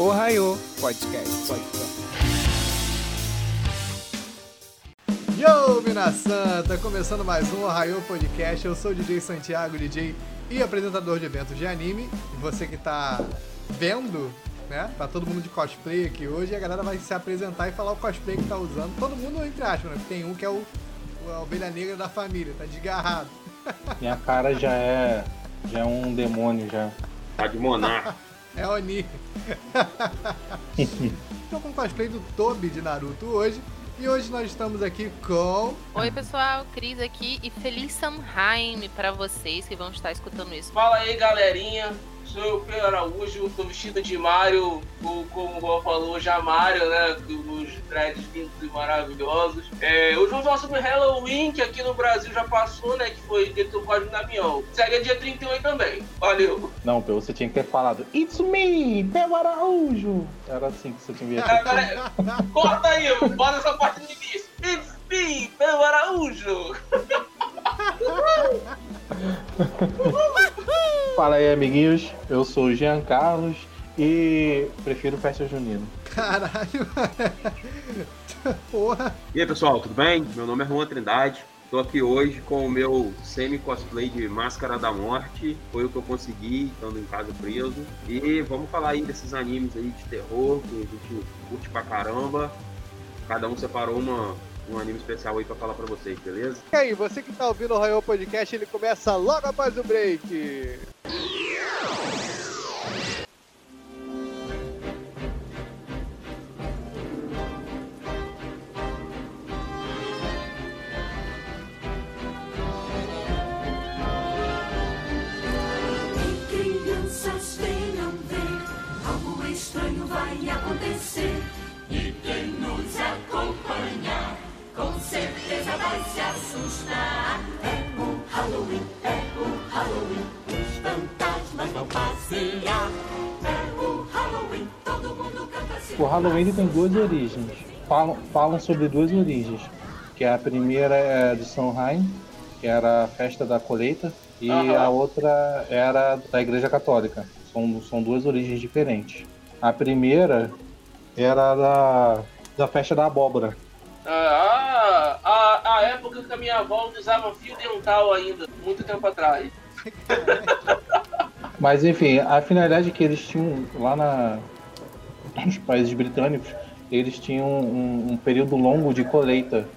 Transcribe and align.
Ohio 0.00 0.56
Podcast. 0.80 1.52
Yo, 5.36 5.82
Mina 5.82 6.12
Santa! 6.12 6.78
Começando 6.78 7.24
mais 7.24 7.52
um 7.52 7.64
Ohio 7.64 8.00
Podcast. 8.02 8.64
Eu 8.64 8.76
sou 8.76 8.92
o 8.92 8.94
DJ 8.94 9.20
Santiago, 9.20 9.76
DJ 9.76 10.14
e 10.48 10.62
apresentador 10.62 11.18
de 11.18 11.26
eventos 11.26 11.58
de 11.58 11.66
anime. 11.66 12.08
E 12.32 12.36
você 12.40 12.68
que 12.68 12.76
tá 12.76 13.20
vendo, 13.70 14.30
né? 14.70 14.88
Tá 14.96 15.08
todo 15.08 15.26
mundo 15.26 15.42
de 15.42 15.48
cosplay 15.48 16.06
aqui 16.06 16.28
hoje 16.28 16.52
e 16.52 16.54
a 16.54 16.60
galera 16.60 16.84
vai 16.84 16.96
se 16.98 17.12
apresentar 17.12 17.66
e 17.68 17.72
falar 17.72 17.90
o 17.90 17.96
cosplay 17.96 18.36
que 18.36 18.44
tá 18.44 18.56
usando. 18.56 18.96
Todo 19.00 19.16
mundo 19.16 19.44
entre 19.44 19.64
aspas, 19.64 19.90
né? 19.90 19.98
Tem 20.08 20.24
um 20.24 20.32
que 20.32 20.44
é 20.44 20.48
o, 20.48 20.62
a 21.28 21.40
ovelha 21.40 21.70
negra 21.70 21.96
da 21.96 22.08
família, 22.08 22.54
tá 22.56 22.66
desgarrado. 22.66 23.28
Minha 24.00 24.16
cara 24.16 24.54
já 24.54 24.72
é. 24.72 25.24
já 25.72 25.80
é 25.80 25.84
um 25.84 26.14
demônio 26.14 26.70
já. 26.70 26.88
Tá 27.36 27.48
de 27.48 27.58
monarca. 27.58 28.27
É 28.56 28.66
Oni. 28.66 29.06
Estou 30.76 31.60
com 31.60 31.68
o 31.68 31.74
cosplay 31.74 32.08
do 32.08 32.20
Tobi 32.36 32.68
de 32.68 32.82
Naruto 32.82 33.26
hoje. 33.26 33.60
E 34.00 34.08
hoje 34.08 34.30
nós 34.30 34.46
estamos 34.48 34.82
aqui 34.82 35.10
com. 35.26 35.74
Oi, 35.94 36.10
pessoal, 36.10 36.64
Cris 36.72 37.00
aqui 37.00 37.40
e 37.42 37.50
feliz 37.50 37.92
Samhain 37.92 38.88
para 38.94 39.10
vocês 39.10 39.66
que 39.66 39.74
vão 39.74 39.90
estar 39.90 40.12
escutando 40.12 40.54
isso. 40.54 40.72
Fala 40.72 40.96
aí, 40.98 41.16
galerinha. 41.16 41.92
Sou 42.32 42.44
eu, 42.44 42.60
Pedro 42.60 42.86
Araújo, 42.88 43.50
tô 43.56 43.64
vestido 43.64 44.02
de 44.02 44.18
Mario, 44.18 44.82
ou 45.02 45.24
como 45.26 45.56
o 45.56 45.60
Juan 45.60 45.82
falou, 45.82 46.20
já 46.20 46.40
Mario, 46.40 46.86
né? 46.90 47.16
Os 47.26 47.72
dreads 47.88 48.22
lindos 48.34 48.52
e 48.60 48.66
maravilhosos. 48.66 49.64
É, 49.80 50.14
hoje 50.14 50.30
vamos 50.30 50.44
falar 50.44 50.58
sobre 50.58 50.78
Halloween, 50.78 51.52
que 51.52 51.62
aqui 51.62 51.82
no 51.82 51.94
Brasil 51.94 52.30
já 52.30 52.44
passou, 52.44 52.98
né? 52.98 53.08
Que 53.10 53.20
foi 53.22 53.50
dia 53.54 53.64
do 53.68 53.80
Código 53.80 54.10
Damião. 54.10 54.62
Segue 54.74 55.00
dia 55.00 55.16
38 55.16 55.62
também. 55.62 56.02
Valeu. 56.20 56.70
Não, 56.84 57.00
Pedro, 57.00 57.22
você 57.22 57.32
tinha 57.32 57.48
que 57.48 57.54
ter 57.54 57.64
falado 57.64 58.06
It's 58.14 58.38
me, 58.40 59.04
Pedro 59.04 59.34
Araújo. 59.34 60.28
Era 60.46 60.66
assim 60.66 60.92
que 60.92 61.02
você 61.02 61.14
tinha 61.14 61.42
que 61.42 61.50
Agora, 61.50 62.12
corta 62.52 62.88
aí, 62.88 63.08
bota 63.36 63.56
essa 63.56 63.72
parte 63.72 64.00
no 64.00 64.06
início. 64.06 64.50
It's 64.62 64.94
me, 65.10 65.50
Pedro 65.58 65.82
Araújo. 65.82 66.76
Fala 71.16 71.36
aí, 71.36 71.52
amiguinhos. 71.52 72.12
Eu 72.28 72.44
sou 72.44 72.66
o 72.66 72.74
Jean 72.74 73.00
Carlos 73.00 73.56
e 73.98 74.68
prefiro 74.84 75.16
festa 75.16 75.46
junina. 75.46 75.86
Caralho, 76.14 76.86
porra. 78.70 79.14
E 79.34 79.40
aí, 79.40 79.46
pessoal, 79.46 79.80
tudo 79.80 79.94
bem? 79.94 80.26
Meu 80.34 80.46
nome 80.46 80.64
é 80.64 80.66
Juan 80.66 80.86
Trindade. 80.86 81.42
Tô 81.70 81.78
aqui 81.78 82.00
hoje 82.00 82.40
com 82.46 82.64
o 82.64 82.70
meu 82.70 83.12
semi-cosplay 83.22 84.08
de 84.08 84.26
Máscara 84.26 84.78
da 84.78 84.90
Morte. 84.90 85.54
Foi 85.70 85.84
o 85.84 85.90
que 85.90 85.96
eu 85.96 86.02
consegui, 86.02 86.72
estando 86.72 86.98
em 86.98 87.04
casa 87.04 87.30
preso. 87.38 87.84
E 88.08 88.40
vamos 88.40 88.70
falar 88.70 88.90
aí 88.90 89.02
desses 89.02 89.34
animes 89.34 89.76
aí 89.76 89.90
de 89.90 90.04
terror, 90.04 90.62
que 90.62 90.76
a 90.76 90.80
gente 90.80 91.26
curte 91.50 91.68
pra 91.68 91.82
caramba. 91.82 92.50
Cada 93.26 93.48
um 93.48 93.56
separou 93.56 93.98
uma, 93.98 94.34
um 94.70 94.78
anime 94.78 94.98
especial 94.98 95.38
aí 95.38 95.44
pra 95.44 95.56
falar 95.56 95.74
pra 95.74 95.86
vocês, 95.86 96.18
beleza? 96.18 96.58
E 96.72 96.76
aí, 96.76 96.94
você 96.94 97.22
que 97.22 97.32
tá 97.32 97.48
ouvindo 97.48 97.74
o 97.74 97.78
Royal 97.78 98.02
Podcast, 98.02 98.54
ele 98.54 98.66
começa 98.66 99.16
logo 99.16 99.46
após 99.46 99.76
o 99.76 99.82
break. 99.82 100.20
Crianças 101.02 102.37
Halloween 136.18 136.52
tem 136.52 136.66
duas 136.66 136.96
origens. 136.96 137.52
Falam, 137.88 138.16
falam 138.32 138.58
sobre 138.58 138.88
duas 138.88 139.12
origens. 139.12 139.60
Que 140.16 140.24
a 140.24 140.36
primeira 140.36 140.96
é 140.96 141.36
de 141.36 141.44
Samhain, 141.44 142.04
que 142.60 142.66
era 142.66 143.04
a 143.04 143.06
festa 143.06 143.46
da 143.46 143.60
colheita, 143.60 144.12
e 144.40 144.50
Aham. 144.50 144.76
a 144.76 144.88
outra 144.88 145.64
era 145.70 146.16
da 146.16 146.42
Igreja 146.42 146.68
Católica. 146.68 147.24
São, 147.52 147.80
são 147.82 148.02
duas 148.02 148.26
origens 148.26 148.60
diferentes. 148.60 149.24
A 149.62 149.72
primeira 149.72 150.50
era 151.16 151.54
da, 151.54 152.22
da 152.56 152.66
festa 152.66 152.96
da 152.96 153.06
abóbora. 153.06 153.56
Ah, 154.04 155.18
a, 155.22 155.76
a 155.76 155.82
época 155.82 156.24
que 156.24 156.32
a 156.32 156.36
minha 156.36 156.58
avó 156.58 156.90
usava 156.98 157.32
fio 157.36 157.56
dental 157.56 158.12
ainda, 158.12 158.44
muito 158.64 158.82
tempo 158.82 159.06
atrás. 159.06 159.52
Mas 161.60 161.84
enfim, 161.84 162.18
a 162.18 162.42
finalidade 162.42 162.88
é 162.88 162.92
que 162.92 163.04
eles 163.04 163.20
tinham 163.20 163.64
lá 163.74 163.94
na, 163.94 164.38
nos 165.46 165.58
países 165.58 165.92
britânicos, 165.92 166.48
eles 166.90 167.18
tinham 167.18 167.46
um, 167.48 168.12
um 168.12 168.16
período 168.16 168.56
longo 168.56 168.92
de 168.94 169.04
colheita 169.04 169.68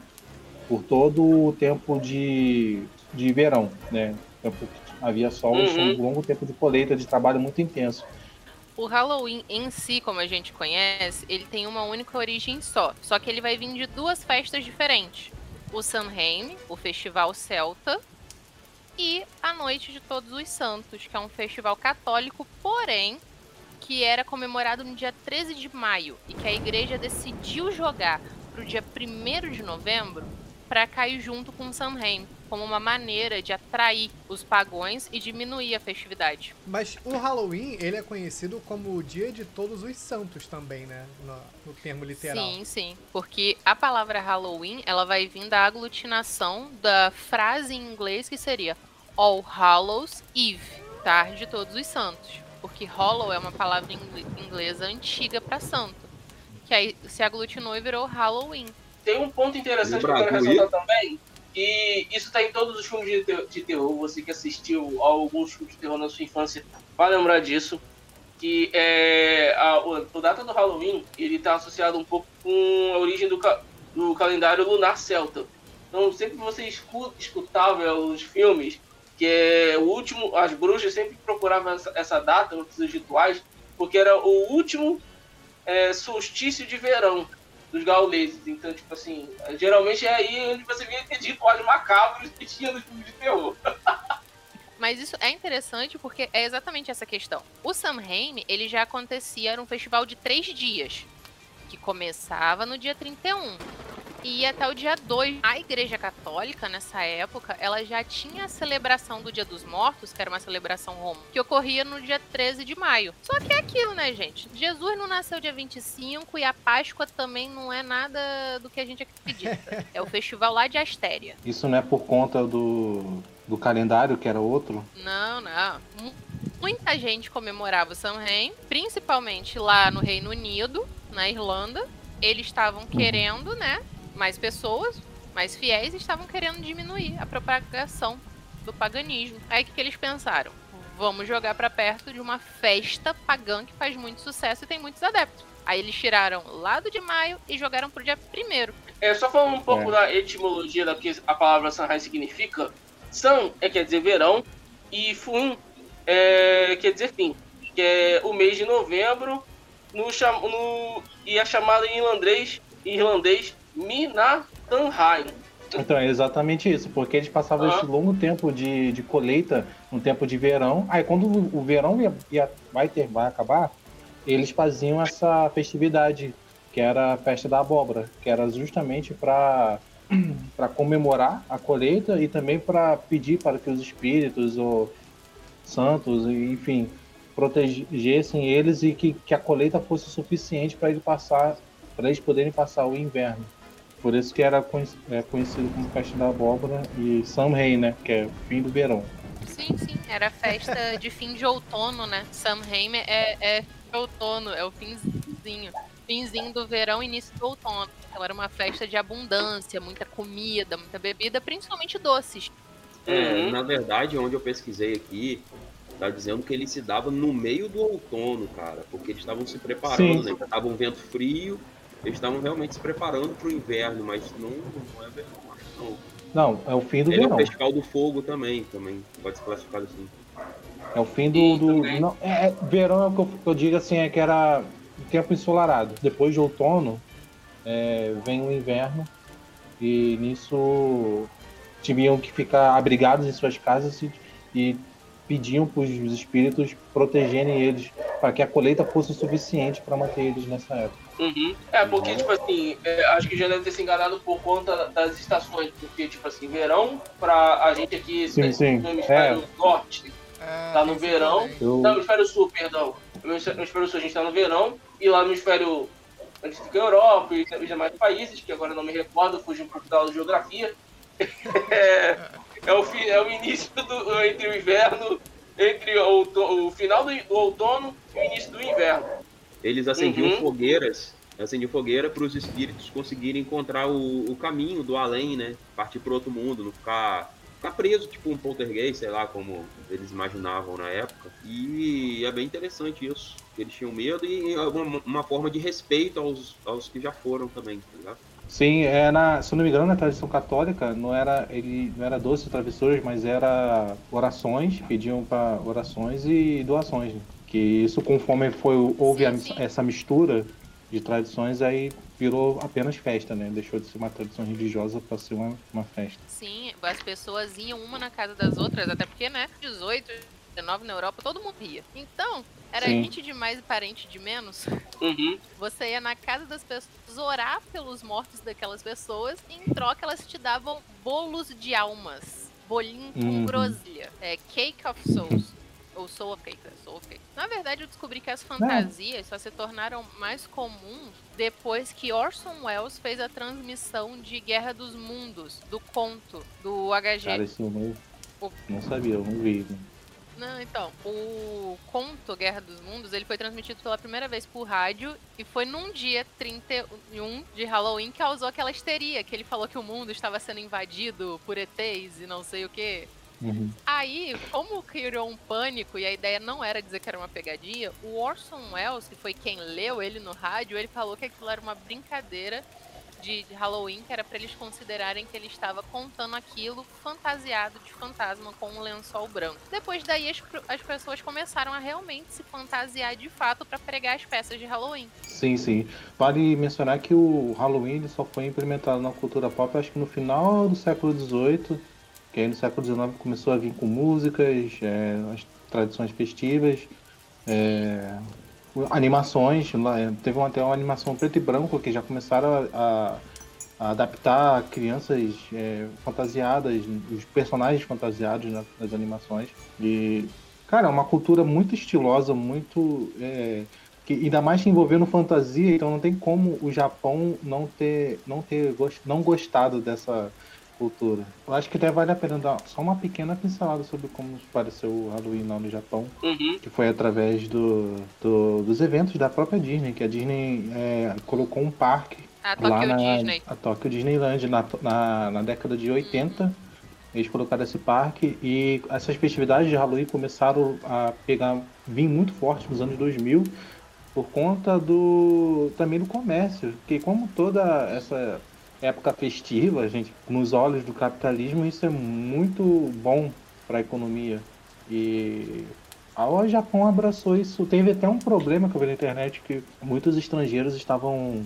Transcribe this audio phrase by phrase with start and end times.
[0.68, 2.84] por todo o tempo de,
[3.14, 4.16] de verão, né?
[4.42, 5.94] Tempo que havia sol, Uhum.
[5.94, 8.06] um longo tempo de colheita, de trabalho muito intenso.
[8.78, 12.94] O Halloween em si, como a gente conhece, ele tem uma única origem só.
[13.02, 15.32] Só que ele vai vir de duas festas diferentes.
[15.74, 18.00] O Samhain, o festival celta,
[18.98, 23.18] e a Noite de Todos os Santos, que é um festival católico, porém
[23.82, 28.22] que era comemorado no dia 13 de maio e que a igreja decidiu jogar
[28.54, 30.24] pro dia 1 de novembro
[30.70, 35.76] para cair junto com o Samhain, como uma maneira de atrair os pagões e diminuir
[35.76, 36.56] a festividade.
[36.66, 41.06] Mas o Halloween, ele é conhecido como o Dia de Todos os Santos também, né?
[41.26, 42.38] No, no termo literal.
[42.38, 42.98] Sim, sim.
[43.12, 48.78] Porque a palavra Halloween, ela vai vir da aglutinação da frase em inglês que seria
[49.18, 52.40] All Hallows Eve, tarde de todos os santos.
[52.62, 55.96] Porque Hollow é uma palavra ingl- inglesa antiga para santo.
[56.68, 58.68] Que aí se aglutinou e virou Halloween.
[59.04, 61.20] Tem um ponto interessante que eu quero ressaltar também,
[61.54, 65.08] que isso tá em todos os filmes de, te- de terror, você que assistiu a
[65.08, 66.64] alguns filmes de terror na sua infância
[66.96, 67.82] vai lembrar disso,
[68.40, 73.28] que é a, o data do Halloween, ele tá associado um pouco com a origem
[73.28, 73.60] do, ca-
[73.96, 75.46] do calendário lunar celta.
[75.90, 78.80] Então, sempre que você escuta, escutava os filmes,
[79.22, 83.44] que é o último, as bruxas sempre procuravam essa, essa data, os rituais,
[83.78, 85.00] porque era o último
[85.64, 87.30] é, solstício de verão
[87.72, 88.48] dos gauleses.
[88.48, 89.30] Então, tipo assim,
[89.60, 93.56] geralmente é aí onde você vê aqueles rituais macabros que tinha nos filmes de terror.
[94.80, 97.44] Mas isso é interessante porque é exatamente essa questão.
[97.64, 101.06] O Samhain, ele já acontecia, era um festival de três dias.
[101.70, 103.56] Que começava no dia 31.
[104.24, 105.40] E até o dia 2.
[105.42, 110.22] A Igreja Católica, nessa época, ela já tinha a celebração do Dia dos Mortos, que
[110.22, 113.14] era uma celebração romana, que ocorria no dia 13 de maio.
[113.24, 114.48] Só que é aquilo, né, gente?
[114.54, 118.20] Jesus não nasceu dia 25 e a Páscoa também não é nada
[118.62, 119.82] do que a gente acredita.
[119.94, 121.36] É o festival lá de Astéria.
[121.46, 124.86] Isso não é por conta do, do calendário, que era outro?
[124.96, 125.82] Não, não.
[126.62, 131.86] Muita gente comemorava o Samhain, principalmente lá no Reino Unido, na Irlanda.
[132.22, 133.82] Eles estavam querendo, né,
[134.16, 134.96] mais pessoas,
[135.34, 138.20] mais fiéis, estavam querendo diminuir a propagação
[138.64, 139.40] do paganismo.
[139.50, 140.52] Aí o que, que eles pensaram?
[140.98, 145.02] Vamos jogar pra perto de uma festa pagã que faz muito sucesso e tem muitos
[145.02, 145.44] adeptos.
[145.66, 148.74] Aí eles tiraram lado de maio e jogaram pro dia primeiro.
[149.00, 149.92] É, só falando um pouco É.
[149.92, 152.72] da etimologia da que a palavra Sanhai significa.
[153.10, 154.44] San é, quer dizer verão
[154.92, 155.58] e Fuin
[156.06, 157.36] é, quer dizer fim.
[157.74, 159.44] Que é o mês de novembro
[159.94, 165.26] no, no- e é chamado em irlandês, em irlandês Minatanhai.
[165.78, 167.78] Então, é exatamente isso, porque eles passavam Aham.
[167.78, 170.86] esse longo tempo de, de colheita no tempo de verão.
[170.90, 173.72] Aí, quando o, verão ia, ia- vai, ter, vai acabar,
[174.28, 176.34] eles faziam essa festividade,
[176.74, 179.80] que era a festa da abóbora, que era justamente para
[180.58, 184.94] para comemorar a colheita e também para pedir para que os espíritos ou
[185.64, 186.90] santos, enfim,
[187.36, 191.58] protegessem eles e que, que a colheita fosse suficiente para ele passar,
[191.96, 193.46] para eles poderem passar o inverno.
[194.02, 194.58] Por isso que era
[195.10, 197.96] é, conhecido como festa da abóbora e Samhain, né?
[198.04, 199.06] Que é fim do verão.
[199.46, 199.98] Sim, sim.
[200.10, 202.26] Era festa de fim de outono, né?
[202.32, 203.64] Samhain é, é
[203.94, 205.72] outono, é o finzinho.
[206.08, 207.90] Finzinho do verão, início do outono.
[208.10, 212.52] Então era uma festa de abundância, muita comida, muita bebida, principalmente doces.
[213.06, 213.52] É, Uhum.
[213.52, 215.42] na verdade, onde eu pesquisei aqui,
[216.00, 219.58] tá dizendo que ele se dava no meio do outono, cara, porque eles estavam se
[219.58, 220.34] preparando, Sim.
[220.34, 220.48] né?
[220.50, 221.60] Tava um vento frio,
[222.04, 225.98] eles estavam realmente se preparando pro inverno, mas não, não é verão, acho que não.
[226.34, 227.38] Não, é o fim do Ele é o verão.
[227.38, 230.08] festival do fogo também, também pode ser classificado assim.
[230.96, 231.58] É o fim do.
[231.58, 234.64] Do não, é, é- verão é o que eu, eu digo assim, é que era
[235.10, 235.94] tempo ensolarado.
[236.02, 237.00] Depois de outono,
[237.66, 239.04] é, vem o inverno
[239.80, 241.26] e nisso
[241.82, 244.12] tinham que ficar abrigados em suas casas e,
[244.54, 244.76] e
[245.28, 247.90] pediam para os espíritos protegerem eles
[248.20, 251.11] para que a colheita fosse suficiente para manter eles nessa época.
[251.22, 251.56] Uhum.
[251.72, 255.20] É, porque, tipo assim, é, acho que já deve ter se enganado por conta das
[255.20, 255.70] estações.
[255.80, 258.80] Porque, tipo assim, verão, pra a gente aqui Sim, sim.
[258.80, 261.48] no hemisfério norte, É, Tá no verão.
[261.62, 262.96] Eu, não, no hemisfério sul, perdão.
[263.24, 265.88] No hemisfério sul a gente tá no verão, e lá no hemisfério
[266.44, 269.68] onde fica a Europa e os demais países, que agora não me recordo, fugi um
[269.68, 270.74] pouco da geografia.
[271.70, 272.18] é,
[272.66, 275.22] é o, fi- é o início do, entre o inverno,
[275.56, 279.21] entre o, o final do, do outono e o início do inverno.
[279.64, 280.32] Eles acendiam Uhum.
[280.32, 285.58] fogueiras, acendiam fogueira para os espíritos conseguirem encontrar o, o caminho do além, né?
[285.76, 290.12] Partir para outro mundo, não ficar, ficar preso, tipo um poltergeist, sei lá, como eles
[290.12, 291.34] imaginavam na época.
[291.42, 293.42] E é bem interessante isso.
[293.56, 297.50] que Eles tinham medo e uma, uma forma de respeito aos, aos que já foram
[297.50, 298.20] também, tá ligado?
[298.48, 302.06] Sim, é na, se eu não me engano, na tradição católica não era ele não
[302.06, 307.16] era doces travessuras, mas era orações, pediam para orações e doações.
[307.16, 307.22] né?
[307.52, 309.62] Que isso conforme foi houve a- Sim, sim.
[309.62, 310.46] essa mistura
[310.90, 313.50] de tradições aí virou apenas festa, né?
[313.54, 316.18] Deixou de ser uma tradição religiosa para ser uma, uma festa.
[316.28, 319.50] Sim, as pessoas iam uma na casa das outras, até porque, né?
[319.60, 320.10] 18,
[320.56, 321.84] 19 na Europa, todo mundo ria.
[321.94, 323.04] Então, era Sim.
[323.04, 324.66] gente de mais e parente de menos.
[325.02, 325.38] Uhum.
[325.60, 330.26] Você ia na casa das pessoas orar pelos mortos daquelas pessoas e em troca elas
[330.26, 332.50] te davam bolos de almas.
[332.70, 333.46] Bolinho com Uhum.
[333.46, 334.10] groselha.
[334.22, 335.52] É Cake of Souls.
[336.02, 337.22] Ou Soul of Cake, é Soul of Cake.
[337.36, 342.64] Na verdade, eu descobri que as fantasias só se tornaram mais comuns depois que Orson
[342.64, 347.26] Welles fez a transmissão de Guerra dos Mundos, do conto, do HG.
[347.26, 347.96] Cara, isso não,
[348.42, 349.66] O- não sabia, eu não vi.
[349.70, 349.78] né?
[350.38, 355.16] Não, então, o conto Guerra dos Mundos, ele foi transmitido pela primeira vez por rádio
[355.38, 359.78] e foi num dia 31 de Halloween que causou aquela histeria, que ele falou que
[359.78, 363.08] o mundo estava sendo invadido por ETs e não sei o quê.
[363.42, 363.72] Uhum.
[363.86, 367.92] Aí, como criou um pânico e a ideia não era dizer que era uma pegadinha,
[368.04, 371.60] o Orson Welles, que foi quem leu ele no rádio, ele falou que aquilo era
[371.60, 372.64] uma brincadeira
[373.22, 377.94] de de Halloween, que era pra eles considerarem que ele estava contando aquilo fantasiado de
[377.94, 379.60] fantasma com um lençol branco.
[379.70, 384.26] Depois daí as, as pessoas começaram a realmente se fantasiar de fato pra pregar as
[384.26, 385.10] peças de Halloween.
[385.22, 385.88] Sim, sim.
[386.18, 390.68] Vale mencionar que o Halloween só foi implementado na cultura pop, acho que no final
[390.68, 391.80] do século XVIII,
[392.32, 396.88] que aí no século XIX começou a vir com músicas, é, as tradições festivas,
[397.48, 398.18] é,
[398.90, 399.72] animações.
[399.74, 403.18] é, Teve até uma animação preto e branco que já começaram a,
[403.80, 409.50] a adaptar crianças é, fantasiadas, os personagens fantasiados né, nas animações.
[409.80, 410.30] E,
[410.68, 413.12] cara, é uma cultura muito estilosa, muito.
[413.20, 413.66] é,
[414.04, 418.76] que ainda mais envolvendo fantasia, então não tem como o Japão não ter não ter
[419.06, 420.32] não gostado dessa
[420.86, 421.22] cultura.
[421.48, 424.90] Eu acho que até vale a pena dar só uma pequena pincelada sobre como pareceu
[424.90, 426.58] o Halloween lá no Japão, Uhum.
[426.60, 431.62] que foi através do, do- dos eventos da própria Disney, que a Disney é, colocou
[431.62, 433.42] um parque A lá Tokyo na Disney.
[433.46, 436.52] a Tokyo Disneyland na, na, na década de 80.
[437.14, 442.66] Eles colocaram esse parque e essas festividades de Halloween começaram a pegar, vir muito forte
[442.70, 443.44] nos anos 2000
[444.16, 447.62] por conta do também do comércio, porque como toda
[447.96, 448.40] essa
[448.82, 452.64] época festiva, gente, nos olhos do capitalismo, isso é muito
[452.96, 453.32] bom
[453.68, 454.40] para a economia.
[454.90, 455.64] E
[456.18, 457.66] o Japão abraçou isso.
[457.66, 461.44] Teve até um problema que eu vi na internet que muitos estrangeiros estavam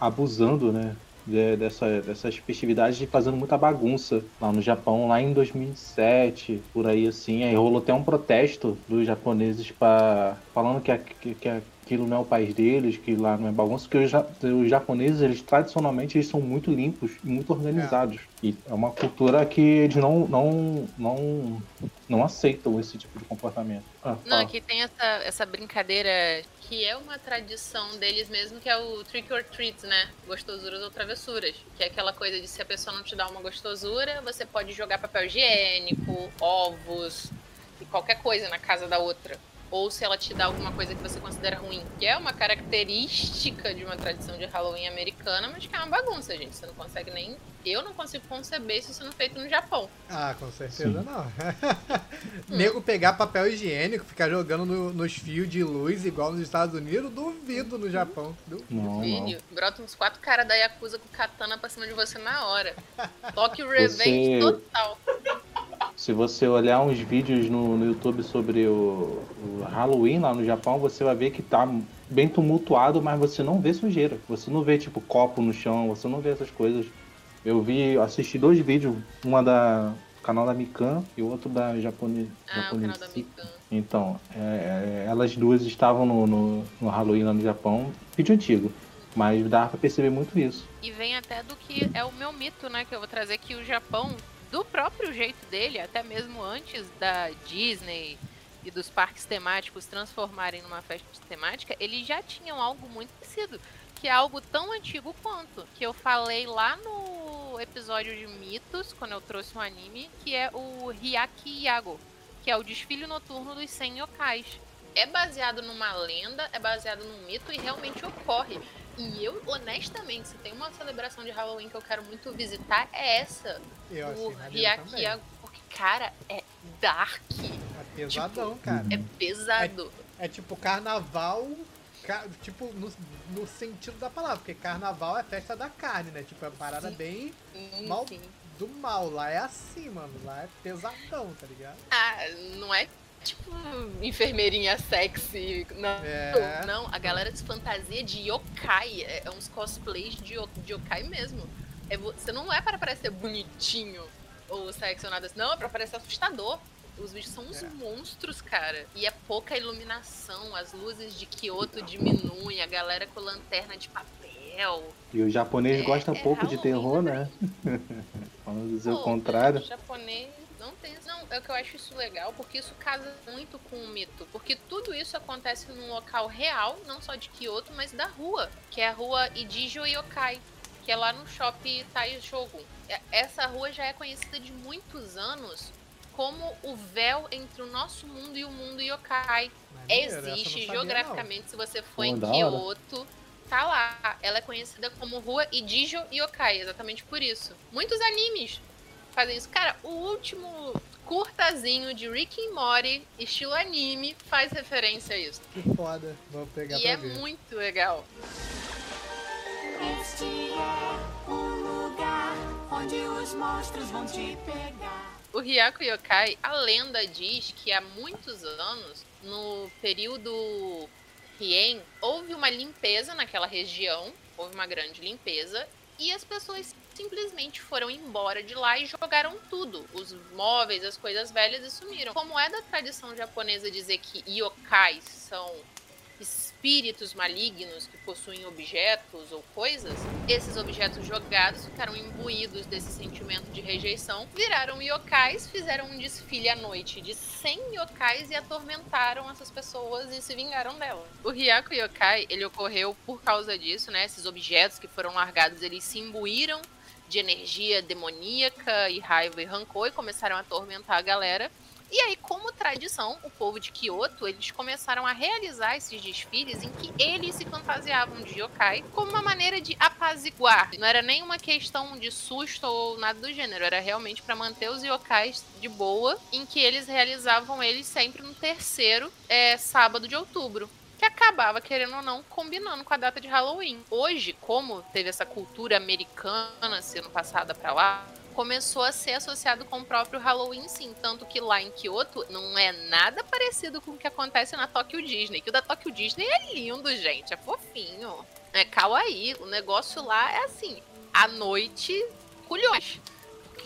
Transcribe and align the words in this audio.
abusando, 0.00 0.72
né? 0.72 0.96
de- 1.26 1.56
dessa, 1.56 2.00
dessas 2.00 2.36
festividades 2.36 2.98
e 3.02 3.06
fazendo 3.06 3.36
muita 3.36 3.58
bagunça 3.58 4.24
lá 4.40 4.50
no 4.50 4.62
Japão, 4.62 5.06
lá 5.06 5.20
em 5.20 5.34
2007, 5.34 6.62
por 6.72 6.86
aí 6.86 7.06
assim. 7.06 7.44
Aí 7.44 7.54
rolou 7.54 7.78
até 7.82 7.92
um 7.92 8.02
protesto 8.02 8.78
dos 8.88 9.06
japoneses 9.06 9.70
pra, 9.70 10.36
falando 10.54 10.80
que, 10.80 10.90
a- 10.90 10.98
que, 10.98 11.34
que 11.34 11.48
aquilo 11.88 12.06
não 12.06 12.18
é 12.18 12.20
o 12.20 12.24
país 12.24 12.52
deles, 12.52 12.98
que 12.98 13.16
lá 13.16 13.38
não 13.38 13.48
é 13.48 13.52
bagunça, 13.52 13.84
porque 13.88 14.04
os, 14.04 14.10
ja- 14.10 14.26
os 14.42 14.68
japoneses, 14.68 15.22
eles 15.22 15.40
tradicionalmente, 15.40 16.18
eles 16.18 16.28
são 16.28 16.38
muito 16.38 16.70
limpos 16.70 17.12
e 17.24 17.26
muito 17.26 17.50
organizados. 17.50 18.20
E 18.42 18.54
é 18.68 18.74
uma 18.74 18.90
cultura 18.90 19.44
que 19.46 19.60
eles 19.60 19.96
não, 19.96 20.28
não, 20.28 20.88
não, 20.98 21.62
não 22.06 22.22
aceitam 22.24 22.78
esse 22.78 22.98
tipo 22.98 23.18
de 23.18 23.24
comportamento. 23.24 23.84
Ah, 24.04 24.16
Não, 24.26 24.38
aqui 24.38 24.60
tem 24.60 24.82
essa, 24.82 25.04
essa 25.24 25.46
brincadeira 25.46 26.42
que 26.60 26.84
é 26.84 26.94
uma 26.98 27.18
tradição 27.18 27.96
deles 27.96 28.28
mesmo, 28.28 28.60
que 28.60 28.68
é 28.68 28.76
o 28.76 29.02
trick 29.04 29.32
or 29.32 29.42
treat, 29.42 29.86
né? 29.86 30.08
Gostosuras 30.26 30.82
ou 30.82 30.90
travessuras. 30.90 31.54
Que 31.78 31.84
é 31.84 31.86
aquela 31.86 32.12
coisa 32.12 32.38
de 32.38 32.46
se 32.46 32.60
a 32.60 32.66
pessoa 32.66 32.94
não 32.94 33.02
te 33.02 33.16
dá 33.16 33.26
uma 33.28 33.40
gostosura, 33.40 34.20
você 34.22 34.44
pode 34.44 34.74
jogar 34.74 34.98
papel 34.98 35.24
higiênico, 35.24 36.30
ovos 36.38 37.30
e 37.80 37.86
qualquer 37.86 38.20
coisa 38.22 38.48
na 38.50 38.58
casa 38.58 38.86
da 38.86 38.98
outra. 38.98 39.38
Ou 39.70 39.90
se 39.90 40.04
ela 40.04 40.16
te 40.16 40.32
dá 40.34 40.46
alguma 40.46 40.72
coisa 40.72 40.94
que 40.94 41.02
você 41.02 41.20
considera 41.20 41.58
ruim. 41.58 41.82
Que 41.98 42.06
é 42.06 42.16
uma 42.16 42.32
característica 42.32 43.74
de 43.74 43.84
uma 43.84 43.96
tradição 43.96 44.36
de 44.38 44.46
Halloween 44.46 44.86
americana, 44.88 45.48
mas 45.48 45.66
que 45.66 45.74
é 45.74 45.78
uma 45.78 45.88
bagunça, 45.88 46.36
gente. 46.36 46.56
Você 46.56 46.66
não 46.66 46.74
consegue 46.74 47.10
nem. 47.10 47.36
Eu 47.66 47.82
não 47.82 47.92
consigo 47.92 48.26
conceber 48.28 48.78
isso 48.78 48.94
sendo 48.94 49.12
feito 49.12 49.38
no 49.38 49.46
Japão. 49.48 49.90
Ah, 50.08 50.34
com 50.38 50.50
certeza 50.52 51.00
Sim. 51.00 51.04
não. 51.04 51.32
Nego 52.48 52.80
pegar 52.80 53.12
papel 53.14 53.46
higiênico, 53.48 54.04
ficar 54.04 54.30
jogando 54.30 54.64
no- 54.64 54.92
nos 54.92 55.12
fios 55.14 55.48
de 55.48 55.62
luz 55.62 56.04
igual 56.06 56.32
nos 56.32 56.40
Estados 56.40 56.74
Unidos, 56.74 57.10
duvido 57.12 57.76
no 57.78 57.90
Japão. 57.90 58.34
Du- 58.46 58.64
Não, 58.70 59.00
não. 59.04 59.36
Brota 59.50 59.82
uns 59.82 59.94
quatro 59.94 60.18
caras 60.20 60.46
da 60.48 60.54
Yakuza 60.54 60.98
com 60.98 61.08
katana 61.08 61.58
pra 61.58 61.68
cima 61.68 61.86
de 61.86 61.92
você 61.92 62.16
na 62.18 62.46
hora. 62.46 62.74
Toque 63.34 63.62
Revenge 63.62 64.40
Você- 64.40 64.40
total. 64.40 64.98
Se 65.98 66.12
você 66.12 66.46
olhar 66.46 66.80
uns 66.80 66.96
vídeos 67.00 67.50
no, 67.50 67.76
no 67.76 67.84
YouTube 67.84 68.22
sobre 68.22 68.68
o, 68.68 69.20
o 69.42 69.64
Halloween 69.68 70.20
lá 70.20 70.32
no 70.32 70.44
Japão, 70.44 70.78
você 70.78 71.02
vai 71.02 71.16
ver 71.16 71.32
que 71.32 71.42
tá 71.42 71.68
bem 72.08 72.28
tumultuado, 72.28 73.02
mas 73.02 73.18
você 73.18 73.42
não 73.42 73.60
vê 73.60 73.74
sujeira. 73.74 74.16
Você 74.28 74.48
não 74.48 74.62
vê, 74.62 74.78
tipo, 74.78 75.00
copo 75.00 75.42
no 75.42 75.52
chão, 75.52 75.88
você 75.88 76.06
não 76.06 76.20
vê 76.20 76.30
essas 76.30 76.52
coisas. 76.52 76.86
Eu 77.44 77.60
vi, 77.60 77.98
assisti 77.98 78.38
dois 78.38 78.60
vídeos, 78.60 78.94
uma 79.24 79.42
da 79.42 79.92
canal 80.22 80.46
da 80.46 80.54
Mikan 80.54 81.02
e 81.16 81.22
outro 81.22 81.48
da 81.50 81.76
Japone, 81.80 82.30
Ah, 82.48 82.70
o 82.72 82.80
canal 82.80 82.96
da. 82.96 83.08
Mikan. 83.08 83.48
Então, 83.68 84.20
é, 84.36 85.04
é, 85.04 85.06
elas 85.08 85.34
duas 85.34 85.62
estavam 85.62 86.06
no, 86.06 86.28
no, 86.28 86.64
no 86.80 86.88
Halloween 86.88 87.24
lá 87.24 87.32
no 87.32 87.42
Japão, 87.42 87.90
vídeo 88.16 88.36
antigo, 88.36 88.70
mas 89.16 89.44
dava 89.50 89.70
pra 89.70 89.78
perceber 89.80 90.10
muito 90.10 90.38
isso. 90.38 90.64
E 90.80 90.92
vem 90.92 91.16
até 91.16 91.42
do 91.42 91.56
que 91.56 91.90
é 91.92 92.04
o 92.04 92.12
meu 92.12 92.32
mito, 92.32 92.68
né? 92.70 92.84
Que 92.84 92.94
eu 92.94 93.00
vou 93.00 93.08
trazer 93.08 93.36
que 93.38 93.56
o 93.56 93.64
Japão, 93.64 94.14
do 94.50 94.64
próprio 94.64 95.12
jeito 95.12 95.44
dele, 95.46 95.78
até 95.78 96.02
mesmo 96.02 96.42
antes 96.42 96.88
da 96.98 97.30
Disney 97.46 98.18
e 98.64 98.70
dos 98.70 98.88
parques 98.88 99.24
temáticos 99.24 99.86
transformarem 99.86 100.62
numa 100.62 100.82
festa 100.82 101.06
temática, 101.28 101.76
eles 101.78 102.06
já 102.06 102.22
tinham 102.22 102.60
algo 102.60 102.88
muito 102.88 103.10
parecido. 103.14 103.60
Que 104.00 104.06
é 104.06 104.12
algo 104.12 104.40
tão 104.40 104.72
antigo 104.72 105.14
quanto. 105.22 105.66
Que 105.76 105.84
eu 105.84 105.92
falei 105.92 106.46
lá 106.46 106.76
no 106.76 107.60
episódio 107.60 108.14
de 108.16 108.26
mitos, 108.26 108.92
quando 108.92 109.12
eu 109.12 109.20
trouxe 109.20 109.56
um 109.56 109.60
anime, 109.60 110.08
que 110.22 110.34
é 110.34 110.50
o 110.54 110.92
Hyaki 110.92 111.64
Yago, 111.64 111.98
que 112.44 112.50
é 112.50 112.56
o 112.56 112.62
desfile 112.62 113.06
noturno 113.06 113.54
dos 113.54 113.70
100 113.70 114.00
yokais. 114.00 114.46
É 114.94 115.06
baseado 115.06 115.62
numa 115.62 115.92
lenda, 115.94 116.48
é 116.52 116.58
baseado 116.58 117.04
num 117.04 117.26
mito 117.26 117.52
e 117.52 117.58
realmente 117.58 118.04
ocorre. 118.04 118.60
E 118.98 119.24
eu, 119.24 119.40
honestamente, 119.46 120.28
se 120.28 120.34
tem 120.38 120.52
uma 120.52 120.72
celebração 120.72 121.22
de 121.22 121.30
Halloween 121.30 121.68
que 121.68 121.76
eu 121.76 121.82
quero 121.82 122.02
muito 122.04 122.32
visitar, 122.32 122.88
é 122.92 123.20
essa. 123.20 123.60
Eu 123.90 124.08
o 124.08 124.32
também. 124.34 124.62
Yago. 124.62 125.22
Porque, 125.40 125.60
cara, 125.76 126.12
é 126.28 126.42
dark. 126.80 127.22
É 127.38 127.84
pesadão, 127.94 128.58
cara. 128.58 128.84
É 128.90 128.98
pesado. 129.18 129.92
É 130.18 130.26
tipo 130.26 130.56
carnaval, 130.56 131.48
ca- 132.02 132.26
tipo, 132.42 132.72
no, 132.74 132.92
no 133.30 133.46
sentido 133.46 133.96
da 134.00 134.10
palavra, 134.10 134.38
porque 134.38 134.54
carnaval 134.54 135.16
é 135.16 135.22
festa 135.22 135.54
da 135.54 135.68
carne, 135.68 136.10
né? 136.10 136.24
Tipo, 136.24 136.44
é 136.44 136.48
uma 136.48 136.56
parada 136.56 136.90
Sim. 136.90 136.96
bem 136.96 137.34
Sim, 137.52 137.86
mal- 137.86 138.06
sim. 138.08 138.20
do 138.58 138.66
mal. 138.66 139.08
Lá 139.10 139.30
é 139.30 139.38
assim, 139.38 139.88
mano. 139.90 140.12
Lá 140.24 140.42
é 140.42 140.48
pesadão, 140.62 141.32
tá 141.40 141.46
ligado? 141.46 141.76
Ah, 141.88 142.16
não 142.56 142.74
é 142.74 142.88
tipo 143.24 143.50
enfermeirinha 144.02 144.78
sexy. 144.78 145.66
Não, 145.76 145.88
É. 145.88 146.62
não. 146.66 146.86
A 146.92 146.98
galera 146.98 147.34
se 147.34 147.42
fantasia 147.44 148.02
de 148.02 148.28
yokai. 148.30 149.02
É, 149.02 149.22
é 149.26 149.30
uns 149.30 149.48
cosplays 149.48 150.14
de, 150.16 150.34
de 150.64 150.72
yokai 150.72 151.02
mesmo. 151.04 151.48
É, 151.90 151.96
vo- 151.96 152.12
você 152.12 152.32
não 152.32 152.52
é 152.52 152.60
para 152.60 152.78
parecer 152.78 153.10
bonitinho 153.10 154.02
ou 154.48 154.72
sexy 154.72 155.04
ou 155.06 155.10
nada 155.10 155.26
assim. 155.26 155.38
Não, 155.38 155.52
é 155.52 155.56
pra 155.56 155.68
parecer 155.68 155.96
assustador. 155.96 156.58
Os 156.98 157.12
bichos 157.12 157.32
são 157.32 157.44
uns 157.44 157.62
É. 157.62 157.68
monstros, 157.68 158.40
cara. 158.42 158.84
E 158.96 159.06
é 159.06 159.12
pouca 159.28 159.56
iluminação. 159.56 160.54
As 160.56 160.72
luzes 160.72 161.16
de 161.18 161.26
Kyoto 161.26 161.80
diminuem. 161.82 162.60
A 162.60 162.66
galera 162.66 163.06
com 163.06 163.20
lanterna 163.20 163.76
de 163.76 163.88
papel. 163.88 164.92
E 165.14 165.22
o 165.22 165.30
japonês 165.30 165.80
É, 165.80 165.84
gosta 165.84 166.10
é 166.10 166.14
pouco 166.22 166.44
de 166.46 166.58
terror, 166.58 167.00
né? 167.00 167.30
Vamos 168.44 168.70
dizer 168.70 168.90
o 168.90 168.98
contrário. 168.98 169.60
O 169.60 169.64
japonês 169.64 170.28
não 170.58 170.72
tem. 170.82 170.92
Não, 171.06 171.07
é 171.36 171.40
que 171.40 171.50
eu 171.50 171.54
acho 171.54 171.76
isso 171.76 171.94
legal, 171.96 172.32
porque 172.36 172.58
isso 172.58 172.74
casa 172.78 173.14
muito 173.26 173.58
com 173.58 173.76
o 173.76 173.88
mito. 173.88 174.26
Porque 174.32 174.56
tudo 174.56 174.94
isso 174.94 175.16
acontece 175.16 175.70
num 175.72 175.88
local 175.88 176.26
real, 176.26 176.78
não 176.86 177.00
só 177.00 177.14
de 177.14 177.28
Kyoto, 177.28 177.72
mas 177.74 177.92
da 177.92 178.06
rua, 178.06 178.50
que 178.70 178.80
é 178.80 178.88
a 178.88 178.92
rua 178.92 179.28
Idijo 179.34 179.84
Yokai, 179.86 180.40
que 180.84 180.92
é 180.92 180.96
lá 180.96 181.12
no 181.12 181.26
shopping 181.26 181.84
Taishogun. 181.92 182.62
É- 182.88 183.00
Essa 183.12 183.46
rua 183.46 183.70
já 183.72 183.84
é 183.84 183.92
conhecida 183.92 184.40
de 184.40 184.52
muitos 184.52 185.16
anos 185.16 185.70
como 186.12 186.56
o 186.64 186.74
véu 186.74 187.28
entre 187.30 187.62
o 187.62 187.66
nosso 187.66 188.04
mundo 188.06 188.36
e 188.36 188.44
o 188.44 188.50
mundo 188.50 188.82
yokai. 188.82 189.52
Maneiro, 189.72 190.22
não 190.22 190.28
Existe 190.30 190.66
geograficamente, 190.66 191.50
se 191.50 191.56
você 191.56 191.80
for 191.80 191.94
Pô, 191.96 192.04
em. 192.04 192.18
Kyoto, 192.18 193.06
tá 193.48 193.64
lá. 193.64 194.18
Ela 194.20 194.38
é 194.38 194.40
conhecida 194.40 194.90
como 194.98 195.20
Rua 195.20 195.46
Idijo 195.52 195.98
Yokai, 196.12 196.60
exatamente 196.60 197.04
por 197.04 197.22
isso. 197.22 197.54
Muitos 197.70 198.00
animes 198.00 198.60
fazem 199.12 199.36
isso. 199.36 199.48
Cara, 199.48 199.76
o 199.82 199.88
último 199.88 200.80
curtazinho 201.04 201.94
de 201.94 202.08
Rick 202.08 202.40
and 202.40 202.54
Morty, 202.54 203.02
estilo 203.18 203.54
anime, 203.54 204.14
faz 204.26 204.52
referência 204.52 205.16
a 205.16 205.18
isso. 205.18 205.40
Que 205.54 205.62
foda. 205.74 206.14
Vou 206.30 206.46
pegar 206.48 206.78
e 206.78 206.82
pra 206.82 206.90
é 206.90 206.96
ver. 206.96 207.18
muito 207.18 207.56
legal. 207.56 208.04
Este 210.00 210.24
é 210.24 211.30
o 211.30 211.34
lugar 211.34 212.34
onde 212.70 212.96
os 212.96 213.32
monstros 213.34 213.88
vão 213.90 214.04
te 214.04 214.36
pegar. 214.44 215.18
O 215.32 215.40
Hyaku 215.40 215.84
Yokai, 215.84 216.38
a 216.42 216.56
lenda 216.56 217.06
diz 217.06 217.52
que 217.56 217.70
há 217.70 217.80
muitos 217.80 218.42
anos, 218.44 219.04
no 219.22 219.70
período 219.80 220.88
Hien, 221.40 221.80
houve 222.00 222.34
uma 222.34 222.50
limpeza 222.50 223.14
naquela 223.14 223.46
região, 223.46 224.12
houve 224.36 224.54
uma 224.54 224.66
grande 224.66 225.00
limpeza, 225.00 225.68
e 225.98 226.12
as 226.12 226.24
pessoas 226.24 226.74
simplesmente 226.98 227.60
foram 227.60 227.88
embora 227.88 228.42
de 228.42 228.54
lá 228.54 228.76
e 228.76 228.84
jogaram 228.84 229.38
tudo, 229.48 229.88
os 229.94 230.12
móveis, 230.34 230.84
as 230.84 230.96
coisas 230.96 231.30
velhas 231.30 231.64
e 231.64 231.70
sumiram. 231.70 232.12
Como 232.12 232.36
é 232.36 232.50
da 232.50 232.60
tradição 232.62 233.14
japonesa 233.14 233.70
dizer 233.70 233.98
que 233.98 234.24
yokais 234.28 235.04
são 235.04 235.54
espíritos 236.20 237.14
malignos 237.14 237.86
que 237.86 237.96
possuem 237.98 238.44
objetos 238.46 239.30
ou 239.30 239.44
coisas, 239.54 239.96
esses 240.28 240.56
objetos 240.56 241.06
jogados 241.06 241.64
ficaram 241.66 241.94
imbuídos 241.94 242.66
desse 242.66 242.90
sentimento 242.90 243.48
de 243.52 243.60
rejeição, 243.60 244.26
viraram 244.34 244.82
yokais, 244.82 245.46
fizeram 245.48 245.86
um 245.86 245.98
desfile 245.98 246.48
à 246.48 246.56
noite 246.56 247.00
de 247.00 247.14
100 247.14 247.76
yokais 247.76 248.28
e 248.32 248.34
atormentaram 248.34 249.30
essas 249.30 249.52
pessoas 249.52 250.12
e 250.12 250.20
se 250.20 250.34
vingaram 250.34 250.76
delas. 250.76 251.06
O 251.22 251.30
Hyaku 251.30 251.74
Yokai, 251.74 252.26
ele 252.28 252.44
ocorreu 252.44 252.96
por 253.06 253.22
causa 253.22 253.56
disso, 253.56 253.92
né? 253.92 254.04
Esses 254.04 254.26
objetos 254.26 254.80
que 254.80 254.88
foram 254.88 255.14
largados, 255.14 255.62
eles 255.62 255.84
se 255.84 256.00
imbuíram 256.00 256.60
de 257.08 257.18
energia 257.18 257.82
demoníaca 257.82 258.90
e 258.90 258.98
raiva 258.98 259.40
e 259.40 259.44
rancor 259.44 259.88
e 259.88 259.92
começaram 259.92 260.36
a 260.36 260.40
atormentar 260.40 260.98
a 260.98 261.02
galera. 261.02 261.50
E 261.90 261.98
aí, 262.02 262.16
como 262.16 262.52
tradição, 262.52 263.18
o 263.22 263.30
povo 263.30 263.58
de 263.58 263.72
Kyoto, 263.72 264.28
eles 264.28 264.50
começaram 264.50 265.06
a 265.06 265.12
realizar 265.12 265.74
esses 265.74 266.02
desfiles 266.02 266.62
em 266.62 266.68
que 266.70 266.92
eles 267.02 267.34
se 267.34 267.46
fantasiavam 267.46 268.20
de 268.20 268.40
yokai 268.42 268.84
como 268.92 269.10
uma 269.10 269.22
maneira 269.22 269.58
de 269.58 269.74
apaziguar. 269.80 270.70
Não 270.78 270.86
era 270.86 271.00
nem 271.00 271.22
uma 271.22 271.38
questão 271.38 271.98
de 271.98 272.10
susto 272.10 272.64
ou 272.64 272.98
nada 272.98 273.18
do 273.18 273.32
gênero, 273.32 273.64
era 273.64 273.80
realmente 273.80 274.20
para 274.20 274.36
manter 274.36 274.68
os 274.70 274.82
yokais 274.82 275.42
de 275.62 275.68
boa, 275.68 276.18
em 276.30 276.44
que 276.44 276.60
eles 276.60 276.86
realizavam 276.86 277.62
eles 277.62 277.86
sempre 277.86 278.22
no 278.22 278.34
terceiro 278.34 279.10
é, 279.26 279.56
sábado 279.56 280.06
de 280.06 280.14
outubro 280.14 280.68
que 280.98 281.04
acabava, 281.04 281.60
querendo 281.60 281.94
ou 281.94 282.02
não, 282.02 282.22
combinando 282.24 282.84
com 282.84 282.92
a 282.92 282.96
data 282.96 283.20
de 283.20 283.28
Halloween. 283.28 283.82
Hoje, 283.88 284.36
como 284.40 284.82
teve 284.92 285.08
essa 285.08 285.24
cultura 285.24 285.76
americana 285.76 286.82
sendo 286.82 287.08
passada 287.08 287.54
para 287.54 287.72
lá, 287.72 288.06
começou 288.34 288.82
a 288.82 288.92
ser 288.92 289.12
associado 289.12 289.64
com 289.64 289.78
o 289.80 289.84
próprio 289.84 290.20
Halloween, 290.20 290.68
sim. 290.68 290.94
Tanto 291.00 291.24
que 291.24 291.40
lá 291.40 291.62
em 291.62 291.70
Kyoto 291.70 292.26
não 292.30 292.58
é 292.58 292.72
nada 292.72 293.22
parecido 293.24 293.80
com 293.80 293.92
o 293.92 293.98
que 293.98 294.06
acontece 294.06 294.56
na 294.56 294.66
Tokyo 294.66 295.00
Disney. 295.00 295.40
Que 295.40 295.50
o 295.50 295.52
da 295.52 295.62
Tokyo 295.62 295.92
Disney 295.92 296.26
é 296.26 296.52
lindo, 296.52 296.94
gente. 296.96 297.32
É 297.32 297.36
fofinho. 297.36 298.26
É 298.52 298.64
kawaii. 298.64 299.34
O 299.40 299.46
negócio 299.46 300.04
lá 300.04 300.32
é 300.32 300.44
assim. 300.44 300.82
À 301.12 301.28
noite, 301.28 301.92
culhões. 302.46 303.00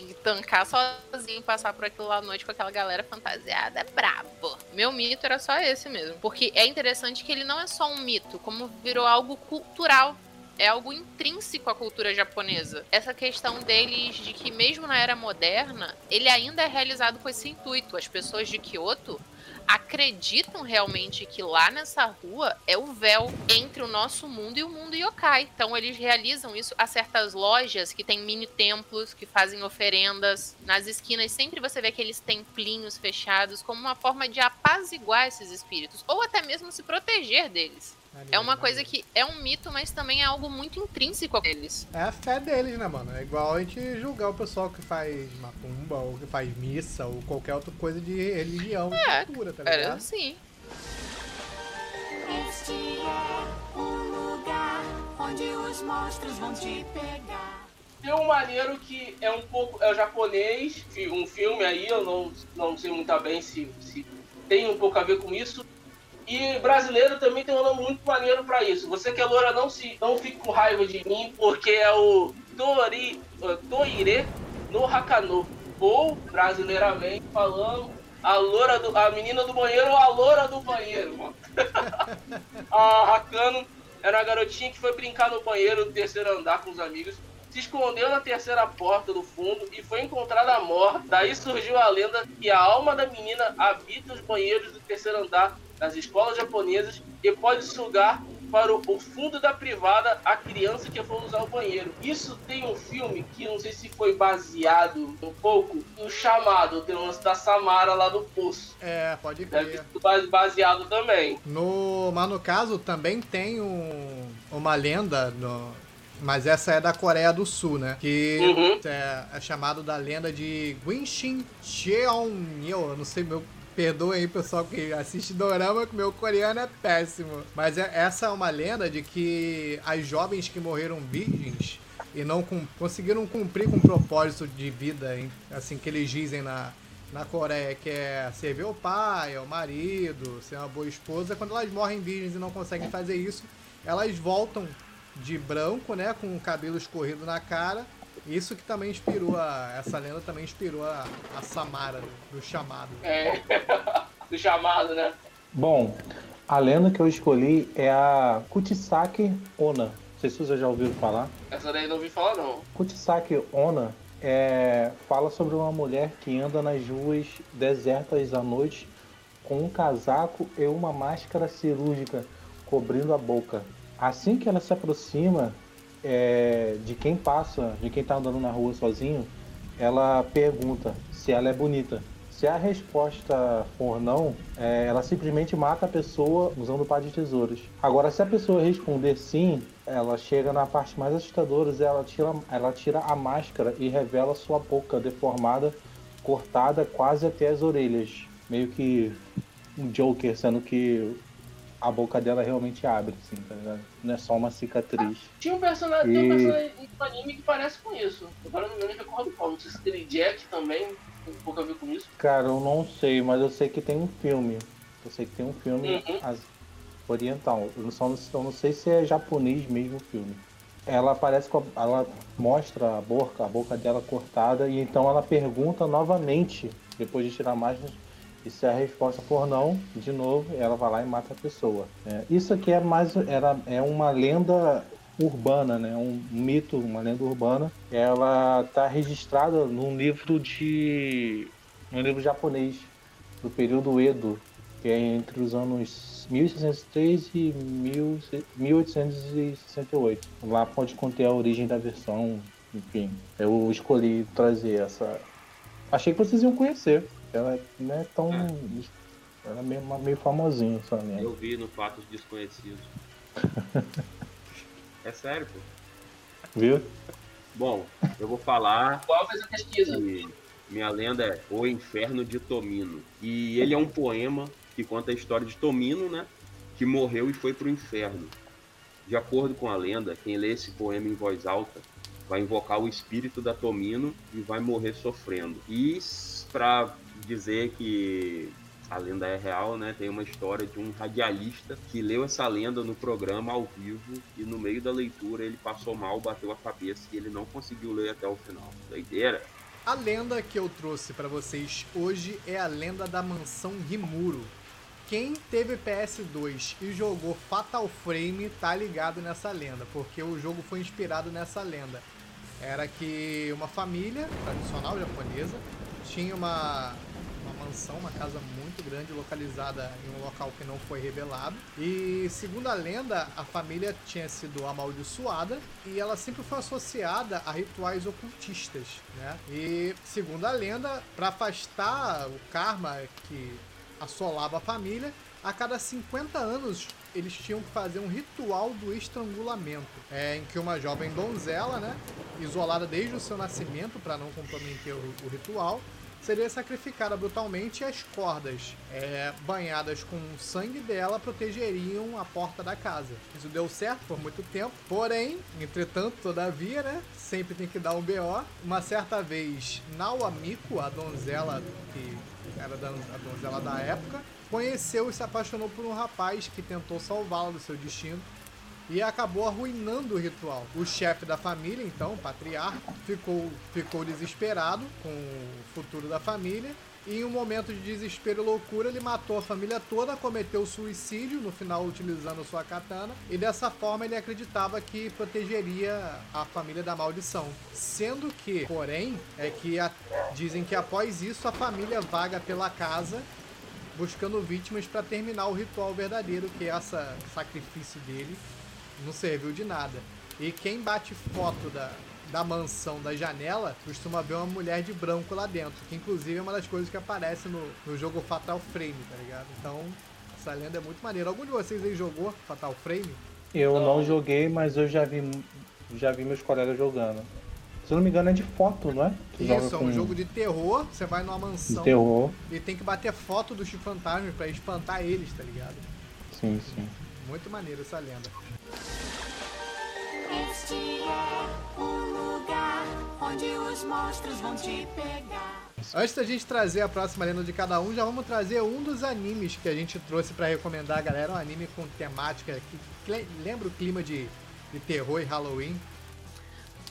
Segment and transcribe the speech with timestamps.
[0.07, 4.57] Que tancar sozinho, passar por aquilo lá à noite com aquela galera fantasiada é brabo.
[4.73, 6.17] Meu mito era só esse mesmo.
[6.19, 10.15] Porque é interessante que ele não é só um mito, como virou algo cultural
[10.57, 12.85] é algo intrínseco à cultura japonesa.
[12.91, 17.49] Essa questão deles de que, mesmo na era moderna, ele ainda é realizado com esse
[17.49, 17.97] intuito.
[17.97, 19.19] As pessoas de Kyoto
[19.67, 24.69] acreditam realmente que lá nessa rua é o véu entre o nosso mundo e o
[24.69, 25.49] mundo yokai.
[25.53, 30.55] Então eles realizam isso a certas lojas que tem mini templos, que fazem oferendas.
[30.65, 36.03] Nas esquinas sempre você vê aqueles templinhos fechados como uma forma de apaziguar esses espíritos
[36.07, 38.02] ou até mesmo se proteger deles.
[38.31, 41.87] É uma coisa que é um mito, mas também é algo muito intrínseco a eles.
[41.93, 43.15] É a fé deles, né, mano?
[43.15, 47.21] É igual a gente julgar o pessoal que faz macumba, ou que faz missa, ou
[47.23, 49.97] qualquer outra coisa de religião, É, cultura, tá Era ligado?
[49.97, 50.35] assim.
[52.49, 54.81] Este é o lugar
[55.19, 57.67] onde os monstros vão te pegar.
[58.01, 59.81] Tem um maneiro que é um pouco.
[59.81, 64.05] É o japonês, um filme aí, eu não, não sei muito bem se, se
[64.49, 65.65] tem um pouco a ver com isso.
[66.27, 68.89] E brasileiro também tem um nome muito maneiro pra isso.
[68.89, 72.33] Você que é loura, não, se, não fique com raiva de mim, porque é o
[72.57, 73.21] Tori,
[73.69, 74.25] Toire
[74.69, 75.47] no Hakano.
[75.79, 81.17] Ou, brasileiramente falando, a loura do, a menina do banheiro ou a loura do banheiro,
[81.17, 81.35] mano.
[82.71, 83.65] a Hakano
[84.01, 87.15] era uma garotinha que foi brincar no banheiro do terceiro andar com os amigos
[87.53, 91.03] se escondeu na terceira porta do fundo e foi encontrada morta.
[91.05, 95.55] Daí surgiu a lenda que a alma da menina habita os banheiros do terceiro andar
[95.83, 101.25] das escolas japonesas e pode sugar para o, fundo da privada a criança que for
[101.25, 101.91] usar o banheiro.
[102.01, 106.95] Isso tem um filme que não sei se foi baseado um pouco no chamado, tem
[106.95, 108.77] o lance da Samara lá do Poço.
[108.79, 109.83] É, pode Deve crer.
[109.91, 111.37] sido base- baseado também.
[111.45, 115.73] No, mas no caso também tem um, uma lenda, no,
[116.21, 117.97] mas essa é da Coreia do Sul, né?
[117.99, 118.79] Que Uhum.
[118.85, 122.89] é, é chamado da lenda de Guinshin Cheonyo.
[122.91, 123.43] Eu não sei, meu.
[123.75, 127.41] Perdoa aí, pessoal, que assiste Dorama, que meu coreano é péssimo.
[127.55, 131.79] Mas é- essa é uma lenda de que as jovens que morreram virgens
[132.13, 136.43] e não cum- conseguiram cumprir com o propósito de vida, hein, assim, que eles dizem
[136.43, 136.71] na,
[137.11, 141.71] na Coreia, que é servir o pai, o marido, ser uma boa esposa, quando elas
[141.71, 143.43] morrem virgens e não conseguem fazer isso,
[143.83, 144.67] elas voltam
[145.15, 147.85] de branco, né, com o cabelo escorrido na cara.
[148.25, 149.75] Isso que também inspirou a.
[149.77, 151.05] Essa lenda também inspirou a,
[151.37, 152.89] a Samara do, do chamado.
[153.03, 153.41] É,
[154.29, 155.13] do chamado, né?
[155.51, 155.95] Bom,
[156.47, 159.85] a lenda que eu escolhi é a Kuchisake Onna.
[159.85, 161.27] Não sei se vocês já ouviram falar.
[161.51, 162.61] Essa daí não ouvi falar não.
[162.73, 168.87] Kuchisake Onna é, fala sobre uma mulher que anda nas ruas desertas à noite
[169.43, 172.25] com um casaco e uma máscara cirúrgica
[172.65, 173.63] cobrindo a boca.
[173.99, 175.53] Assim que ela se aproxima
[176.03, 179.25] é, de quem passa, de quem está andando na rua sozinho,
[179.79, 182.01] ela pergunta se ela é bonita.
[182.29, 187.09] Se a resposta for não, é, ela simplesmente mata a pessoa usando o pá de
[187.09, 187.61] tesouros.
[187.81, 192.71] Agora, se a pessoa responder sim, ela chega na parte mais assustadora, ela tira, ela
[192.71, 195.73] tira a máscara e revela sua boca deformada,
[196.21, 198.27] cortada quase até as orelhas.
[198.49, 199.13] Meio que
[199.77, 201.15] um Joker, sendo que
[201.83, 203.85] a boca dela realmente abre, assim, tá ligado?
[204.01, 205.29] Não é só uma cicatriz.
[205.39, 208.29] Tinha um personagem, tem um E- personagem do anime que parece com isso.
[208.45, 209.51] Agora eu não me recordo qual.
[209.51, 212.09] Não sei se aquele Jack também tem um pouco a ver com isso.
[212.17, 214.57] Cara, eu não sei, mas eu sei que tem um filme.
[215.03, 216.19] Eu sei que tem um filme Uhum.
[216.21, 216.47] as-
[217.07, 217.69] oriental.
[217.75, 220.35] Eu, só não, eu não sei se é japonês mesmo o filme.
[220.85, 225.21] Ela aparece com a, ela mostra a boca, a boca dela cortada e então ela
[225.21, 227.91] pergunta novamente depois de tirar a máscara
[228.45, 231.87] e se a resposta for não, de novo, ela vai lá e mata a pessoa.
[232.05, 234.85] É, isso aqui é mais era, é uma lenda
[235.19, 235.95] urbana, né?
[235.95, 237.71] Um mito, uma lenda urbana.
[237.91, 241.47] Ela está registrada num livro de
[241.91, 242.77] um livro japonês
[243.41, 244.39] do período Edo,
[244.81, 247.53] que é entre os anos 1603 e
[248.55, 250.27] 1868.
[250.43, 252.41] Lá pode conter a origem da versão
[252.73, 255.19] enfim, eu escolhi trazer essa.
[255.91, 257.07] Achei que vocês iam conhecer.
[257.33, 258.31] Ela não é tão.
[259.43, 261.21] Ela é meio, meio famosinha essa lenda.
[261.21, 262.79] Eu vi no Fatos Desconhecidos.
[265.03, 265.59] é sério, pô.
[266.55, 266.81] Viu?
[267.55, 267.85] Bom,
[268.19, 269.97] eu vou falar Qual fez a pesquisa?
[269.97, 270.27] que
[270.69, 273.01] minha lenda é O Inferno de Tomino.
[273.21, 276.25] E ele é um poema que conta a história de Tomino, né?
[276.77, 278.27] Que morreu e foi pro inferno.
[279.07, 281.81] De acordo com a lenda, quem lê esse poema em voz alta
[282.29, 285.61] vai invocar o espírito da Tomino e vai morrer sofrendo.
[285.67, 285.99] E
[286.51, 288.51] para dizer que
[288.89, 289.95] a lenda é real, né?
[289.97, 294.43] Tem uma história de um radialista que leu essa lenda no programa ao vivo e
[294.43, 298.09] no meio da leitura ele passou mal, bateu a cabeça e ele não conseguiu ler
[298.09, 298.71] até o final.
[298.89, 299.41] Doideira.
[299.85, 304.41] A lenda que eu trouxe pra vocês hoje é a lenda da mansão Rimuro.
[305.09, 310.79] Quem teve PS2 e jogou Fatal Frame tá ligado nessa lenda, porque o jogo foi
[310.79, 312.01] inspirado nessa lenda.
[312.61, 315.57] Era que uma família tradicional japonesa
[316.05, 316.95] tinha uma
[317.63, 321.55] mansão, uma casa muito grande localizada em um local que não foi revelado.
[321.77, 327.51] E segundo a lenda, a família tinha sido amaldiçoada e ela sempre foi associada a
[327.51, 328.85] rituais ocultistas,
[329.17, 329.37] né?
[329.49, 332.97] E segundo a lenda, para afastar o karma
[333.27, 333.57] que
[333.99, 339.85] assolava a família, a cada 50 anos eles tinham que fazer um ritual do estrangulamento,
[340.11, 341.95] é, em que uma jovem donzela, né,
[342.39, 345.79] isolada desde o seu nascimento para não comprometer o, o ritual,
[346.23, 352.63] seria sacrificada brutalmente e as cordas é, banhadas com o sangue dela protegeriam a porta
[352.63, 353.13] da casa.
[353.37, 358.01] Isso deu certo por muito tempo, porém, entretanto, todavia, né, sempre tem que dar um
[358.01, 358.43] BO.
[358.63, 361.61] Uma certa vez, Nawamiko, a donzela
[361.93, 362.17] que
[362.57, 367.51] era a donzela da época, conheceu e se apaixonou por um rapaz que tentou salvá-la
[367.51, 368.21] do seu destino
[368.93, 370.67] e acabou arruinando o ritual.
[370.75, 376.71] O chefe da família, então, o patriarca, ficou, ficou desesperado com o futuro da família.
[377.07, 381.41] E em um momento de desespero e loucura, ele matou a família toda, cometeu suicídio,
[381.41, 386.95] no final utilizando sua katana, e dessa forma ele acreditava que protegeria a família da
[386.95, 387.45] maldição.
[387.73, 389.91] Sendo que, porém, é que a-
[390.33, 393.21] dizem que após isso a família vaga pela casa
[393.97, 396.95] buscando vítimas para terminar o ritual verdadeiro, que é esse
[397.33, 398.35] sacrifício dele
[399.05, 399.97] não serviu de nada.
[400.39, 401.91] E quem bate foto da,
[402.31, 406.41] da mansão da janela costuma ver uma mulher de branco lá dentro, que inclusive é
[406.41, 409.45] uma das coisas que aparece no, no jogo Fatal Frame, tá ligado?
[409.59, 409.81] Então,
[410.39, 411.29] essa lenda é muito maneira.
[411.29, 413.13] Algum de vocês aí jogou Fatal Frame?
[413.53, 415.21] Eu não joguei, mas eu já vi,
[415.95, 417.21] já vi meus colegas jogando.
[417.85, 419.13] Se eu não me engano é de foto, não é?
[419.37, 422.31] Tu joga Isso, é com um jogo de terror, você vai numa de mansão terror.
[422.49, 425.75] e tem que bater foto dos fantasmas pra espantar eles, tá ligado?
[426.31, 426.87] Sim, sim.
[427.27, 428.29] Muito maneiro essa lenda.
[430.49, 432.85] Este é o lugar
[433.21, 435.69] onde os monstros vão te pegar.
[435.93, 439.03] Antes da gente trazer a próxima lenda de cada um, já vamos trazer um dos
[439.03, 441.33] animes que a gente trouxe pra recomendar galera.
[441.33, 444.27] Um anime com temática que lembra o clima de,
[444.71, 445.79] de terror e Halloween.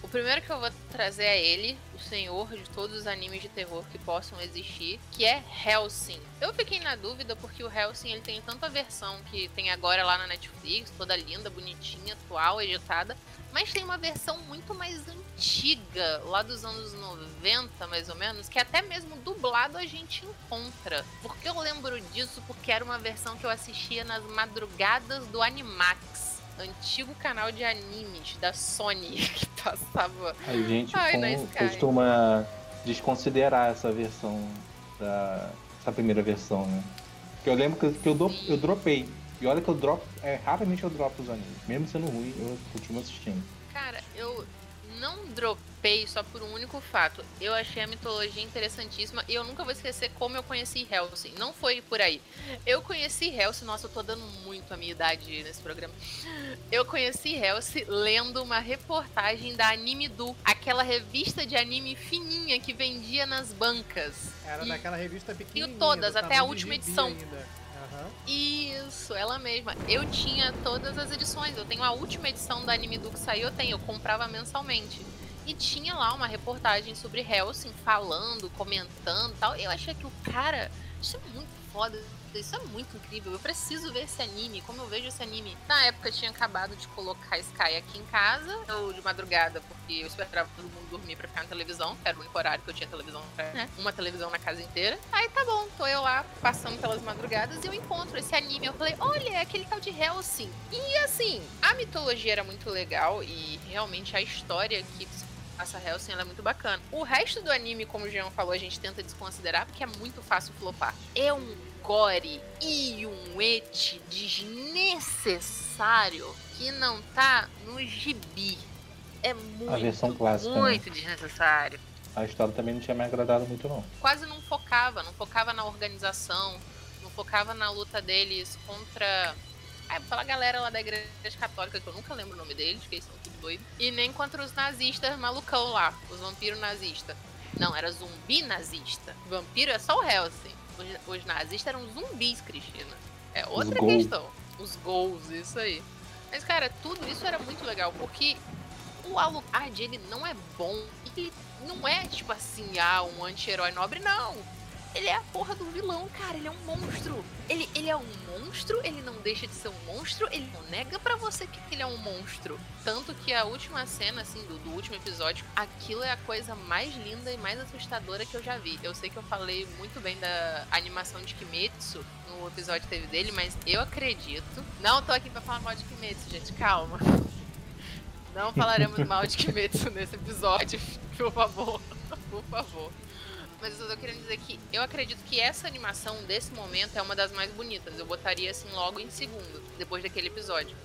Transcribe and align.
O 0.02 0.08
primeiro 0.08 0.42
que 0.42 0.50
eu 0.50 0.58
vou 0.58 0.70
trazer 0.90 1.24
é 1.24 1.40
ele, 1.40 1.78
o 1.94 1.98
senhor 2.00 2.48
de 2.48 2.68
todos 2.70 2.96
os 2.98 3.06
animes 3.06 3.40
de 3.40 3.48
terror 3.48 3.84
que 3.90 3.98
possam 3.98 4.40
existir, 4.40 4.98
que 5.12 5.24
é 5.24 5.42
Hellsing. 5.64 6.20
Eu 6.40 6.52
fiquei 6.52 6.80
na 6.80 6.96
dúvida 6.96 7.36
porque 7.36 7.62
o 7.62 7.72
Hellsing 7.72 8.10
ele 8.10 8.20
tem 8.20 8.42
tanta 8.42 8.68
versão 8.68 9.22
que 9.30 9.48
tem 9.50 9.70
agora 9.70 10.04
lá 10.04 10.18
na 10.18 10.26
Netflix, 10.26 10.92
toda 10.98 11.16
linda, 11.16 11.48
bonitinha, 11.48 12.14
atual, 12.14 12.60
editada, 12.60 13.16
mas 13.52 13.72
tem 13.72 13.84
uma 13.84 13.96
versão 13.96 14.38
muito 14.38 14.74
mais 14.74 15.06
antiga, 15.06 16.20
lá 16.24 16.42
dos 16.42 16.64
anos 16.64 16.92
90, 16.94 17.86
mais 17.86 18.08
ou 18.08 18.16
menos, 18.16 18.48
que 18.48 18.58
até 18.58 18.82
mesmo 18.82 19.14
dublado 19.16 19.78
a 19.78 19.86
gente 19.86 20.26
encontra. 20.26 21.06
Por 21.22 21.36
que 21.36 21.48
eu 21.48 21.58
lembro 21.60 22.00
disso? 22.12 22.42
Porque 22.46 22.72
era 22.72 22.84
uma 22.84 22.98
versão 22.98 23.36
que 23.36 23.44
eu 23.44 23.50
assistia 23.50 24.02
nas 24.02 24.22
madrugadas 24.24 25.26
do 25.28 25.40
Animax 25.40 26.31
antigo 26.58 27.14
canal 27.14 27.50
de 27.50 27.64
animes 27.64 28.36
da 28.40 28.52
Sony 28.52 29.16
que 29.34 29.46
passava. 29.62 30.34
A 30.46 30.52
gente 30.56 30.94
Ai, 30.96 31.12
com- 31.12 31.46
costuma 31.66 32.46
desconsiderar 32.84 33.70
essa 33.70 33.90
versão 33.92 34.46
da 34.98 35.50
essa 35.80 35.92
primeira 35.92 36.22
versão, 36.22 36.66
né? 36.66 36.82
Porque 37.36 37.50
eu 37.50 37.54
lembro 37.54 37.78
que, 37.78 37.98
que 37.98 38.08
eu, 38.08 38.14
do, 38.14 38.32
eu 38.46 38.56
dropei. 38.56 39.08
E 39.40 39.46
olha 39.46 39.60
que 39.60 39.68
eu 39.68 39.74
drop, 39.74 40.00
é, 40.22 40.38
raramente 40.44 40.84
eu 40.84 40.90
dropo 40.90 41.20
os 41.20 41.28
animes. 41.28 41.58
Mesmo 41.66 41.88
sendo 41.88 42.06
ruim, 42.06 42.32
eu 42.38 42.56
continuo 42.72 43.02
assistindo. 43.02 43.42
Cara, 43.72 44.00
eu 44.14 44.46
não 45.02 45.26
dropei 45.34 46.06
só 46.06 46.22
por 46.22 46.40
um 46.42 46.52
único 46.54 46.80
fato. 46.80 47.24
Eu 47.40 47.52
achei 47.52 47.82
a 47.82 47.86
mitologia 47.88 48.40
interessantíssima 48.42 49.24
e 49.28 49.34
eu 49.34 49.42
nunca 49.42 49.64
vou 49.64 49.72
esquecer 49.72 50.10
como 50.18 50.36
eu 50.36 50.42
conheci 50.44 50.86
Hellsing. 50.88 51.34
Não 51.38 51.52
foi 51.52 51.82
por 51.82 52.00
aí. 52.00 52.22
Eu 52.64 52.80
conheci 52.80 53.28
Hellsing, 53.28 53.64
nossa, 53.64 53.86
eu 53.86 53.90
tô 53.90 54.00
dando 54.02 54.24
muito 54.44 54.72
a 54.72 54.76
minha 54.76 54.92
idade 54.92 55.42
nesse 55.42 55.60
programa. 55.60 55.92
Eu 56.70 56.84
conheci 56.84 57.34
Hellsing 57.34 57.84
lendo 57.88 58.40
uma 58.42 58.60
reportagem 58.60 59.56
da 59.56 59.70
Anime 59.70 60.06
Du, 60.08 60.36
aquela 60.44 60.84
revista 60.84 61.44
de 61.44 61.56
anime 61.56 61.96
fininha 61.96 62.58
que 62.60 62.72
vendia 62.72 63.26
nas 63.26 63.52
bancas. 63.52 64.14
Era 64.46 64.64
E- 64.64 64.68
daquela 64.68 64.96
revista 64.96 65.34
pequenininha. 65.34 65.78
todas, 65.78 66.12
do 66.12 66.18
até 66.20 66.36
a 66.36 66.44
última 66.44 66.76
edição. 66.76 67.08
ainda. 67.08 67.61
Aham. 67.92 68.10
Isso, 68.26 69.14
ela 69.14 69.38
mesma. 69.38 69.74
Eu 69.88 70.08
tinha 70.10 70.52
todas 70.64 70.96
as 70.98 71.10
edições. 71.10 71.56
Eu 71.56 71.64
tenho 71.64 71.82
a 71.82 71.92
última 71.92 72.28
edição 72.28 72.64
da 72.64 72.72
Anime 72.72 72.98
Do 72.98 73.10
que 73.10 73.18
saiu, 73.18 73.48
eu 73.48 73.52
tenho. 73.52 73.72
Eu 73.72 73.78
comprava 73.80 74.26
mensalmente. 74.28 75.04
E 75.44 75.54
tinha 75.54 75.94
lá 75.94 76.14
uma 76.14 76.26
reportagem 76.26 76.94
sobre 76.94 77.20
Helsing 77.20 77.72
falando, 77.84 78.48
comentando 78.50 79.34
tal. 79.38 79.56
Eu 79.56 79.70
achei 79.70 79.94
que 79.94 80.06
o 80.06 80.12
cara. 80.24 80.70
Isso 81.00 81.16
é 81.16 81.20
muito 81.34 81.50
foda. 81.72 82.00
Isso 82.34 82.56
é 82.56 82.58
muito 82.58 82.96
incrível. 82.96 83.32
Eu 83.32 83.38
preciso 83.38 83.92
ver 83.92 84.04
esse 84.04 84.20
anime. 84.22 84.62
Como 84.62 84.80
eu 84.80 84.86
vejo 84.86 85.08
esse 85.08 85.22
anime. 85.22 85.56
Na 85.68 85.84
época 85.86 86.08
eu 86.08 86.12
tinha 86.12 86.30
acabado 86.30 86.74
de 86.76 86.86
colocar 86.88 87.38
Sky 87.38 87.76
aqui 87.76 87.98
em 87.98 88.04
casa. 88.06 88.58
Eu 88.68 88.92
de 88.92 89.02
madrugada, 89.02 89.60
porque 89.60 89.94
eu 89.94 90.06
esperava 90.06 90.48
todo 90.56 90.64
mundo 90.64 90.90
dormir 90.90 91.16
pra 91.16 91.28
ficar 91.28 91.42
na 91.42 91.48
televisão. 91.48 91.96
Que 91.96 92.08
era 92.08 92.16
o 92.16 92.20
único 92.20 92.36
horário 92.36 92.62
que 92.62 92.70
eu 92.70 92.74
tinha 92.74 92.88
televisão, 92.88 93.22
né? 93.36 93.68
Uma 93.78 93.92
televisão 93.92 94.30
na 94.30 94.38
casa 94.38 94.62
inteira. 94.62 94.98
Aí 95.12 95.28
tá 95.28 95.44
bom, 95.44 95.68
tô 95.76 95.86
eu 95.86 96.02
lá 96.02 96.24
passando 96.40 96.80
pelas 96.80 97.02
madrugadas 97.02 97.62
e 97.64 97.66
eu 97.66 97.74
encontro 97.74 98.18
esse 98.18 98.34
anime. 98.34 98.66
Eu 98.66 98.72
falei, 98.74 98.94
olha, 98.98 99.30
é 99.30 99.40
aquele 99.40 99.64
tal 99.64 99.80
de 99.80 99.90
Hellsing. 99.90 100.50
E 100.70 100.96
assim, 100.98 101.42
a 101.60 101.74
mitologia 101.74 102.32
era 102.32 102.44
muito 102.44 102.68
legal 102.70 103.22
e 103.22 103.60
realmente 103.68 104.16
a 104.16 104.20
história 104.20 104.82
que 104.82 105.06
Essa 105.58 105.78
Hellsing 105.78 106.12
ela 106.12 106.22
é 106.22 106.24
muito 106.24 106.42
bacana. 106.42 106.82
O 106.90 107.02
resto 107.02 107.40
do 107.42 107.52
anime, 107.52 107.86
como 107.86 108.06
o 108.06 108.10
Jean 108.10 108.30
falou, 108.30 108.52
a 108.52 108.58
gente 108.58 108.80
tenta 108.80 109.02
desconsiderar 109.02 109.66
porque 109.66 109.84
é 109.84 109.86
muito 109.86 110.20
fácil 110.22 110.52
flopar. 110.54 110.94
É 111.14 111.32
um 111.32 111.71
gore 111.82 112.40
e 112.60 113.06
um 113.06 113.40
et 113.40 114.00
desnecessário 114.08 116.34
que 116.56 116.70
não 116.72 117.00
tá 117.14 117.48
no 117.64 117.80
gibi. 117.80 118.58
É 119.22 119.32
muito, 119.34 119.80
versão 119.80 120.14
clássica, 120.14 120.54
né? 120.54 120.60
muito 120.60 120.90
desnecessário. 120.90 121.80
A 122.14 122.24
história 122.24 122.52
também 122.52 122.74
não 122.74 122.80
tinha 122.80 122.94
me 122.94 123.04
agradado 123.04 123.46
muito, 123.46 123.68
não. 123.68 123.82
Quase 124.00 124.26
não 124.26 124.40
focava, 124.42 125.02
não 125.02 125.12
focava 125.14 125.52
na 125.52 125.64
organização, 125.64 126.58
não 127.02 127.10
focava 127.10 127.54
na 127.54 127.70
luta 127.70 128.02
deles 128.02 128.58
contra 128.66 129.34
é, 129.88 130.00
pela 130.00 130.24
galera 130.24 130.60
lá 130.60 130.70
da 130.70 130.80
igreja 130.80 131.06
católica, 131.38 131.80
que 131.80 131.86
eu 131.86 131.92
nunca 131.92 132.14
lembro 132.14 132.34
o 132.34 132.36
nome 132.36 132.54
deles, 132.54 132.82
que 132.88 132.96
eles 132.96 133.04
são 133.04 133.14
tudo 133.22 133.40
doidos. 133.40 133.64
E 133.78 133.90
nem 133.90 134.12
contra 134.12 134.42
os 134.42 134.52
nazistas 134.54 135.18
malucão 135.18 135.70
lá, 135.70 135.94
os 136.10 136.18
vampiros 136.18 136.58
nazistas. 136.58 137.16
Não, 137.58 137.76
era 137.76 137.92
zumbi 137.92 138.42
nazista. 138.42 139.14
Vampiro 139.28 139.70
é 139.70 139.78
só 139.78 139.98
o 139.98 140.02
Helsing. 140.02 140.61
Os, 140.78 141.16
os 141.18 141.24
nazistas 141.24 141.74
eram 141.74 141.86
zumbis, 141.92 142.40
Cristina. 142.40 142.96
É 143.34 143.46
outra 143.46 143.78
Gol. 143.78 143.88
questão. 143.88 144.30
Os 144.58 144.76
gols, 144.76 145.30
isso 145.30 145.58
aí. 145.58 145.82
Mas, 146.30 146.44
cara, 146.44 146.70
tudo 146.82 147.06
isso 147.08 147.26
era 147.26 147.38
muito 147.38 147.64
legal, 147.64 147.92
porque 147.98 148.36
o 149.04 149.18
Alucard, 149.18 149.82
ele 149.82 150.00
não 150.10 150.26
é 150.26 150.34
bom. 150.56 150.82
Ele 151.16 151.32
não 151.66 151.86
é, 151.86 152.06
tipo 152.06 152.32
assim, 152.32 152.78
ah, 152.78 153.02
um 153.02 153.24
anti-herói 153.24 153.70
nobre, 153.72 154.00
não. 154.00 154.36
Ele 154.94 155.06
é 155.06 155.14
a 155.14 155.20
porra 155.32 155.54
do 155.54 155.64
vilão, 155.70 156.08
cara. 156.18 156.36
Ele 156.36 156.48
é 156.48 156.50
um 156.50 156.64
monstro. 156.64 157.24
Ele, 157.48 157.68
ele 157.74 157.88
é 157.88 157.96
um 157.96 158.06
monstro, 158.30 158.80
ele 158.84 159.02
não 159.02 159.14
deixa 159.22 159.46
de 159.46 159.54
ser 159.54 159.68
um 159.68 159.84
monstro, 159.86 160.28
ele 160.30 160.48
não 160.52 160.62
nega 160.64 160.98
pra 160.98 161.16
você 161.16 161.46
que 161.46 161.58
ele 161.70 161.82
é 161.82 161.86
um 161.86 161.96
monstro. 161.98 162.58
Tanto 162.84 163.14
que 163.14 163.32
a 163.32 163.44
última 163.44 163.84
cena, 163.86 164.22
assim, 164.22 164.42
do, 164.46 164.58
do 164.58 164.70
último 164.70 164.96
episódio, 164.96 165.44
aquilo 165.54 166.02
é 166.02 166.10
a 166.10 166.16
coisa 166.18 166.54
mais 166.54 166.94
linda 166.96 167.32
e 167.32 167.36
mais 167.38 167.58
assustadora 167.60 168.24
que 168.24 168.34
eu 168.34 168.42
já 168.42 168.58
vi. 168.58 168.78
Eu 168.82 168.94
sei 168.94 169.10
que 169.10 169.16
eu 169.16 169.22
falei 169.24 169.66
muito 169.78 170.00
bem 170.00 170.18
da 170.18 170.66
animação 170.70 171.20
de 171.22 171.34
Kimetsu 171.34 172.04
no 172.28 172.48
episódio 172.48 172.88
teve 172.88 173.06
dele, 173.06 173.32
mas 173.32 173.56
eu 173.66 173.80
acredito. 173.80 174.64
Não 174.80 175.02
tô 175.02 175.12
aqui 175.12 175.28
pra 175.30 175.40
falar 175.40 175.60
mal 175.60 175.74
de 175.74 175.84
Kimetsu, 175.84 176.30
gente, 176.30 176.52
calma. 176.54 176.98
Não 178.34 178.52
falaremos 178.52 178.98
mal 179.06 179.26
de 179.26 179.36
Kimetsu 179.36 179.90
nesse 179.90 180.14
episódio, 180.14 180.80
por 181.16 181.32
favor. 181.32 181.80
Por 182.30 182.42
favor. 182.44 182.90
Mas 183.62 183.78
eu 183.78 183.88
tô 183.88 183.96
querendo 183.96 184.20
dizer 184.20 184.36
que 184.38 184.58
eu 184.72 184.82
acredito 184.82 185.22
que 185.22 185.38
essa 185.38 185.68
animação 185.68 186.20
desse 186.24 186.52
momento 186.52 186.96
é 186.96 187.00
uma 187.00 187.14
das 187.14 187.30
mais 187.30 187.48
bonitas. 187.52 187.96
Eu 187.96 188.04
botaria 188.04 188.50
assim 188.50 188.68
logo 188.72 188.98
em 188.98 189.08
segundo, 189.08 189.62
depois 189.78 190.02
daquele 190.02 190.26
episódio. 190.26 190.76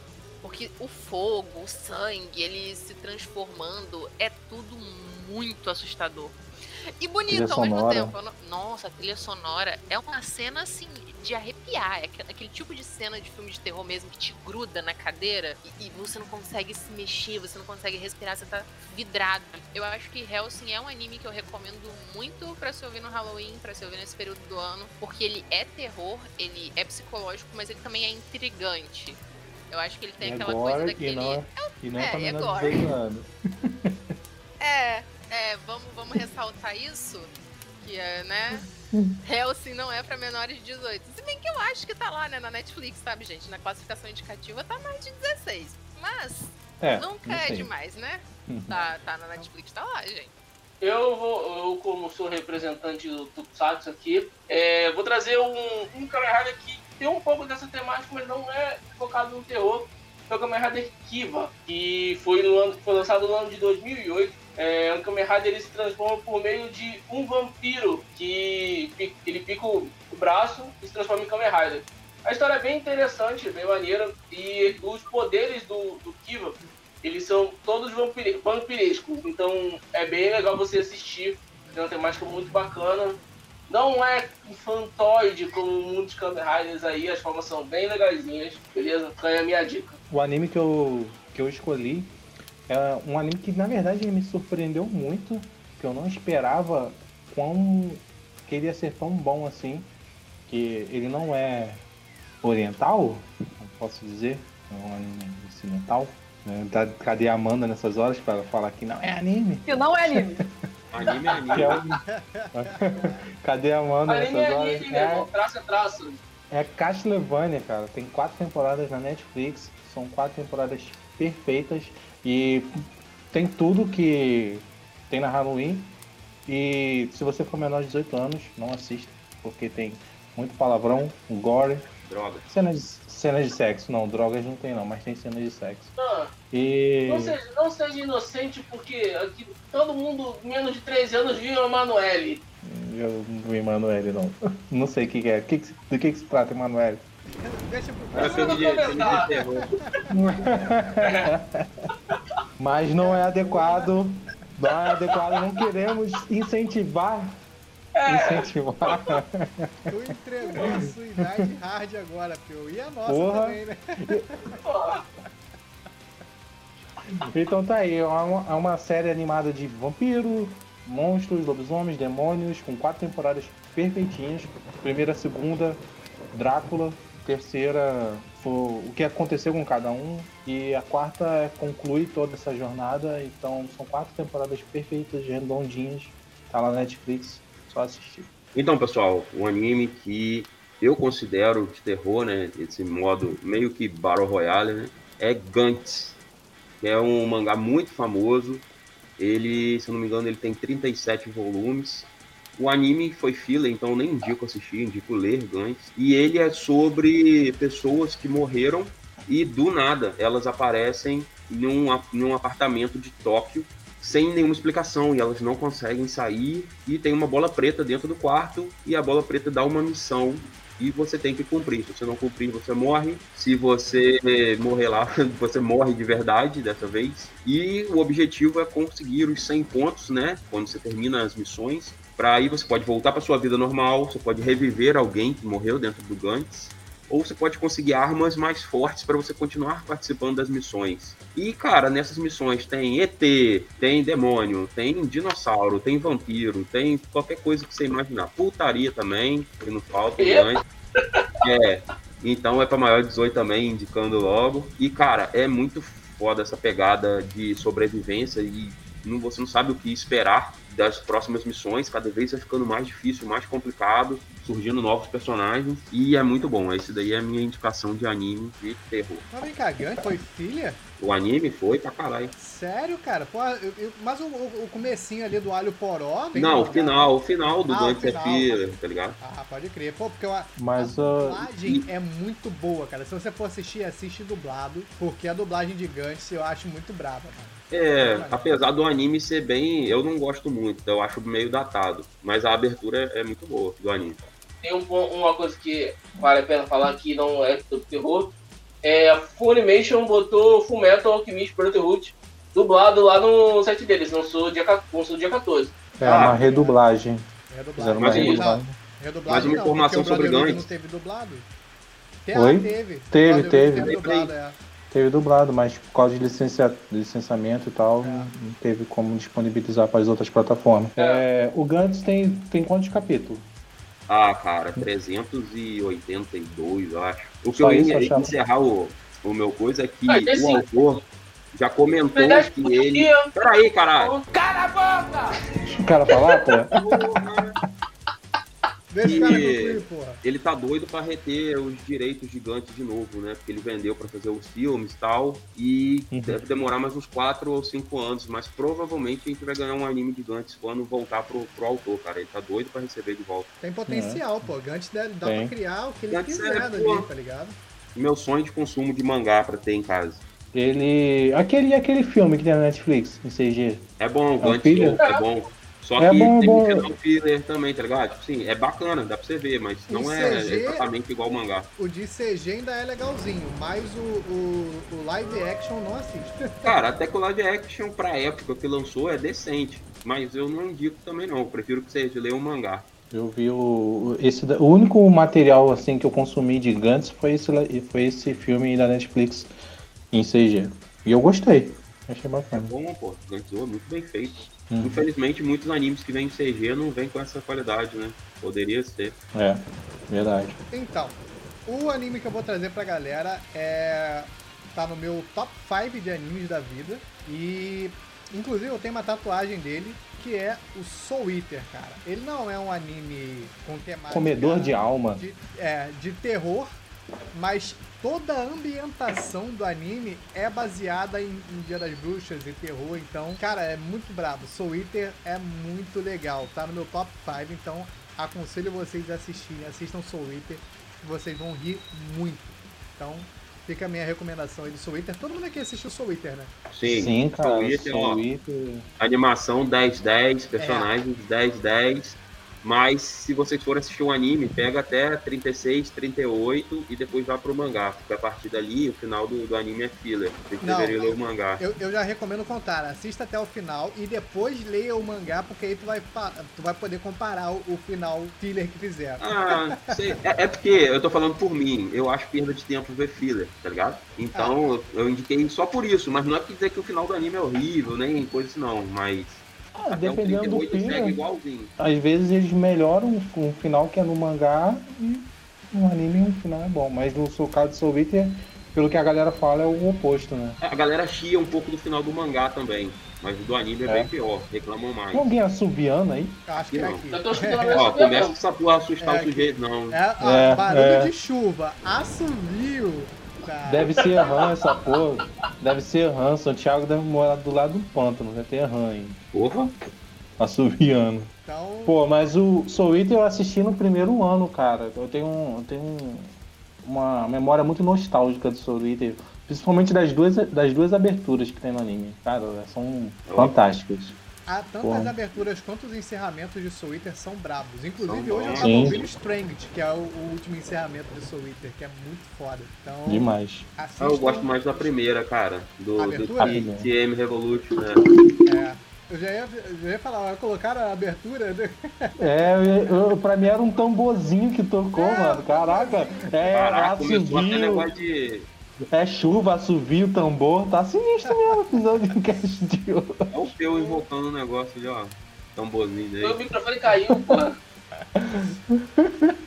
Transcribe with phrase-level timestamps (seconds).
[0.44, 4.78] Porque o fogo, o sangue, ele se transformando, é tudo
[5.28, 6.30] muito assustador.
[7.00, 8.22] E bonito ao mesmo tempo.
[8.22, 10.88] No- Nossa, a trilha sonora é uma cena assim
[11.24, 12.00] de arrepiar.
[12.04, 15.58] É aquele, tipo de cena de filme de terror mesmo que te gruda na cadeira
[15.80, 18.64] e, e você não consegue se mexer, você não consegue respirar, você tá
[18.96, 19.44] vidrado.
[19.76, 23.10] Eu acho que Hellsing é um anime que eu recomendo muito pra se ouvir no
[23.10, 27.50] Halloween, pra se ouvir nesse período do ano, porque ele é terror, ele é psicológico,
[27.54, 29.16] mas ele também é intrigante.
[29.70, 31.12] Eu acho que ele tem é aquela coisa daquele.
[31.12, 31.44] e não é,
[31.84, 32.72] e não é, é, é menor de gore.
[32.78, 33.26] 18 anos.
[34.60, 37.22] É, é, vamos, vamos ressaltar isso.
[37.86, 38.62] Que é, né?
[39.30, 41.04] Hellsing não é pra menores de 18.
[41.16, 43.50] Se bem que eu acho que tá lá, né, na Netflix, sabe, gente?
[43.50, 45.76] Na classificação indicativa tá mais de 16.
[46.02, 46.34] Mas
[46.82, 48.20] É, nunca é demais, né?
[48.48, 48.62] Uhum.
[48.62, 50.30] Tá, tá na Netflix, tá lá, gente.
[50.80, 56.30] Eu vou, eu como sou representante do Tokusatsu aqui, é, vou trazer um, um Kamen
[56.30, 59.88] Rider que tem um pouco dessa temática, mas não é focado no terror.
[60.30, 64.34] É o Kamen Rider Kiva, que foi, no ano, foi lançado no ano de 2008.
[64.58, 68.92] É um Kamen Rider ele se transforma por meio de um vampiro que
[69.26, 71.82] ele pica o, o braço e se transforma em Kamen Rider.
[72.26, 76.54] A história é bem interessante, bem maneira, e os poderes do, do Kiva
[77.04, 81.38] eles são todos vampire- vampirescos, então é bem legal você assistir.
[81.74, 83.16] Tem uma temática muito bacana.
[83.70, 89.12] Não é infantoide como muitos Kamen Riders aí, as formas são bem legaisinhas, beleza?
[89.12, 89.94] Fica aí a minha dica.
[90.12, 92.04] O anime que eu, que eu escolhi
[92.70, 95.40] é um anime que, na verdade, me surpreendeu muito,
[95.80, 96.92] que eu não esperava
[97.36, 97.92] quão
[98.48, 99.84] que ele ia ser tão bom assim,
[100.50, 101.70] que ele não é
[102.42, 104.38] oriental, não posso dizer,
[104.72, 106.08] é um anime ocidental.
[106.46, 106.66] Né?
[106.72, 109.58] Tá- Cadê a Amanda nessas horas para falar que não é anime?
[109.66, 110.38] Que não é anime.
[110.94, 111.54] Anime é anime.
[111.56, 113.12] Que é
[113.44, 114.76] Cadê a Amanda Anime nessas é horas?
[114.82, 115.26] anime, É.
[115.32, 116.14] Traça é traço.
[116.52, 117.88] É Castlevania, cara.
[117.88, 119.70] Tem quatro temporadas na Netflix.
[119.94, 120.82] São quatro temporadas
[121.18, 121.84] perfeitas.
[122.24, 122.64] E
[123.32, 124.60] tem tudo que
[125.10, 125.84] tem na Halloween.
[126.48, 129.12] E se você for menor de 18 anos, não assista.
[129.44, 129.94] Porque tem
[130.36, 131.78] muito palavrão, gore,
[132.10, 132.40] Droga.
[132.48, 133.92] cenas, cenas de sexo.
[133.92, 135.90] Não, drogas não tem não, mas tem cenas de sexo.
[135.98, 137.08] Ah, E.
[137.10, 141.66] não, seja, não seja inocente, porque aqui todo mundo menos de 13 anos viu a
[141.66, 142.42] Emanuele.
[142.94, 144.30] Eu não vi Emanuele não.
[144.72, 145.40] Não sei o que, que é.
[145.42, 146.98] Que que se- do que, que se trata, Emanuele?
[147.70, 148.66] Deixa pro Era filme de.
[152.60, 154.10] Mas não é adequado.
[154.60, 157.22] Não é adequado, não queremos incentivar.
[158.16, 159.00] Incentivar.
[159.84, 162.70] Tu entregou a sua idade hard agora, Pio.
[162.70, 163.42] E a nossa Porra.
[163.42, 163.78] também, né?
[167.36, 170.50] Então tá aí, é uma, é uma série animada de vampiro,
[170.88, 173.44] monstros, lobisomens, demônios, com quatro temporadas
[173.76, 174.44] perfeitinhas.
[174.82, 175.76] Primeira, segunda,
[176.34, 176.92] Drácula.
[177.26, 178.14] Terceira,
[178.46, 180.18] o que aconteceu com cada um.
[180.46, 183.22] E a quarta é, conclui toda essa jornada.
[183.22, 186.04] Então são quatro temporadas perfeitas, redondinhas.
[186.50, 188.24] Tá lá na Netflix, só assistir.
[188.56, 190.46] Então, pessoal, um anime que
[190.82, 192.50] eu considero de terror, né?
[192.58, 194.90] Esse modo meio que Battle Royale, né?
[195.20, 196.16] É Gantz,
[196.80, 198.60] que é um mangá muito famoso.
[199.20, 202.06] Ele, se eu não me engano, ele tem 37 volumes.
[202.60, 205.92] O anime foi fila, então nem indico assistir, indico ler Gantz.
[205.96, 208.86] E ele é sobre pessoas que morreram
[209.28, 211.26] e do nada elas aparecem
[211.92, 213.66] a- num apartamento de Tóquio
[214.02, 218.16] sem nenhuma explicação e elas não conseguem sair e tem uma bola preta dentro do
[218.16, 220.36] quarto e a bola preta dá uma missão
[220.80, 221.84] e você tem que cumprir.
[221.86, 223.16] Se você não cumprir, você morre.
[223.36, 224.20] Se você
[224.60, 225.06] morrer lá,
[225.40, 227.30] você morre de verdade dessa vez.
[227.46, 230.38] E o objetivo é conseguir os 100 pontos, né?
[230.50, 231.94] Quando você termina as missões.
[232.16, 235.78] Para aí você pode voltar para sua vida normal, você pode reviver alguém que morreu
[235.78, 236.70] dentro do Gantz
[237.10, 241.16] ou você pode conseguir armas mais fortes para você continuar participando das missões.
[241.36, 243.20] E, cara, nessas missões tem ET,
[243.80, 248.28] tem demônio, tem dinossauro, tem vampiro, tem qualquer coisa que você imaginar.
[248.36, 250.22] Putaria também, que não falta.
[250.24, 250.62] Né?
[251.48, 251.82] É,
[252.24, 254.68] então é para maior de 18 também, indicando logo.
[254.80, 255.82] E, cara, é muito
[256.18, 258.70] foda essa pegada de sobrevivência e
[259.06, 262.86] não, você não sabe o que esperar das próximas missões, cada vez vai ficando mais
[262.86, 266.72] difícil, mais complicado, surgindo novos personagens, e é muito bom.
[266.72, 269.18] Esse daí é a minha indicação de anime de terror.
[269.34, 270.74] Mas vem cá, foi filha?
[271.02, 272.30] O anime foi pra caralho.
[272.38, 273.26] Sério, cara?
[273.26, 276.30] Pô, eu, eu, mas o, o, comecinho ali do alho poró...
[276.34, 279.14] Não, o final, o final do ah, é filha, tá ligado?
[279.22, 279.94] Ah, pode crer.
[279.94, 281.86] Pô, porque a, mas, a dublagem uh...
[281.88, 283.06] é muito boa, cara.
[283.06, 287.26] Se você for assistir, assiste dublado, porque a dublagem de Gantz eu acho muito brava,
[287.26, 287.58] mano.
[287.72, 289.86] É, apesar do anime ser bem.
[289.86, 292.06] Eu não gosto muito, eu acho meio datado.
[292.24, 294.16] Mas a abertura é muito boa do anime.
[294.62, 298.32] Tem um, uma coisa que vale a pena falar que não é do terror.
[298.82, 302.16] É, a Funimation botou Fullmetal Alchemist Brotherhood
[302.54, 305.70] dublado lá no site deles, lançou dia, lançou dia 14.
[306.02, 307.18] É ah, uma redublagem.
[307.56, 308.00] Redublagem.
[308.00, 308.66] Mas, redublagem.
[309.04, 310.56] redublagem mais uma informação sobre Gantz.
[310.56, 311.30] Não teve dublado?
[312.28, 312.60] Oi?
[312.60, 313.00] Teve.
[313.12, 313.82] Teve, teve.
[313.82, 314.50] teve dublado, é.
[314.92, 316.74] Teve dublado, mas por causa de licencia...
[316.92, 318.08] licenciamento e tal, é.
[318.08, 318.26] não
[318.62, 320.92] teve como disponibilizar para as outras plataformas.
[320.98, 321.04] É.
[321.04, 323.38] É, o Gantz tem, tem quantos capítulos?
[324.10, 327.27] Ah, cara, 382, eu acho.
[327.46, 328.88] O que Só eu ia encerrar o,
[329.24, 331.02] o meu coisa é que ah, o autor
[331.60, 333.08] já comentou que ele.
[333.34, 334.22] Peraí, caralho!
[334.32, 335.30] Cala a boca!
[335.80, 336.52] O cara falar, pô?
[338.98, 340.16] Deixa o cara concluir, porra.
[340.24, 343.36] Ele tá doido pra reter os direitos gigantes de novo, né?
[343.36, 345.38] Porque ele vendeu pra fazer os filmes e tal.
[345.56, 346.20] E uhum.
[346.20, 348.26] deve demorar mais uns 4 ou 5 anos.
[348.26, 352.00] Mas provavelmente a gente vai ganhar um anime de Gantz quando voltar pro, pro autor,
[352.00, 352.20] cara.
[352.20, 353.48] Ele tá doido pra receber de volta.
[353.62, 354.58] Tem potencial, pô.
[354.58, 357.48] Gantz dá, dá pra criar o que ele Gantz quiser é, ali, tá ligado?
[357.96, 360.16] Meu sonho de consumo de mangá pra ter em casa.
[360.56, 361.34] Ele.
[361.34, 363.78] Aquele, aquele filme que tem na Netflix, em CG.
[364.00, 365.57] É bom, o Gantz é bom.
[365.88, 366.64] Só é que bom, tem bom.
[366.64, 368.10] um final filler também, tá ligado?
[368.10, 371.30] Tipo, sim, é bacana, dá pra você ver, mas o não é CG, exatamente igual
[371.30, 371.64] o mangá.
[371.80, 376.34] O de CG ainda é legalzinho, mas o, o, o, live action não assiste.
[376.62, 380.72] Cara, até que o live action pra época que lançou é decente, mas eu não
[380.72, 382.84] indico também não, eu prefiro que você leia o mangá.
[383.14, 384.18] Eu vi o.
[384.20, 388.76] Esse, o único material assim que eu consumi de Gantz foi esse, foi esse filme
[388.76, 389.46] da Netflix
[390.12, 390.68] em CG.
[391.06, 391.72] E eu gostei.
[392.10, 392.62] Achei bacana.
[392.62, 393.16] É bom, pô.
[393.30, 394.57] Gantz é muito bem feito.
[394.70, 394.86] Uhum.
[394.86, 398.12] Infelizmente, muitos animes que vêm em CG não vêm com essa qualidade, né?
[398.42, 399.14] Poderia ser.
[399.36, 399.56] É,
[400.10, 400.48] verdade.
[400.74, 401.10] Então,
[401.66, 404.24] o anime que eu vou trazer pra galera é.
[404.76, 406.98] tá no meu top 5 de animes da vida.
[407.30, 407.90] E.
[408.34, 411.92] Inclusive, eu tenho uma tatuagem dele que é o Soul Eater, cara.
[412.06, 414.14] Ele não é um anime com temática.
[414.14, 415.16] Comedor de alma.
[415.16, 416.68] De, é, de terror,
[417.40, 422.98] mas toda a ambientação do anime é baseada em, em, Dia das Bruxas e terror,
[422.98, 424.46] então, cara, é muito brabo.
[424.48, 427.86] Soul Eater é muito legal, tá no meu top 5, então
[428.18, 430.58] aconselho vocês a assistirem, assistam Soul Eater,
[431.04, 431.80] vocês vão rir
[432.16, 432.40] muito.
[432.96, 433.16] Então,
[433.66, 435.16] fica a minha recomendação aí do Soul Eater.
[435.18, 436.46] Todo mundo aqui assistiu Soul Eater, né?
[436.74, 437.50] Sim, Sim cara.
[437.50, 438.76] Soul Eater, Soul Eater...
[439.00, 441.98] Animação 10-10, personagens 10-10.
[442.24, 442.27] É.
[442.64, 447.56] Mas se vocês forem assistir um anime, pega até 36, 38 e depois vá pro
[447.56, 447.92] mangá.
[447.92, 450.32] Porque a partir dali, o final do, do anime é filler.
[450.48, 451.58] Vocês Não, deveriam ler o mangá.
[451.60, 452.86] Eu, eu já recomendo contar.
[452.86, 456.74] Assista até o final e depois leia o mangá, porque aí tu vai, tu vai
[456.74, 459.20] poder comparar o, o final filler que fizeram.
[459.22, 460.12] Ah, sei.
[460.24, 461.90] É, é, porque eu tô falando por mim.
[461.94, 463.98] Eu acho perda de tempo ver filler, tá ligado?
[464.18, 464.82] Então ah.
[464.94, 466.12] eu, eu indiquei só por isso.
[466.12, 468.60] Mas não é que dizer que o final do anime é horrível, nem coisa assim,
[468.60, 468.86] não.
[468.86, 469.26] Mas
[469.86, 471.16] ah, dependendo do filme.
[471.78, 475.22] Às vezes eles melhoram um final que é no mangá e
[475.74, 476.90] no anime um final é bom.
[476.90, 478.28] Mas no seu caso de Soul Eater,
[478.74, 480.52] pelo que a galera fala, é o oposto, né?
[480.62, 482.92] A galera chia um pouco do final do mangá também.
[483.22, 483.94] Mas do anime é, é.
[483.94, 485.10] bem pior, reclamam mais.
[485.10, 486.30] Tem alguém assobiando aí?
[486.48, 487.10] Acho que é aqui.
[487.12, 487.32] Eu tô
[487.76, 489.92] Ó, começa essa porra assustar é o sujeito, não.
[489.92, 491.06] É, ó, é, barulho é.
[491.06, 492.94] de chuva, assovio
[493.48, 493.72] cara.
[493.72, 495.28] Deve ser rã essa porra.
[495.62, 496.36] Deve ser rã.
[496.36, 498.32] Santiago deve morar do lado do pântano.
[498.34, 499.08] Deve ter rã aí.
[499.32, 499.70] Porra.
[500.40, 501.22] Assoviando.
[501.44, 501.82] Então...
[501.86, 504.92] Pô, mas o Soul Eater eu assisti no primeiro ano, cara.
[504.96, 505.98] Eu tenho, eu tenho
[506.86, 509.16] uma memória muito nostálgica do Soul Eater.
[509.46, 512.14] Principalmente das duas, das duas aberturas que tem no anime.
[512.24, 514.00] Cara, são fantásticas.
[514.46, 515.10] Há tantas Porra.
[515.10, 517.84] aberturas quanto os encerramentos de Soul Eater são brabos.
[517.84, 518.84] Inclusive, São hoje eu tava Sim.
[518.84, 522.60] ouvindo Stranged, que é o, o último encerramento de Soul Eater, que é muito foda.
[522.82, 523.66] Então, Demais.
[523.78, 524.06] assistam.
[524.06, 525.62] Ah, eu gosto mais da primeira, cara.
[525.80, 526.28] Do, do
[526.82, 527.94] TM Revolution, né?
[528.56, 528.87] É.
[529.10, 529.48] Eu já ia,
[529.84, 531.54] já ia falar, colocaram a abertura.
[531.54, 531.70] né?
[532.20, 532.56] É,
[532.90, 535.44] eu, eu- pra mim era um tamborzinho que tocou, É, mano.
[535.44, 538.42] Caraca, é Caraca, até assovio, de.
[538.92, 540.68] é chuva, assovio, tambor.
[540.68, 543.08] Tá sinistro mesmo o episódio de cast de hoje.
[543.34, 545.06] É o Peu invocando o negócio ali, ó.
[545.56, 546.44] Tamborzinho Meu dele.
[546.44, 547.36] microfone caiu, pô.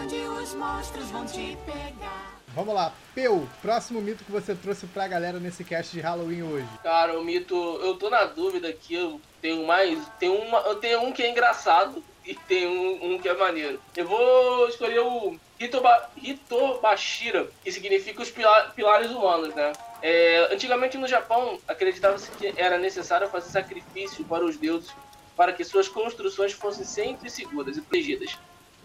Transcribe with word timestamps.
onde 0.00 0.16
os 0.16 0.54
monstros 0.54 1.04
vão 1.10 1.26
te 1.26 1.56
pegar. 1.66 2.38
Vamos 2.54 2.74
lá, 2.74 2.92
Peu, 3.14 3.46
próximo 3.62 4.00
mito 4.00 4.24
que 4.24 4.32
você 4.32 4.54
trouxe 4.54 4.86
pra 4.86 5.06
galera 5.06 5.38
nesse 5.38 5.62
cast 5.62 5.92
de 5.92 6.00
Halloween 6.00 6.42
hoje. 6.42 6.66
Cara, 6.82 7.18
o 7.18 7.24
mito, 7.24 7.54
eu 7.82 7.94
tô 7.96 8.10
na 8.10 8.24
dúvida 8.24 8.68
aqui, 8.68 8.94
eu 8.94 9.20
tenho 9.40 9.64
mais. 9.66 9.98
Tem 10.18 10.28
uma, 10.28 10.58
eu 10.60 10.76
tenho 10.76 11.00
um 11.02 11.12
que 11.12 11.22
é 11.22 11.30
engraçado 11.30 12.02
e 12.26 12.34
tem 12.34 12.66
um, 12.66 13.14
um 13.14 13.18
que 13.20 13.28
é 13.28 13.34
maneiro. 13.34 13.80
Eu 13.96 14.06
vou 14.06 14.66
escolher 14.68 15.00
o 15.00 15.38
Hitoba, 15.60 16.10
Hitobashira, 16.20 17.48
que 17.62 17.70
significa 17.70 18.22
os 18.22 18.30
pila- 18.30 18.72
pilares 18.74 19.10
humanos, 19.10 19.54
né? 19.54 19.72
É, 20.02 20.48
antigamente 20.52 20.96
no 20.98 21.06
Japão, 21.06 21.58
acreditava-se 21.68 22.30
que 22.32 22.52
era 22.56 22.78
necessário 22.78 23.28
fazer 23.28 23.50
sacrifício 23.50 24.24
para 24.24 24.44
os 24.44 24.56
deuses 24.56 24.90
para 25.36 25.52
que 25.52 25.64
suas 25.64 25.88
construções 25.88 26.52
fossem 26.52 26.84
sempre 26.84 27.30
seguras 27.30 27.76
e 27.76 27.80
protegidas. 27.80 28.36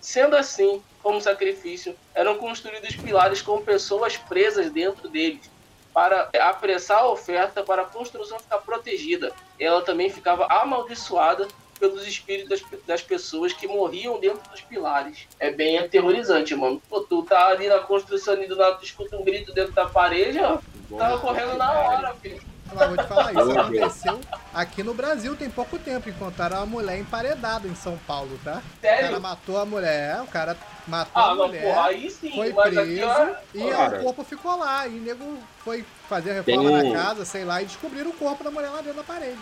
Sendo 0.06 0.36
assim, 0.36 0.84
como 1.01 1.20
sacrifício, 1.20 1.95
eram 2.14 2.38
construídos 2.38 2.95
pilares 2.95 3.41
com 3.41 3.60
pessoas 3.64 4.16
presas 4.16 4.70
dentro 4.72 5.10
deles, 5.10 5.49
para 5.91 6.30
apressar 6.39 6.99
a 6.99 7.10
oferta 7.10 7.64
para 7.64 7.82
a 7.82 7.86
construção 7.86 8.38
ficar 8.38 8.60
protegida. 8.60 9.34
Ela 9.60 9.82
também 9.82 10.12
ficava 10.12 10.45
amaldiçoada 10.45 11.47
pelos 11.80 12.08
espíritos 12.08 12.62
das, 12.62 12.82
das 12.86 13.01
pessoas 13.01 13.51
que 13.51 13.68
morriam 13.68 14.20
dentro 14.20 14.47
dos 14.51 14.62
pilares. 14.62 15.28
É 15.39 15.49
bem 15.49 15.80
aterrorizante, 15.80 16.53
mano. 16.53 16.80
Pô, 16.88 17.01
tu 17.01 17.24
tá 17.24 17.47
ali 17.47 17.68
na 17.68 17.80
construção 17.80 18.39
e 18.43 18.45
do 18.45 18.56
nada 18.56 18.76
tu 18.76 18.86
escuta 18.86 19.18
um 19.18 19.24
grito 19.24 19.53
dentro 19.53 19.74
da 19.74 19.88
parede, 19.88 20.38
ó. 20.38 20.60
Tava 20.95 21.18
correndo 21.18 21.58
na 21.58 21.72
hora, 21.72 22.14
filho. 22.22 22.39
Mas 22.74 22.88
vou 22.89 22.97
te 22.97 23.03
falar, 23.07 23.32
isso 23.34 23.51
aconteceu 23.51 24.20
aqui 24.53 24.84
no 24.84 24.93
Brasil 24.93 25.36
tem 25.36 25.49
pouco 25.49 25.78
tempo. 25.78 26.09
Encontraram 26.09 26.57
uma 26.57 26.66
mulher 26.66 26.99
emparedada 26.99 27.68
em 27.68 27.76
São 27.76 27.97
Paulo, 28.07 28.39
tá? 28.43 28.61
O 28.78 28.82
Sério? 28.82 29.05
cara 29.05 29.20
matou 29.20 29.57
a 29.59 29.66
mulher, 29.66 30.22
o 30.22 30.28
cara 30.28 30.57
matou 30.88 31.22
Ah, 31.24 31.32
a 31.32 31.36
não, 31.36 31.47
mulher. 31.47 31.63
porra, 31.63 31.86
aí 31.88 32.09
sim, 32.09 32.32
Foi 32.32 32.51
preso 32.53 33.36
e 33.53 33.70
Cara. 33.70 33.99
o 33.99 34.03
corpo 34.03 34.24
ficou 34.24 34.57
lá. 34.57 34.88
E 34.88 34.97
o 34.97 35.01
nego 35.01 35.38
foi 35.59 35.86
fazer 36.09 36.39
a 36.39 36.43
Tem 36.43 36.57
reforma 36.57 36.80
um- 36.80 36.93
na 36.93 36.99
casa, 37.03 37.24
sei 37.26 37.45
lá, 37.45 37.61
e 37.61 37.66
descobriram 37.66 38.09
o 38.09 38.13
corpo 38.13 38.43
da 38.43 38.51
mulher 38.51 38.70
lá 38.70 38.78
dentro 38.82 38.95
da 38.97 39.03
parede. 39.03 39.38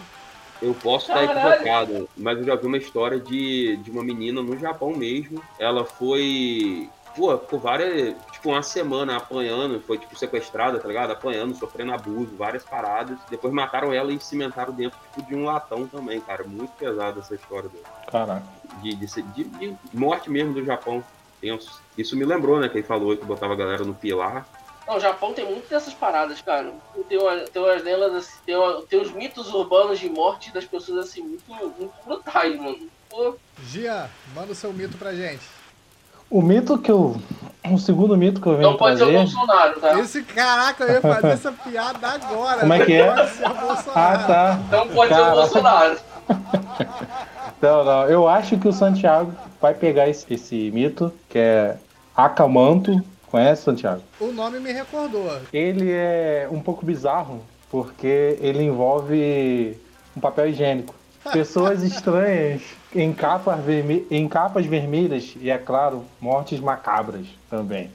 Eu 0.62 0.74
posso 0.76 1.12
estar 1.12 1.26
Caralho. 1.28 1.50
equivocado, 1.50 2.10
mas 2.16 2.38
eu 2.38 2.46
já 2.46 2.56
vi 2.56 2.68
uma 2.68 2.78
história 2.78 3.20
de, 3.20 3.78
de 3.78 3.92
uma 3.92 4.04
menina 4.04 4.42
no 4.42 4.58
Japão 4.58 4.92
mesmo. 4.96 5.42
Ela 5.60 5.84
foi. 5.86 6.90
Pô, 7.16 7.38
ficou 7.38 7.60
várias. 7.60 8.16
Tipo, 8.44 8.50
uma 8.56 8.62
semana 8.62 9.16
apanhando, 9.16 9.80
foi 9.88 9.98
tipo 9.98 10.18
sequestrada, 10.18 10.78
tá 10.78 10.86
ligado? 10.86 11.12
Apanhando, 11.12 11.56
sofrendo 11.56 11.94
abuso, 11.94 12.36
várias 12.36 12.62
paradas. 12.62 13.18
Depois 13.30 13.54
mataram 13.54 13.94
ela 13.94 14.12
e 14.12 14.20
cimentaram 14.20 14.74
dentro 14.74 15.00
tipo, 15.16 15.26
de 15.30 15.34
um 15.34 15.46
latão 15.46 15.88
também, 15.88 16.20
cara. 16.20 16.44
Muito 16.44 16.72
pesada 16.74 17.22
essa 17.22 17.34
história 17.36 17.70
dela. 17.70 17.86
Caraca. 18.12 18.44
de, 18.82 18.96
de, 18.98 19.06
de- 19.06 19.44
de 19.72 19.78
morte 19.94 20.30
mesmo 20.30 20.54
do 20.54 20.66
Japão. 20.66 21.02
Tenso. 21.40 21.82
Isso 21.98 22.18
me 22.18 22.26
lembrou, 22.26 22.60
né? 22.60 22.68
Que 22.68 22.80
ele 22.80 22.86
falou 22.88 23.16
que 23.16 23.24
botava 23.24 23.54
a 23.54 23.56
galera 23.56 23.86
no 23.86 23.94
pilar. 23.96 24.46
Não, 24.86 24.98
o 24.98 25.00
Japão 25.00 25.34
tem 25.34 25.46
muitas 25.46 25.70
dessas 25.70 25.94
paradas, 25.94 26.42
cara. 26.42 26.74
Tem, 27.08 27.18
uma, 27.18 27.38
tem 27.46 27.62
umas 27.62 27.82
lendas, 27.82 28.14
assim, 28.14 28.38
tem, 28.46 28.58
uma- 28.58 28.82
tem 28.82 29.00
uns 29.00 29.12
mitos 29.14 29.54
urbanos 29.54 29.98
de 30.00 30.10
morte 30.10 30.52
das 30.54 30.66
pessoas, 30.66 31.08
assim, 31.08 31.22
muito, 31.22 31.46
muito 31.80 31.94
brutais, 32.04 32.58
mano. 32.60 32.90
Pô, 33.10 33.36
Gia, 33.70 34.10
manda 34.36 34.52
o 34.52 34.56
seu 34.56 34.74
mito 34.74 34.98
pra 34.98 35.14
gente. 35.14 35.44
O 36.30 36.42
mito 36.42 36.78
que 36.78 36.92
eu. 36.92 37.16
O 37.72 37.78
segundo 37.78 38.18
mito 38.18 38.42
que 38.42 38.48
eu 38.48 38.58
venho 38.58 38.72
não 38.72 38.78
pode 38.78 38.98
ser 38.98 39.04
o 39.04 39.08
trazer. 39.08 39.24
Bolsonaro, 39.24 39.80
tá? 39.80 40.00
Esse 40.00 40.24
caraca, 40.24 40.84
eu 40.84 40.94
ia 40.96 41.02
fazer 41.02 41.28
essa 41.28 41.52
piada 41.52 42.08
agora. 42.08 42.60
Como 42.60 42.74
é 42.74 42.86
que 42.86 42.94
é? 42.94 43.12
Pode 43.12 43.30
ser 43.30 43.46
o 43.46 43.54
Bolsonaro. 43.54 43.92
Ah, 43.96 44.18
tá. 44.28 44.60
Não 44.70 44.88
pode 44.90 45.14
ser 45.14 45.22
o. 45.22 45.32
Bolsonaro. 45.32 45.98
Não, 47.62 47.86
não. 47.86 48.10
Eu 48.10 48.28
acho 48.28 48.58
que 48.58 48.68
o 48.68 48.74
Santiago 48.74 49.34
vai 49.62 49.74
pegar 49.74 50.10
esse, 50.10 50.26
esse 50.34 50.70
mito, 50.72 51.14
que 51.30 51.40
é 51.40 51.78
Akamanto. 52.14 53.02
Conhece, 53.32 53.64
Santiago? 53.64 54.02
O 54.20 54.34
nome 54.34 54.60
me 54.60 54.74
recordou. 54.74 55.32
Ele 55.54 55.90
é 55.90 56.46
um 56.52 56.60
pouco 56.60 56.86
bizarro, 56.86 57.42
porque 57.72 58.38
ele 58.42 58.64
envolve 58.64 59.78
um 60.16 60.20
papel 60.20 60.50
higiênico. 60.50 60.94
Pessoas 61.32 61.84
estranhas 61.84 62.62
em 62.96 63.14
capas, 63.14 63.60
verme... 63.64 64.06
em 64.10 64.28
capas 64.28 64.66
vermelhas 64.66 65.36
e, 65.40 65.50
é 65.50 65.58
claro, 65.58 66.04
mortes 66.20 66.60
macabras 66.60 67.26
também. 67.50 67.90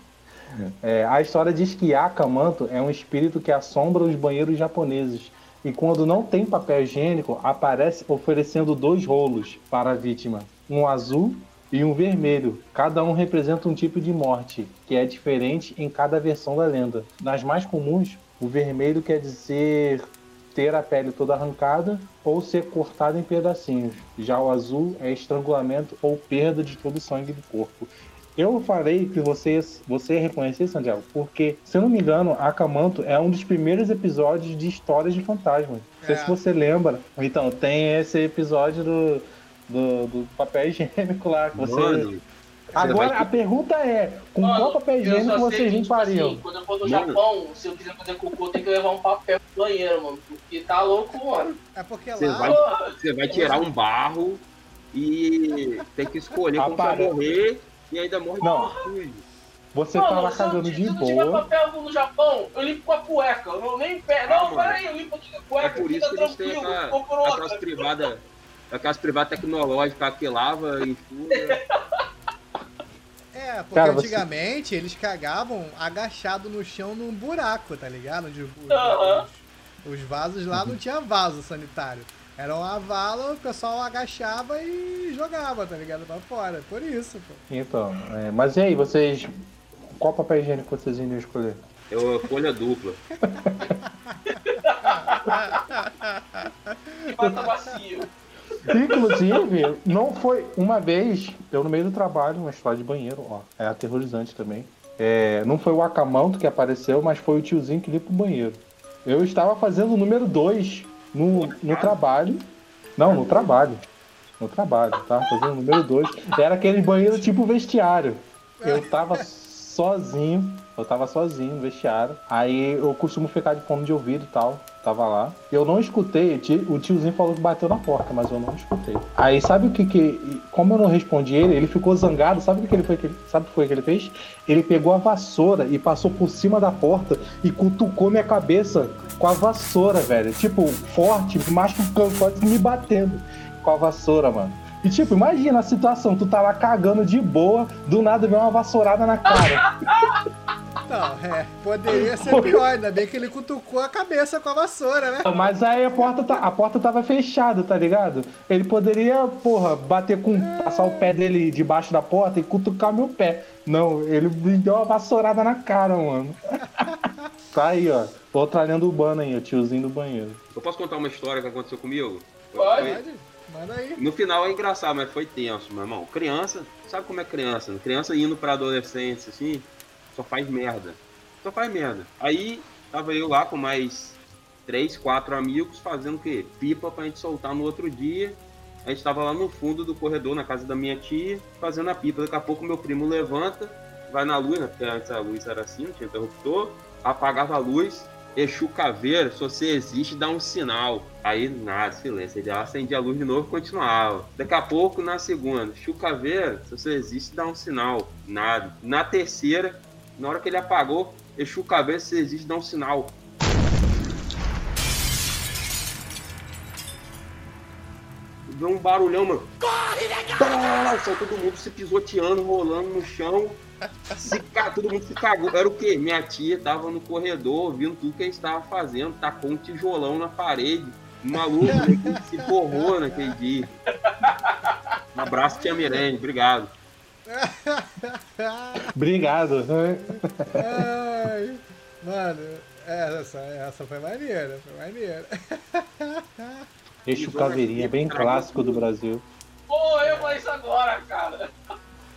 É, 0.83 1.05
a 1.05 1.21
história 1.21 1.53
diz 1.53 1.75
que 1.75 1.95
Akamanto 1.95 2.69
é 2.73 2.81
um 2.81 2.91
espírito 2.91 3.39
que 3.39 3.53
assombra 3.53 4.03
os 4.03 4.15
banheiros 4.15 4.59
japoneses 4.59 5.31
e 5.65 5.73
quando 5.73 6.07
não 6.07 6.23
tem 6.23 6.47
papel 6.47 6.83
higiênico, 6.83 7.41
aparece 7.43 8.05
oferecendo 8.09 8.75
dois 8.75 9.05
rolos 9.05 9.59
para 9.71 9.91
a 9.91 9.95
vítima, 9.95 10.41
um 10.71 10.87
azul 10.87 11.35
e 11.71 11.85
um 11.85 11.93
vermelho. 11.93 12.63
Cada 12.73 13.03
um 13.03 13.13
representa 13.13 13.69
um 13.69 13.75
tipo 13.75 14.01
de 14.01 14.13
morte, 14.13 14.67
que 14.87 14.95
é 14.95 15.05
diferente 15.05 15.75
em 15.77 15.91
cada 15.91 16.21
versão 16.21 16.57
da 16.57 16.65
lenda. 16.65 17.05
Nas 17.23 17.43
mais 17.43 17.67
comuns, 17.67 18.17
o 18.41 18.47
vermelho 18.47 19.03
quer 19.03 19.21
dizer 19.21 20.03
ter 20.59 20.75
a 20.75 20.83
pele 20.83 21.13
toda 21.13 21.35
arrancada 21.35 22.01
ou 22.25 22.41
ser 22.43 22.65
cortada 22.65 23.17
em 23.17 23.23
pedacinhos. 23.23 23.95
Já 24.19 24.41
o 24.41 24.51
azul 24.51 24.97
é 25.01 25.13
estrangulamento 25.13 25.97
ou 26.03 26.17
perda 26.17 26.65
de 26.65 26.77
todo 26.77 26.97
o 26.97 27.01
sangue 27.01 27.33
do 27.33 27.41
corpo. 27.43 27.87
Eu 28.37 28.61
falei 28.67 29.09
que 29.09 29.21
você, 29.21 29.61
você 29.87 30.15
ia 30.15 30.21
reconhecer, 30.21 30.67
Santiago, 30.67 31.03
porque, 31.13 31.55
se 31.65 31.77
eu 31.79 31.83
não 31.83 31.89
me 31.89 32.01
engano, 32.01 32.33
Akamanto 32.41 33.05
é 33.07 33.17
um 33.21 33.31
dos 33.31 33.45
primeiros 33.45 33.89
episódios 33.89 34.59
de 34.59 34.67
histórias 34.67 35.15
de 35.15 35.23
fantasmas. 35.23 35.79
Não 36.01 36.07
sei 36.07 36.17
É. 36.17 36.19
se 36.19 36.29
você 36.29 36.53
lembra. 36.53 36.99
Então, 37.17 37.53
tem 37.53 37.95
esse 37.97 38.19
episódio 38.19 38.83
do, 38.83 39.23
do, 39.69 40.07
do 40.09 40.29
papel 40.37 40.69
higiênico 40.71 41.29
lá. 41.29 41.51
Que 41.51 41.57
você... 41.57 41.73
Mano, 41.81 42.21
Agora, 42.75 43.19
a 43.19 43.25
pergunta 43.25 43.75
é, 43.77 44.19
com 44.35 44.43
Mano, 44.43 44.57
qual 44.61 44.73
papel 44.73 45.01
higiênico 45.01 45.39
vocês 45.39 45.73
tipo 45.73 45.83
limpariam? 45.83 46.29
assim, 46.29 46.39
quando 46.41 46.57
eu 46.59 46.65
for 46.65 46.79
no 46.79 46.89
Mano. 46.89 47.07
Japão, 47.07 47.47
se 47.55 47.69
eu 47.69 47.77
quiser 47.77 47.97
fazer 47.97 48.15
cocô, 48.17 48.49
tem 48.49 48.63
que 48.63 48.71
levar 48.71 48.91
um 48.91 48.99
papel 48.99 49.41
pro 49.55 49.65
banheiro, 49.65 50.03
mano. 50.03 50.19
Porque 50.29 50.61
tá 50.61 50.83
louco, 50.83 51.27
mano. 51.31 51.57
É 51.75 51.83
porque 51.83 52.11
Você 52.13 52.27
lá. 52.29 52.39
vai- 52.39 52.93
Você 52.93 53.13
vai 53.15 53.29
tirar 53.29 53.59
um 53.61 53.71
barro 53.71 54.39
e 54.95 55.81
tem 55.97 56.07
que 56.07 56.19
escolher 56.19 56.61
como 56.63 56.77
vai 56.77 56.97
morrer 56.97 57.61
e 57.91 57.99
ainda 57.99 58.21
morre 58.21 58.41
Não. 58.43 58.69
de. 58.93 59.13
Você 59.75 59.99
mano, 59.99 60.11
tá 60.11 60.21
lá 60.21 60.31
se 60.31 60.41
eu- 60.43 60.47
cagando 60.47 60.69
se 60.69 60.75
de 60.75 60.85
eu 60.85 60.93
não 60.93 61.05
tiver 61.07 61.25
boa. 61.25 61.43
papel 61.43 61.83
no 61.83 61.93
Japão, 61.93 62.47
eu 62.55 62.63
limpo 62.63 62.83
com 62.85 62.93
a 62.93 62.99
cueca. 62.99 63.51
Eu 63.51 63.61
não 63.61 63.79
nem 63.79 64.01
pé. 64.01 64.25
Ah, 64.25 64.45
Não, 64.45 64.57
peraí, 64.57 64.87
eu 64.87 64.97
limpo 64.97 65.17
aqui 65.17 65.31
com 65.31 65.59
a 65.59 65.63
É 65.63 65.69
cueca. 65.69 65.81
por 65.81 65.89
fica 65.91 66.07
isso 66.07 66.15
que 66.15 66.23
eles 66.23 66.37
têm 66.37 66.61
por 66.91 67.29
aquelas 67.29 67.57
privadas 67.57 68.19
aquelas 68.71 68.97
privadas 68.99 69.31
tecnológicas 69.39 70.15
que 70.17 70.29
lava 70.29 70.81
e 70.87 70.91
enxuga. 70.91 71.63
É, 73.49 73.63
porque 73.63 73.75
Cara, 73.77 73.93
você- 73.93 74.07
antigamente 74.07 74.75
eles 74.75 74.95
cagavam 74.95 75.65
agachado 75.79 76.51
no 76.51 76.63
chão 76.63 76.95
num 76.95 77.11
buraco, 77.13 77.77
tá 77.79 77.89
ligado? 77.89 78.27
Onde 78.27 78.43
os, 78.43 78.51
os- 79.87 79.95
os 79.95 80.01
vasos 80.03 80.45
lá 80.45 80.67
não 80.67 80.77
tinha 80.77 81.01
vaso 81.01 81.43
sanitário. 81.43 82.05
Era 82.37 82.55
uma 82.55 82.79
vala, 82.79 83.33
o 83.33 83.37
pessoal 83.37 83.81
agachava 83.83 84.63
e 84.63 85.15
jogava, 85.17 85.67
tá 85.67 85.77
ligado? 85.77 86.07
Pra 86.07 86.19
fora. 86.21 86.63
Por 86.69 86.83
isso, 86.83 87.19
pô. 87.27 87.35
Então, 87.51 87.93
é, 88.17 88.31
mas 88.31 88.57
e 88.57 88.61
aí, 88.61 88.75
vocês. 88.75 89.27
Qual 89.99 90.13
papel 90.13 90.41
higiênico 90.41 90.77
vocês 90.77 90.99
iriam 90.99 91.19
escolher? 91.19 91.57
Eu 91.91 92.21
folha 92.29 92.53
dupla. 92.53 92.93
E 97.07 97.15
mata 97.19 97.43
macio. 97.43 98.01
Inclusive, 98.75 99.77
não 99.85 100.13
foi 100.13 100.45
uma 100.57 100.81
vez, 100.81 101.31
eu 101.51 101.63
no 101.65 101.71
meio 101.71 101.85
do 101.85 101.91
trabalho, 101.91 102.41
uma 102.41 102.51
história 102.51 102.77
de 102.77 102.85
banheiro, 102.85 103.25
ó, 103.31 103.41
é 103.59 103.67
aterrorizante 103.67 104.35
também. 104.35 104.65
É, 104.99 105.43
não 105.47 105.59
foi 105.59 105.73
o 105.73 105.83
Akamanto 105.83 106.39
que 106.39 106.47
apareceu, 106.47 107.01
mas 107.01 107.19
foi 107.19 107.39
o 107.39 107.43
tiozinho 107.43 107.81
que 107.81 107.91
limpa 107.91 108.11
o 108.11 108.13
banheiro. 108.13 108.53
Eu 109.07 109.23
estava 109.23 109.55
fazendo 109.55 109.95
o 109.95 109.97
número 109.97 110.27
2 110.27 110.85
no, 111.15 111.47
no 111.63 111.77
trabalho. 111.77 112.39
Não, 112.97 113.15
no 113.15 113.25
trabalho. 113.25 113.79
No 114.41 114.49
trabalho, 114.49 114.93
tá? 115.07 115.21
Fazendo 115.21 115.53
o 115.53 115.55
número 115.57 115.83
2. 115.85 116.09
Era 116.39 116.57
aquele 116.57 116.83
banheiro 116.83 117.19
tipo 117.19 117.47
vestiário. 117.47 118.17
Eu 118.61 118.89
tava 118.91 119.17
sozinho, 119.23 120.53
eu 120.79 120.85
tava 120.85 121.07
sozinho 121.07 121.57
no 121.57 121.61
vestiário. 121.61 122.15
Aí 122.31 122.73
eu 122.79 122.95
costumo 122.95 123.29
ficar 123.29 123.55
de 123.55 123.61
fone 123.63 123.85
de 123.85 123.93
ouvido 123.93 124.25
e 124.25 124.27
tal. 124.29 124.59
Tava 124.83 125.07
lá. 125.07 125.31
Eu 125.53 125.65
não 125.65 125.79
escutei, 125.81 126.37
o 126.37 126.39
tio- 126.39 126.65
o 126.73 126.79
tiozinho 126.79 127.13
falou 127.13 127.35
que 127.35 127.41
bateu 127.41 127.69
na 127.69 127.77
porta, 127.77 128.15
mas 128.15 128.31
eu 128.31 128.39
não 128.41 128.55
escutei. 128.55 128.97
Aí 129.17 129.41
sabe 129.41 129.67
o 129.67 129.71
que 129.71 129.85
que. 129.85 130.41
Como 130.51 130.75
eu 130.75 130.79
não 130.79 130.87
respondi 130.87 131.35
ele, 131.35 131.55
ele 131.55 131.67
ficou 131.67 131.95
zangado. 131.97 132.41
Sabe 132.41 132.61
o 132.61 132.63
que, 132.63 132.69
que 132.69 132.75
ele 132.77 132.83
foi 132.85 132.97
que 132.97 133.07
ele, 133.07 133.17
sabe 133.29 133.45
o 133.45 133.49
que 133.49 133.55
foi 133.55 133.67
que 133.67 133.73
ele 133.75 133.83
fez? 133.83 134.11
Ele 134.49 134.63
pegou 134.63 134.95
a 134.95 134.99
vassoura 134.99 135.67
e 135.67 135.79
passou 135.79 136.11
por 136.11 136.31
cima 136.31 136.59
da 136.61 136.71
porta 136.71 137.19
e 137.45 137.51
cutucou 137.51 138.09
minha 138.11 138.23
cabeça 138.25 138.89
com 139.19 139.27
a 139.27 139.33
vassoura, 139.33 140.01
velho. 140.01 140.33
Tipo, 140.33 140.67
forte, 140.69 141.39
machucando, 141.51 142.17
quase 142.19 142.43
me 142.47 142.57
batendo 142.57 143.21
com 143.63 143.71
a 143.71 143.77
vassoura, 143.77 144.31
mano. 144.31 144.53
E 144.85 144.89
tipo, 144.89 145.13
imagina 145.13 145.59
a 145.59 145.63
situação, 145.63 146.15
tu 146.17 146.25
tá 146.25 146.41
lá 146.41 146.55
cagando 146.55 147.05
de 147.05 147.21
boa, 147.21 147.67
do 147.89 148.01
nada 148.01 148.29
vem 148.29 148.39
uma 148.39 148.49
vassourada 148.51 149.05
na 149.05 149.19
cara. 149.19 149.75
Não, 150.89 151.35
é. 151.37 151.47
Poderia 151.63 152.17
ser 152.17 152.41
pior, 152.43 152.65
ainda 152.65 152.91
bem 152.91 153.07
que 153.07 153.17
ele 153.17 153.29
cutucou 153.29 153.81
a 153.81 153.89
cabeça 153.89 154.41
com 154.41 154.49
a 154.49 154.55
vassoura, 154.55 155.11
né? 155.11 155.19
Mas 155.35 155.63
aí 155.63 155.85
a 155.85 155.91
porta, 155.91 156.25
tá- 156.25 156.39
a 156.39 156.51
porta 156.51 156.79
tava 156.79 157.03
fechada, 157.03 157.63
tá 157.63 157.77
ligado? 157.77 158.23
Ele 158.49 158.65
poderia, 158.65 159.27
porra, 159.43 159.77
bater 159.77 160.21
com. 160.21 160.39
passar 160.63 160.85
o 160.85 160.99
pé 160.99 161.13
dele 161.13 161.51
debaixo 161.51 161.93
da 161.93 162.01
porta 162.01 162.41
e 162.41 162.43
cutucar 162.43 162.93
meu 162.93 163.09
pé. 163.09 163.45
Não, 163.67 164.03
ele 164.03 164.29
me 164.29 164.57
deu 164.57 164.75
uma 164.77 164.85
vassourada 164.85 165.45
na 165.45 165.57
cara, 165.57 165.95
mano. 165.97 166.35
tá 167.55 167.69
aí, 167.69 167.91
ó. 167.91 168.07
Outra 168.33 168.63
lenda 168.63 168.85
urbana 168.85 169.23
aí, 169.23 169.35
o 169.35 169.41
tiozinho 169.41 169.83
do 169.83 169.89
banheiro. 169.89 170.31
Eu 170.55 170.63
posso 170.63 170.79
contar 170.79 170.97
uma 170.97 171.09
história 171.09 171.43
que 171.43 171.49
aconteceu 171.49 171.77
comigo? 171.79 172.19
Pode. 172.55 172.83
Foi-? 172.83 173.15
Manda 173.53 173.75
aí. 173.75 173.95
No 173.99 174.13
final 174.13 174.47
é 174.47 174.51
engraçado, 174.53 174.95
mas 174.95 175.11
foi 175.11 175.25
tenso, 175.25 175.73
meu 175.73 175.83
irmão. 175.83 176.07
Criança, 176.13 176.61
sabe 176.87 177.07
como 177.07 177.21
é 177.21 177.25
criança? 177.25 177.75
Criança 177.83 178.15
indo 178.15 178.37
pra 178.37 178.53
adolescência, 178.53 179.31
assim, 179.31 179.63
só 180.19 180.25
faz 180.25 180.51
merda. 180.51 180.95
Só 181.45 181.53
faz 181.53 181.73
merda. 181.73 182.05
Aí, 182.19 182.61
tava 182.91 183.15
eu 183.15 183.29
lá 183.29 183.47
com 183.47 183.57
mais 183.57 184.17
três, 184.67 184.97
quatro 184.97 185.37
amigos 185.37 185.79
fazendo 185.79 186.17
o 186.17 186.19
quê? 186.19 186.45
Pipa 186.59 186.91
pra 186.91 187.05
gente 187.05 187.21
soltar 187.21 187.55
no 187.55 187.63
outro 187.63 187.89
dia. 187.89 188.35
A 188.85 188.91
gente 188.91 189.03
tava 189.03 189.23
lá 189.23 189.33
no 189.33 189.49
fundo 189.49 189.85
do 189.85 189.95
corredor, 189.95 190.35
na 190.35 190.43
casa 190.43 190.65
da 190.65 190.75
minha 190.75 190.97
tia, 190.97 191.39
fazendo 191.61 191.91
a 191.91 191.95
pipa. 191.95 192.23
Daqui 192.23 192.35
a 192.35 192.41
pouco 192.41 192.65
meu 192.65 192.77
primo 192.77 193.07
levanta, 193.07 193.71
vai 194.13 194.25
na 194.25 194.39
luz, 194.39 194.59
né? 194.59 194.67
Porque 194.67 194.85
antes 194.85 195.11
a 195.11 195.21
luz 195.21 195.47
era 195.47 195.61
assim, 195.61 195.85
não 195.85 195.93
tinha 195.93 196.09
interruptor. 196.09 196.73
Apagava 197.05 197.55
a 197.55 197.59
luz, 197.59 198.05
Exu 198.37 198.69
Caveira, 198.69 199.31
se 199.31 199.39
você 199.39 199.71
existe, 199.71 200.17
dá 200.17 200.29
um 200.29 200.41
sinal. 200.41 201.05
Aí 201.23 201.49
nada, 201.49 201.93
silêncio. 201.93 202.41
Ele 202.41 202.51
acendia 202.51 202.97
a 202.97 203.01
luz 203.01 203.17
de 203.17 203.25
novo 203.25 203.47
e 203.47 203.51
continuava. 203.51 204.25
Daqui 204.37 204.55
a 204.55 204.63
pouco, 204.63 205.01
na 205.01 205.19
segunda, 205.19 205.73
Exu 205.73 205.95
Caveira, 205.95 206.61
se 206.65 206.71
você 206.71 206.95
existe, 206.95 207.37
dá 207.37 207.47
um 207.47 207.55
sinal. 207.55 208.11
Nada. 208.27 208.75
Na 208.83 209.05
terceira, 209.05 209.81
na 210.19 210.29
hora 210.29 210.41
que 210.41 210.49
ele 210.49 210.57
apagou, 210.57 211.15
Exu 211.37 211.65
você 211.65 212.19
existe, 212.19 212.47
dá 212.47 212.57
um 212.57 212.63
sinal. 212.63 213.07
Deu 218.55 218.71
um 218.71 218.79
barulhão, 218.79 219.25
mano. 219.25 219.49
Corre, 219.61 220.09
legal! 220.09 220.99
Só 221.05 221.15
todo 221.15 221.39
mundo 221.39 221.57
se 221.57 221.71
pisoteando, 221.71 222.43
rolando 222.43 222.89
no 222.89 223.05
chão. 223.05 223.49
Se, 224.17 224.41
todo 224.75 224.91
mundo 224.91 225.05
se 225.05 225.15
cagou. 225.15 225.51
Era 225.51 225.69
o 225.69 225.71
quê? 225.71 225.97
Minha 225.97 226.21
tia 226.23 226.59
tava 226.59 226.91
no 226.91 227.01
corredor 227.01 227.67
ouvindo 227.67 227.95
tudo 227.95 228.17
que 228.17 228.25
a 228.25 228.27
gente 228.27 228.41
tava 228.41 228.63
fazendo, 228.63 229.15
tacou 229.21 229.53
um 229.53 229.57
tijolão 229.57 230.19
na 230.19 230.27
parede. 230.27 230.91
O 231.25 231.31
maluco 231.31 231.67
né, 231.67 232.21
se 232.29 232.37
forrou 232.39 232.99
naquele 232.99 233.33
dia. 233.35 233.69
Um 235.17 235.21
abraço, 235.21 235.61
tia 235.61 235.73
Mirene, 235.73 236.17
obrigado. 236.17 236.69
Obrigado. 238.95 239.67
Ai, 240.55 241.59
mano, 242.03 242.59
essa, 242.87 243.39
essa 243.39 243.85
foi 243.85 243.99
maneira, 243.99 244.59
foi 244.65 244.77
maneira. 244.79 245.27
Eixo 247.07 247.31
caveirinha, 247.33 247.89
bem 247.89 248.09
clássico 248.09 248.63
do 248.63 248.73
Brasil. 248.73 249.21
Pô, 249.67 250.01
eu 250.01 250.17
vou 250.19 250.33
isso 250.33 250.51
agora, 250.51 251.01
cara. 251.03 251.51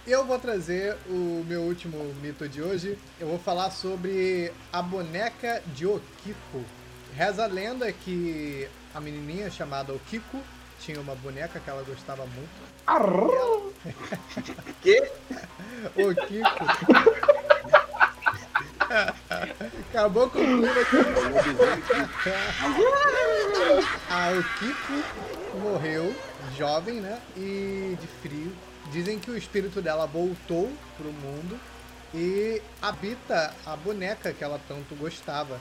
Eu 0.07 0.26
vou 0.26 0.39
trazer 0.39 0.97
o 1.07 1.45
meu 1.47 1.62
último 1.62 1.97
mito 2.22 2.47
de 2.49 2.62
hoje. 2.62 2.97
Eu 3.20 3.28
vou 3.28 3.38
falar 3.38 3.70
sobre 3.70 4.51
a 4.74 4.82
boneca 4.82 5.62
de 5.68 5.86
Okiko. 5.86 6.66
Reza 7.14 7.43
a 7.43 7.47
lenda 7.47 7.91
que 7.91 8.68
a 8.95 8.99
menininha 8.99 9.51
chamada 9.51 9.93
Okiko 9.93 10.39
tinha 10.80 10.99
uma 10.99 11.16
boneca 11.16 11.59
que 11.59 11.70
ela 11.70 11.84
gostava 11.84 12.26
muito. 12.26 12.70
Que? 14.82 15.11
Okiko. 15.95 16.65
Acabou 19.89 20.29
com 20.29 20.39
o 20.39 20.65
aqui. 20.65 20.82
A 24.09 24.32
Okiko 24.32 25.59
morreu, 25.59 26.15
jovem, 26.57 27.01
né? 27.01 27.19
E 27.38 27.97
de 27.99 28.07
frio. 28.21 28.51
Dizem 28.91 29.19
que 29.19 29.32
o 29.32 29.38
espírito 29.38 29.82
dela 29.82 30.05
voltou 30.05 30.71
pro 30.97 31.11
mundo 31.11 31.59
e 32.13 32.61
habita 32.82 33.53
a 33.65 33.75
boneca 33.75 34.34
que 34.34 34.43
ela 34.43 34.59
tanto 34.67 34.95
gostava. 34.95 35.59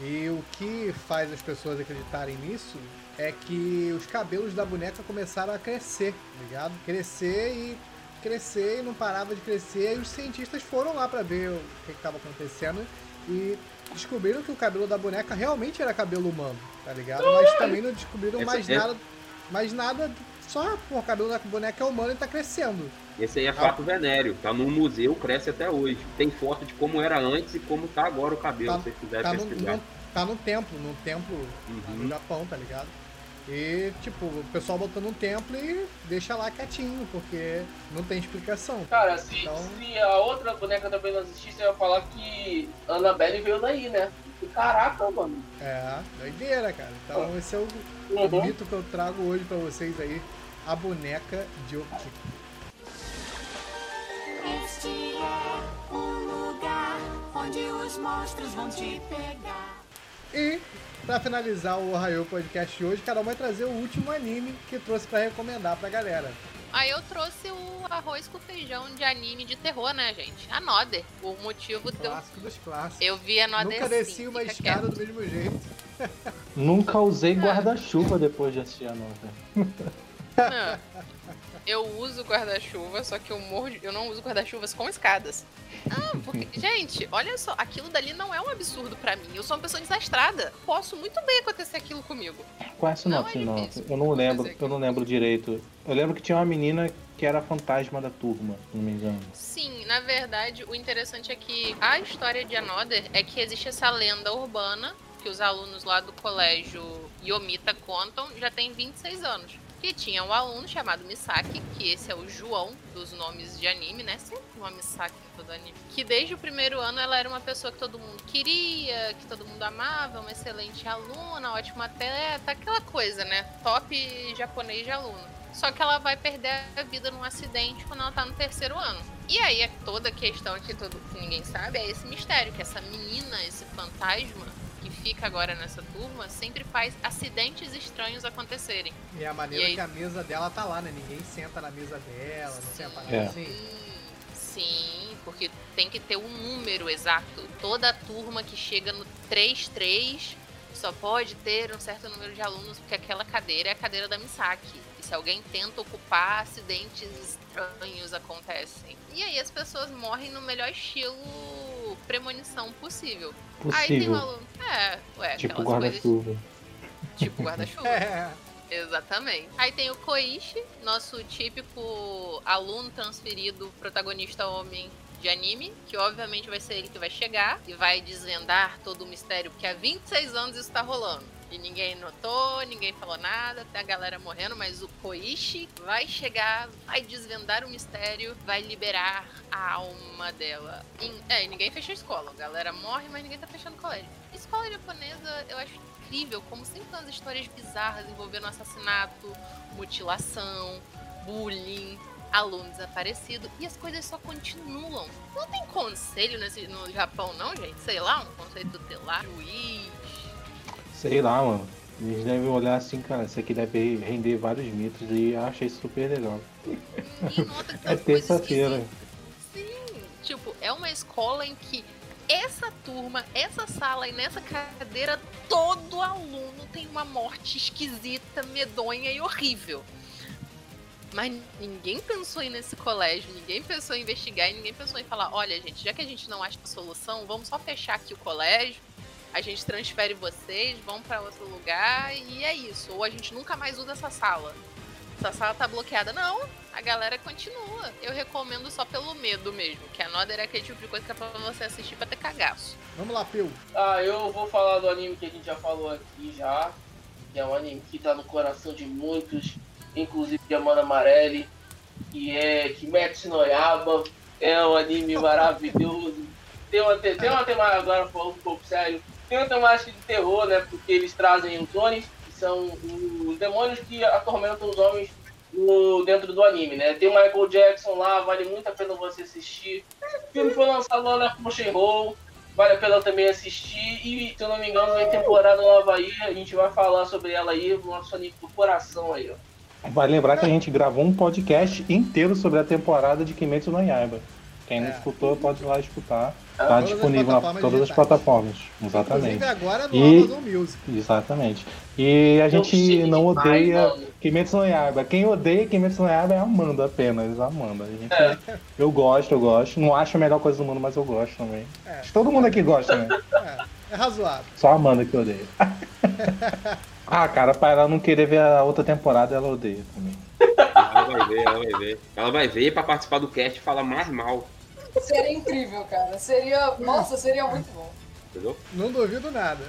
E 0.00 0.28
o 0.28 0.44
que 0.52 0.94
faz 1.08 1.32
as 1.32 1.42
pessoas 1.42 1.80
acreditarem 1.80 2.36
nisso 2.36 2.78
é 3.20 3.32
que 3.32 3.92
os 3.96 4.06
cabelos 4.06 4.54
da 4.54 4.64
boneca 4.64 5.02
começaram 5.06 5.52
a 5.52 5.58
crescer, 5.58 6.14
ligado? 6.42 6.72
Crescer 6.86 7.52
e 7.52 7.78
crescer 8.22 8.78
e 8.80 8.82
não 8.82 8.94
parava 8.94 9.34
de 9.34 9.40
crescer. 9.42 9.96
E 9.96 9.98
os 9.98 10.08
cientistas 10.08 10.62
foram 10.62 10.94
lá 10.94 11.06
pra 11.06 11.22
ver 11.22 11.50
o 11.50 11.60
que 11.84 11.92
estava 11.92 12.16
acontecendo 12.16 12.84
e 13.28 13.58
descobriram 13.92 14.42
que 14.42 14.50
o 14.50 14.56
cabelo 14.56 14.86
da 14.86 14.96
boneca 14.96 15.34
realmente 15.34 15.82
era 15.82 15.92
cabelo 15.92 16.30
humano, 16.30 16.58
tá 16.84 16.92
ligado? 16.94 17.22
Mas 17.24 17.58
também 17.58 17.82
não 17.82 17.92
descobriram 17.92 18.40
mais 18.42 18.68
essa- 18.68 18.80
nada, 18.80 18.96
mais 19.50 19.72
nada. 19.72 20.10
Só 20.48 20.76
pô, 20.88 20.98
o 20.98 21.02
cabelo 21.02 21.28
da 21.28 21.38
boneca 21.38 21.84
é 21.84 21.86
humano 21.86 22.12
e 22.12 22.16
tá 22.16 22.26
crescendo. 22.26 22.90
Esse 23.18 23.38
aí 23.40 23.46
é 23.46 23.52
fato 23.52 23.82
venéreo. 23.82 24.34
Tá 24.42 24.50
no 24.52 24.68
museu, 24.70 25.14
cresce 25.14 25.50
até 25.50 25.70
hoje. 25.70 25.98
Tem 26.16 26.30
foto 26.30 26.64
de 26.64 26.72
como 26.74 27.00
era 27.02 27.18
antes 27.20 27.54
e 27.54 27.58
como 27.60 27.86
tá 27.86 28.06
agora 28.06 28.32
o 28.32 28.36
cabelo, 28.38 28.72
Tá- 28.72 28.78
se 28.78 28.84
vocês 28.84 28.96
quiserem 28.98 29.22
Tá 29.24 29.32
no, 29.34 29.46
pesquisar. 29.46 29.72
no- 29.76 29.82
tá 30.14 30.24
no 30.24 30.36
templo, 30.36 30.78
no 30.80 30.94
templo 31.04 31.46
no 31.68 32.02
Uhum. 32.02 32.08
Japão, 32.08 32.46
tá 32.48 32.56
ligado? 32.56 32.88
E, 33.48 33.92
tipo, 34.02 34.26
o 34.26 34.44
pessoal 34.52 34.78
botou 34.78 35.02
no 35.02 35.12
templo 35.12 35.56
e 35.56 35.86
deixa 36.04 36.36
lá 36.36 36.50
quietinho, 36.50 37.06
porque 37.10 37.62
não 37.92 38.02
tem 38.04 38.18
explicação. 38.18 38.84
Cara, 38.88 39.18
se, 39.18 39.38
Então- 39.40 39.56
se 39.78 39.98
a 39.98 40.16
outra 40.18 40.54
boneca 40.54 40.88
também 40.88 41.12
não 41.12 41.22
existisse, 41.22 41.60
eu 41.60 41.68
ia 41.68 41.74
falar 41.74 42.02
que 42.02 42.68
Annabelle 42.86 43.40
veio 43.40 43.60
daí, 43.60 43.88
né? 43.88 44.10
E 44.42 44.46
Caraca, 44.46 45.10
mano. 45.10 45.42
É, 45.60 45.98
doideira, 46.18 46.72
cara. 46.72 46.92
Então 47.04 47.36
esse 47.38 47.54
é 47.56 47.58
o, 47.58 47.66
o 48.10 48.20
Uhum. 48.22 48.44
mito 48.44 48.64
que 48.64 48.72
eu 48.72 48.84
trago 48.90 49.22
hoje 49.24 49.44
pra 49.44 49.56
vocês 49.56 49.98
aí. 50.00 50.20
A 50.66 50.76
boneca 50.76 51.46
de 51.68 51.76
Okiko. 51.78 52.10
Este 54.64 55.14
é 55.16 55.92
o 55.94 55.98
lugar 55.98 56.98
onde 57.34 57.58
os 57.58 57.96
monstros 57.98 58.54
vão 58.54 58.68
te 58.70 59.00
pegar. 59.08 59.80
E, 60.32 60.60
pra 61.06 61.20
finalizar 61.20 61.78
o 61.78 61.92
Ohio 61.92 62.24
Podcast 62.24 62.76
de 62.76 62.84
hoje, 62.84 63.02
Carol 63.02 63.24
vai 63.24 63.34
trazer 63.34 63.64
o 63.64 63.70
último 63.70 64.10
anime 64.10 64.54
que 64.68 64.78
trouxe 64.78 65.06
pra 65.06 65.20
recomendar 65.20 65.76
pra 65.76 65.88
galera. 65.88 66.30
Aí 66.72 66.90
eu 66.90 67.02
trouxe 67.02 67.50
o 67.50 67.84
arroz 67.90 68.28
com 68.28 68.38
feijão 68.38 68.86
de 68.94 69.02
anime 69.02 69.44
de 69.44 69.56
terror, 69.56 69.92
né, 69.92 70.14
gente? 70.14 70.48
Another. 70.50 71.04
O 71.22 71.34
motivo 71.42 71.88
eu... 71.88 72.10
Clássico 72.10 72.40
dos 72.40 72.56
clássicos. 72.58 73.00
Eu 73.00 73.16
vi 73.18 73.40
Another 73.40 73.80
Nunca 73.80 73.88
desci 73.88 74.28
uma 74.28 74.42
escada 74.44 74.82
quieto. 74.88 74.92
do 74.92 74.98
mesmo 74.98 75.28
jeito. 75.28 75.60
Nunca 76.54 76.98
usei 77.00 77.34
guarda-chuva 77.34 78.18
depois 78.18 78.54
de 78.54 78.60
assistir 78.60 78.86
a 78.86 78.94
nova. 78.94 80.80
Eu 81.66 81.86
uso 81.98 82.22
guarda-chuva, 82.22 83.04
só 83.04 83.18
que 83.18 83.30
eu 83.30 83.38
morro 83.38 83.70
de... 83.70 83.80
Eu 83.82 83.92
não 83.92 84.08
uso 84.08 84.20
guarda-chuvas 84.22 84.74
com 84.74 84.88
escadas. 84.88 85.44
Ah, 85.90 86.16
porque... 86.24 86.48
Gente, 86.58 87.08
olha 87.12 87.36
só. 87.38 87.54
Aquilo 87.56 87.88
dali 87.88 88.12
não 88.12 88.34
é 88.34 88.40
um 88.40 88.48
absurdo 88.48 88.96
pra 88.96 89.16
mim. 89.16 89.28
Eu 89.34 89.42
sou 89.42 89.56
uma 89.56 89.62
pessoa 89.62 89.80
desastrada. 89.80 90.52
Posso 90.66 90.96
muito 90.96 91.20
bem 91.24 91.40
acontecer 91.40 91.76
aquilo 91.76 92.02
comigo. 92.02 92.44
Qual 92.78 92.90
é 92.90 92.92
essa 92.92 93.08
Não 93.08 93.26
sinopse, 93.28 93.80
é 93.80 93.82
não? 93.82 93.90
Eu 93.90 93.96
não 93.96 94.10
lembro, 94.12 94.56
eu 94.58 94.68
não 94.68 94.78
lembro 94.78 95.04
direito. 95.04 95.62
Eu 95.86 95.94
lembro 95.94 96.14
que 96.14 96.22
tinha 96.22 96.36
uma 96.38 96.46
menina 96.46 96.90
que 97.16 97.26
era 97.26 97.42
fantasma 97.42 98.00
da 98.00 98.08
turma, 98.08 98.54
se 98.70 98.76
não 98.76 98.82
me 98.82 98.92
engano. 98.92 99.20
Sim, 99.34 99.84
na 99.84 100.00
verdade, 100.00 100.64
o 100.64 100.74
interessante 100.74 101.30
é 101.30 101.36
que 101.36 101.76
a 101.78 101.98
história 101.98 102.44
de 102.44 102.56
Another 102.56 103.04
é 103.12 103.22
que 103.22 103.40
existe 103.40 103.68
essa 103.68 103.90
lenda 103.90 104.32
urbana 104.32 104.94
que 105.22 105.28
os 105.28 105.40
alunos 105.40 105.84
lá 105.84 106.00
do 106.00 106.12
colégio 106.14 106.82
Yomita 107.22 107.74
contam 107.74 108.26
já 108.38 108.50
tem 108.50 108.72
26 108.72 109.22
anos. 109.22 109.52
Que 109.80 109.94
tinha 109.94 110.22
um 110.22 110.32
aluno 110.32 110.68
chamado 110.68 111.04
Misaki, 111.04 111.60
que 111.78 111.92
esse 111.92 112.12
é 112.12 112.14
o 112.14 112.28
João 112.28 112.76
dos 112.92 113.12
nomes 113.12 113.58
de 113.58 113.66
anime, 113.66 114.02
né? 114.02 114.18
Sempre 114.18 114.44
uma 114.56 114.70
Misaki 114.70 115.14
em 115.14 115.36
todo 115.36 115.50
anime. 115.50 115.74
Que 115.94 116.04
desde 116.04 116.34
o 116.34 116.38
primeiro 116.38 116.78
ano 116.78 117.00
ela 117.00 117.16
era 117.16 117.28
uma 117.28 117.40
pessoa 117.40 117.72
que 117.72 117.78
todo 117.78 117.98
mundo 117.98 118.22
queria, 118.24 119.14
que 119.14 119.26
todo 119.26 119.46
mundo 119.46 119.62
amava, 119.62 120.20
uma 120.20 120.30
excelente 120.30 120.86
aluna, 120.86 121.52
ótima 121.52 121.86
atleta, 121.86 122.52
aquela 122.52 122.80
coisa, 122.82 123.24
né? 123.24 123.42
Top 123.62 124.34
japonês 124.36 124.84
de 124.84 124.90
aluno. 124.90 125.30
Só 125.54 125.72
que 125.72 125.80
ela 125.80 125.98
vai 125.98 126.16
perder 126.16 126.62
a 126.76 126.82
vida 126.82 127.10
num 127.10 127.24
acidente 127.24 127.84
quando 127.86 128.00
ela 128.00 128.12
tá 128.12 128.24
no 128.24 128.34
terceiro 128.34 128.76
ano. 128.76 129.00
E 129.28 129.38
aí 129.38 129.62
é 129.62 129.68
toda 129.84 130.10
a 130.10 130.12
questão 130.12 130.58
que, 130.60 130.74
todo, 130.74 131.00
que 131.10 131.20
ninguém 131.20 131.44
sabe 131.44 131.78
é 131.78 131.88
esse 131.88 132.06
mistério, 132.06 132.52
que 132.52 132.60
essa 132.60 132.80
menina, 132.82 133.42
esse 133.44 133.64
fantasma 133.64 134.46
que 134.80 134.90
fica 134.90 135.26
agora 135.26 135.54
nessa 135.54 135.82
turma, 135.92 136.28
sempre 136.28 136.64
faz 136.64 136.94
acidentes 137.02 137.72
estranhos 137.74 138.24
acontecerem. 138.24 138.92
E 139.18 139.24
é 139.24 139.28
a 139.28 139.34
maneira 139.34 139.64
E 139.64 139.66
aí- 139.68 139.74
que 139.74 139.80
a 139.80 139.88
mesa 139.88 140.22
dela 140.24 140.50
tá 140.50 140.64
lá, 140.64 140.80
né? 140.80 140.90
Ninguém 140.90 141.20
senta 141.24 141.60
na 141.60 141.70
mesa 141.70 141.98
dela, 141.98 142.58
não 142.64 142.72
tem 142.72 142.86
a 142.86 142.90
parada 142.90 143.16
É. 143.16 143.26
assim. 143.26 143.80
Sim, 144.34 145.16
porque 145.24 145.50
tem 145.76 145.88
que 145.88 146.00
ter 146.00 146.16
um 146.16 146.28
número 146.28 146.88
exato. 146.90 147.48
Toda 147.60 147.92
turma 147.92 148.42
que 148.42 148.56
chega 148.56 148.92
no 148.92 149.06
3-3 149.28 150.36
só 150.74 150.92
pode 150.92 151.34
ter 151.36 151.74
um 151.74 151.80
certo 151.80 152.08
número 152.08 152.34
de 152.34 152.40
alunos, 152.42 152.78
porque 152.78 152.94
aquela 152.94 153.24
cadeira 153.24 153.68
é 153.68 153.72
a 153.72 153.76
cadeira 153.76 154.08
da 154.08 154.18
Misaki. 154.18 154.80
E 155.00 155.04
se 155.04 155.14
alguém 155.14 155.42
tenta 155.52 155.80
ocupar, 155.80 156.42
acidentes 156.42 157.08
estranhos 157.22 158.12
acontecem. 158.12 158.96
E 159.12 159.22
aí 159.22 159.38
as 159.38 159.50
pessoas 159.50 159.90
morrem 159.90 160.30
no 160.30 160.40
melhor 160.40 160.68
estilo 160.70 161.16
premonição 162.10 162.72
possível. 162.72 163.32
Aí 163.72 163.86
tem 163.86 163.98
Possível. 164.00 164.16
aluno. 164.16 164.42
É, 164.68 164.98
ué, 165.18 165.36
Tipo 165.36 165.52
aquelas 165.62 165.80
coisas. 165.80 166.02
guarda-chuva. 166.02 166.36
Tipo 167.16 167.42
guarda-chuva. 167.44 167.88
É. 167.88 168.30
Exatamente. 168.72 169.48
Aí 169.58 169.72
tem 169.72 169.90
o 169.90 169.96
Koichi, 169.96 170.62
nosso 170.84 171.22
típico 171.24 172.40
aluno 172.44 172.88
transferido, 172.90 173.72
protagonista 173.80 174.46
homem 174.46 174.88
de 175.20 175.28
anime, 175.28 175.72
que 175.88 175.96
obviamente 175.96 176.48
vai 176.48 176.60
ser 176.60 176.74
ele 176.74 176.88
que 176.88 176.96
vai 176.98 177.10
chegar 177.10 177.60
e 177.66 177.74
vai 177.74 178.00
desvendar 178.00 178.78
todo 178.84 179.02
o 179.02 179.06
mistério, 179.08 179.50
porque 179.50 179.66
há 179.66 179.74
26 179.74 180.34
anos 180.36 180.56
isso 180.56 180.70
tá 180.70 180.82
rolando. 180.82 181.24
E 181.50 181.58
ninguém 181.58 181.96
notou, 181.96 182.62
ninguém 182.62 182.92
falou 182.92 183.18
nada, 183.18 183.62
até 183.62 183.80
a 183.80 183.82
galera 183.82 184.18
morrendo, 184.20 184.54
mas 184.54 184.82
o 184.82 184.88
Koichi 185.02 185.68
vai 185.84 186.06
chegar, 186.06 186.68
vai 186.86 187.02
desvendar 187.02 187.64
o 187.64 187.68
mistério, 187.68 188.36
vai 188.46 188.62
liberar 188.62 189.26
a 189.50 189.72
alma 189.72 190.32
dela. 190.32 190.86
É, 191.28 191.44
e 191.44 191.48
ninguém 191.48 191.70
fecha 191.72 191.90
a 191.90 191.94
escola. 191.94 192.30
A 192.30 192.34
galera 192.34 192.72
morre, 192.72 193.08
mas 193.08 193.24
ninguém 193.24 193.38
tá 193.38 193.48
fechando 193.48 193.76
o 193.76 193.80
colégio. 193.80 194.08
Escola 194.32 194.70
japonesa, 194.70 195.46
eu 195.48 195.58
acho 195.58 195.74
incrível, 196.04 196.40
como 196.48 196.64
sempre 196.64 196.88
tem 196.88 197.00
umas 197.00 197.08
histórias 197.08 197.48
bizarras 197.48 198.08
envolvendo 198.08 198.46
assassinato, 198.46 199.32
mutilação, 199.72 200.80
bullying, 201.24 201.98
aluno 202.32 202.70
desaparecido, 202.70 203.50
e 203.58 203.66
as 203.66 203.76
coisas 203.76 204.04
só 204.04 204.18
continuam. 204.18 205.08
Não 205.34 205.46
tem 205.48 205.64
conselho 205.66 206.38
nesse, 206.38 206.66
no 206.68 206.90
Japão, 206.92 207.32
não, 207.34 207.56
gente? 207.56 207.80
Sei 207.80 207.98
lá, 207.98 208.20
um 208.20 208.34
conselho 208.36 208.70
tutelar, 208.70 209.24
juiz. 209.24 209.99
Sei 211.00 211.22
lá, 211.22 211.42
mano. 211.42 211.66
Eles 211.98 212.24
devem 212.24 212.48
olhar 212.48 212.76
assim, 212.76 213.00
cara, 213.00 213.24
isso 213.24 213.40
aqui 213.40 213.54
deve 213.54 213.96
render 213.96 214.36
vários 214.36 214.66
mitos 214.66 215.06
e 215.10 215.34
achei 215.34 215.68
super 215.68 216.10
legal. 216.10 216.40
É 217.84 217.96
terça-feira. 217.96 218.82
Sim, 219.52 220.02
tipo, 220.22 220.54
é 220.60 220.70
uma 220.72 220.90
escola 220.90 221.46
em 221.46 221.54
que 221.54 221.84
essa 222.28 222.70
turma, 222.84 223.24
essa 223.34 223.66
sala 223.66 224.06
e 224.08 224.12
nessa 224.12 224.40
cadeira, 224.42 225.18
todo 225.48 226.00
aluno 226.00 226.66
tem 226.72 226.86
uma 226.86 227.04
morte 227.04 227.56
esquisita, 227.56 228.42
medonha 228.44 229.10
e 229.10 229.20
horrível. 229.20 229.82
Mas 231.12 231.32
ninguém 231.58 232.00
pensou 232.00 232.42
em 232.42 232.46
ir 232.46 232.50
nesse 232.50 232.76
colégio, 232.76 233.32
ninguém 233.34 233.62
pensou 233.62 233.96
em 233.96 234.02
investigar 234.02 234.50
e 234.50 234.54
ninguém 234.54 234.72
pensou 234.72 234.98
em 234.98 235.04
falar: 235.04 235.34
olha, 235.34 235.60
gente, 235.60 235.82
já 235.82 235.92
que 235.92 236.00
a 236.00 236.04
gente 236.04 236.30
não 236.30 236.42
acha 236.42 236.58
a 236.62 236.66
solução, 236.66 237.26
vamos 237.26 237.48
só 237.48 237.58
fechar 237.58 237.96
aqui 237.96 238.14
o 238.14 238.18
colégio, 238.18 238.80
a 239.32 239.40
gente 239.40 239.64
transfere 239.64 240.14
vocês, 240.14 240.78
vão 240.84 241.00
pra 241.02 241.20
outro 241.20 241.46
lugar 241.48 242.14
e 242.16 242.44
é 242.44 242.54
isso. 242.54 242.92
Ou 242.92 243.04
a 243.04 243.10
gente 243.10 243.32
nunca 243.34 243.56
mais 243.56 243.78
usa 243.78 243.92
essa 243.92 244.10
sala. 244.10 244.54
Essa 245.18 245.32
sala 245.32 245.54
tá 245.54 245.68
bloqueada. 245.68 246.12
Não, 246.12 246.40
a 246.72 246.80
galera 246.80 247.18
continua. 247.18 247.92
Eu 248.02 248.12
recomendo 248.12 248.70
só 248.70 248.84
pelo 248.84 249.14
medo 249.14 249.52
mesmo, 249.52 249.86
que 249.92 250.02
a 250.02 250.08
Noda 250.08 250.32
é 250.34 250.42
aquele 250.42 250.64
tipo 250.64 250.80
de 250.80 250.88
coisa 250.88 251.04
que 251.04 251.12
é 251.12 251.14
pra 251.14 251.28
você 251.28 251.64
assistir 251.64 251.94
pra 251.96 252.06
ter 252.06 252.16
cagaço. 252.16 252.76
Vamos 252.96 253.14
lá, 253.14 253.24
Peu. 253.24 253.48
Ah, 253.74 254.02
eu 254.02 254.32
vou 254.32 254.46
falar 254.48 254.78
do 254.80 254.88
anime 254.88 255.16
que 255.16 255.26
a 255.26 255.30
gente 255.30 255.44
já 255.44 255.54
falou 255.56 255.90
aqui 255.92 256.34
já. 256.36 256.70
Que 257.32 257.38
é 257.38 257.46
um 257.46 257.54
anime 257.54 257.80
que 257.90 257.98
tá 257.98 258.12
no 258.14 258.24
coração 258.24 258.72
de 258.74 258.84
muitos, 258.84 259.54
inclusive 259.94 260.40
de 260.48 260.54
Amanda 260.54 260.80
Amarelli, 260.80 261.48
que 262.10 262.36
é 262.36 262.70
Kimetsu 262.70 263.28
no 263.28 263.44
Yaba. 263.44 264.02
É 264.40 264.64
um 264.66 264.74
anime 264.76 265.16
maravilhoso. 265.18 266.26
Tem 266.70 266.80
uma, 266.80 266.96
te- 266.98 267.14
tem 267.16 267.28
uma 267.30 267.44
temática, 267.44 267.78
agora 267.78 268.06
um 268.06 268.32
pouco 268.34 268.64
sério, 268.64 269.02
tem 269.30 269.38
uma 269.38 269.46
temática 269.46 269.92
de 269.92 269.98
terror, 269.98 270.44
né? 270.46 270.66
Porque 270.68 270.90
eles 270.90 271.14
trazem 271.14 271.62
os 271.62 271.72
Onis, 271.72 272.04
que 272.26 272.34
são 272.34 272.72
os 273.24 273.38
demônios 273.38 273.78
que 273.78 274.04
atormentam 274.04 274.68
os 274.68 274.76
homens 274.76 275.08
no, 275.52 276.04
dentro 276.04 276.32
do 276.32 276.42
anime, 276.42 276.76
né? 276.76 276.94
Tem 276.94 277.08
o 277.08 277.14
Michael 277.14 277.48
Jackson 277.48 277.94
lá, 277.94 278.22
vale 278.22 278.44
muito 278.46 278.66
a 278.66 278.72
pena 278.72 278.92
você 278.94 279.22
assistir. 279.22 279.84
O 280.02 280.32
filme 280.32 280.50
foi 280.50 280.66
lançado 280.66 281.04
lá 281.04 281.16
na 281.16 281.36
Crunchyroll, 281.36 282.16
vale 282.56 282.74
a 282.74 282.78
pena 282.78 283.00
também 283.00 283.28
assistir. 283.28 284.00
E, 284.04 284.34
se 284.36 284.42
eu 284.42 284.48
não 284.48 284.58
me 284.58 284.68
engano, 284.68 284.94
vem 284.94 285.08
temporada 285.08 285.62
nova 285.62 285.94
aí, 285.94 286.12
a 286.22 286.32
gente 286.32 286.56
vai 286.56 286.70
falar 286.72 287.06
sobre 287.06 287.30
ela 287.30 287.52
aí, 287.52 287.72
no 287.76 287.86
nosso 287.86 288.16
anime 288.16 288.34
do 288.40 288.48
coração 288.48 289.14
aí, 289.14 289.30
ó. 289.30 289.88
Vai 289.90 290.08
lembrar 290.08 290.36
que 290.36 290.44
a 290.44 290.48
gente 290.48 290.70
gravou 290.72 291.04
um 291.04 291.14
podcast 291.14 291.86
inteiro 291.88 292.34
sobre 292.34 292.58
a 292.58 292.64
temporada 292.64 293.24
de 293.24 293.32
Kimetsu 293.32 293.70
no 293.70 293.80
Yaiba. 293.80 294.20
Quem 294.70 294.80
não 294.80 294.86
É. 294.86 294.90
escutou 294.92 295.34
pode 295.34 295.64
ir 295.64 295.66
lá 295.66 295.80
escutar. 295.80 296.32
Tá 296.56 296.64
Todas 296.66 296.84
as 296.84 296.88
disponível 296.90 297.24
plataformas 297.26 297.60
todas 297.60 297.82
as 297.82 297.90
plataformas. 297.90 298.54
Inclusive 298.80 298.86
Exatamente. 299.00 299.44
agora 299.44 299.88
no 299.88 299.94
E- 299.96 300.18
Amazon 300.18 300.40
Music. 300.42 300.78
Exatamente. 300.96 301.66
E 301.98 302.40
a 302.40 302.48
gente 302.48 302.76
sei 302.76 303.04
não 303.04 303.26
demais, 303.30 303.46
odeia 303.48 303.88
mano. 303.88 304.02
Kimetsu 304.20 304.56
no 304.58 304.64
Yaiba. 304.68 305.02
Quem 305.02 305.26
odeia 305.26 305.66
Kimetsu 305.66 306.02
no 306.04 306.08
Yaiba 306.08 306.34
é 306.34 306.38
a 306.38 306.42
Amanda 306.42 306.84
apenas. 306.84 307.40
A 307.40 307.46
Amanda. 307.46 307.82
A 307.82 307.86
gente, 307.88 308.12
É. 308.12 308.58
Eu 308.78 308.92
gosto, 308.92 309.32
eu 309.32 309.40
gosto. 309.40 309.80
Não 309.80 309.92
acho 309.96 310.16
a 310.16 310.20
melhor 310.20 310.38
coisa 310.38 310.58
do 310.58 310.64
mundo, 310.64 310.78
mas 310.78 310.94
eu 310.94 311.02
gosto 311.02 311.36
também. 311.36 311.66
É. 311.84 311.90
Acho 311.98 312.02
que 312.06 312.12
Todo 312.12 312.30
mundo 312.30 312.46
aqui 312.46 312.62
gosta, 312.62 312.94
né? 312.94 313.08
É, 313.34 313.56
é 313.90 313.96
razoável. 313.96 314.44
Só 314.54 314.68
a 314.68 314.74
Amanda 314.74 315.04
que 315.04 315.16
odeia. 315.16 315.44
ah, 317.08 317.26
cara, 317.26 317.54
para 317.54 317.72
ela 317.72 317.88
não 317.88 317.98
querer 317.98 318.26
ver 318.26 318.38
a 318.40 318.62
outra 318.62 318.84
temporada, 318.84 319.34
ela 319.34 319.48
odeia 319.48 319.80
também. 319.96 320.14
Ela 320.66 321.04
vai 321.06 321.28
ver, 321.28 321.38
ela 321.44 321.58
vai 321.58 321.66
ver. 321.80 322.00
Ela 322.14 322.30
vai 322.30 322.46
ver 322.48 322.70
pra 322.72 322.82
participar 322.84 323.18
do 323.18 323.26
cast 323.28 323.58
e 323.58 323.62
falar 323.62 323.82
mais 323.82 324.08
mal, 324.08 324.46
Seria 325.02 325.32
incrível, 325.32 325.84
cara. 325.84 326.18
Seria. 326.18 326.74
Nossa, 326.78 327.16
seria 327.16 327.46
muito 327.46 327.70
bom. 327.72 327.90
entendeu? 328.30 328.56
Não 328.72 328.90
duvido 328.90 329.30
nada. 329.30 329.62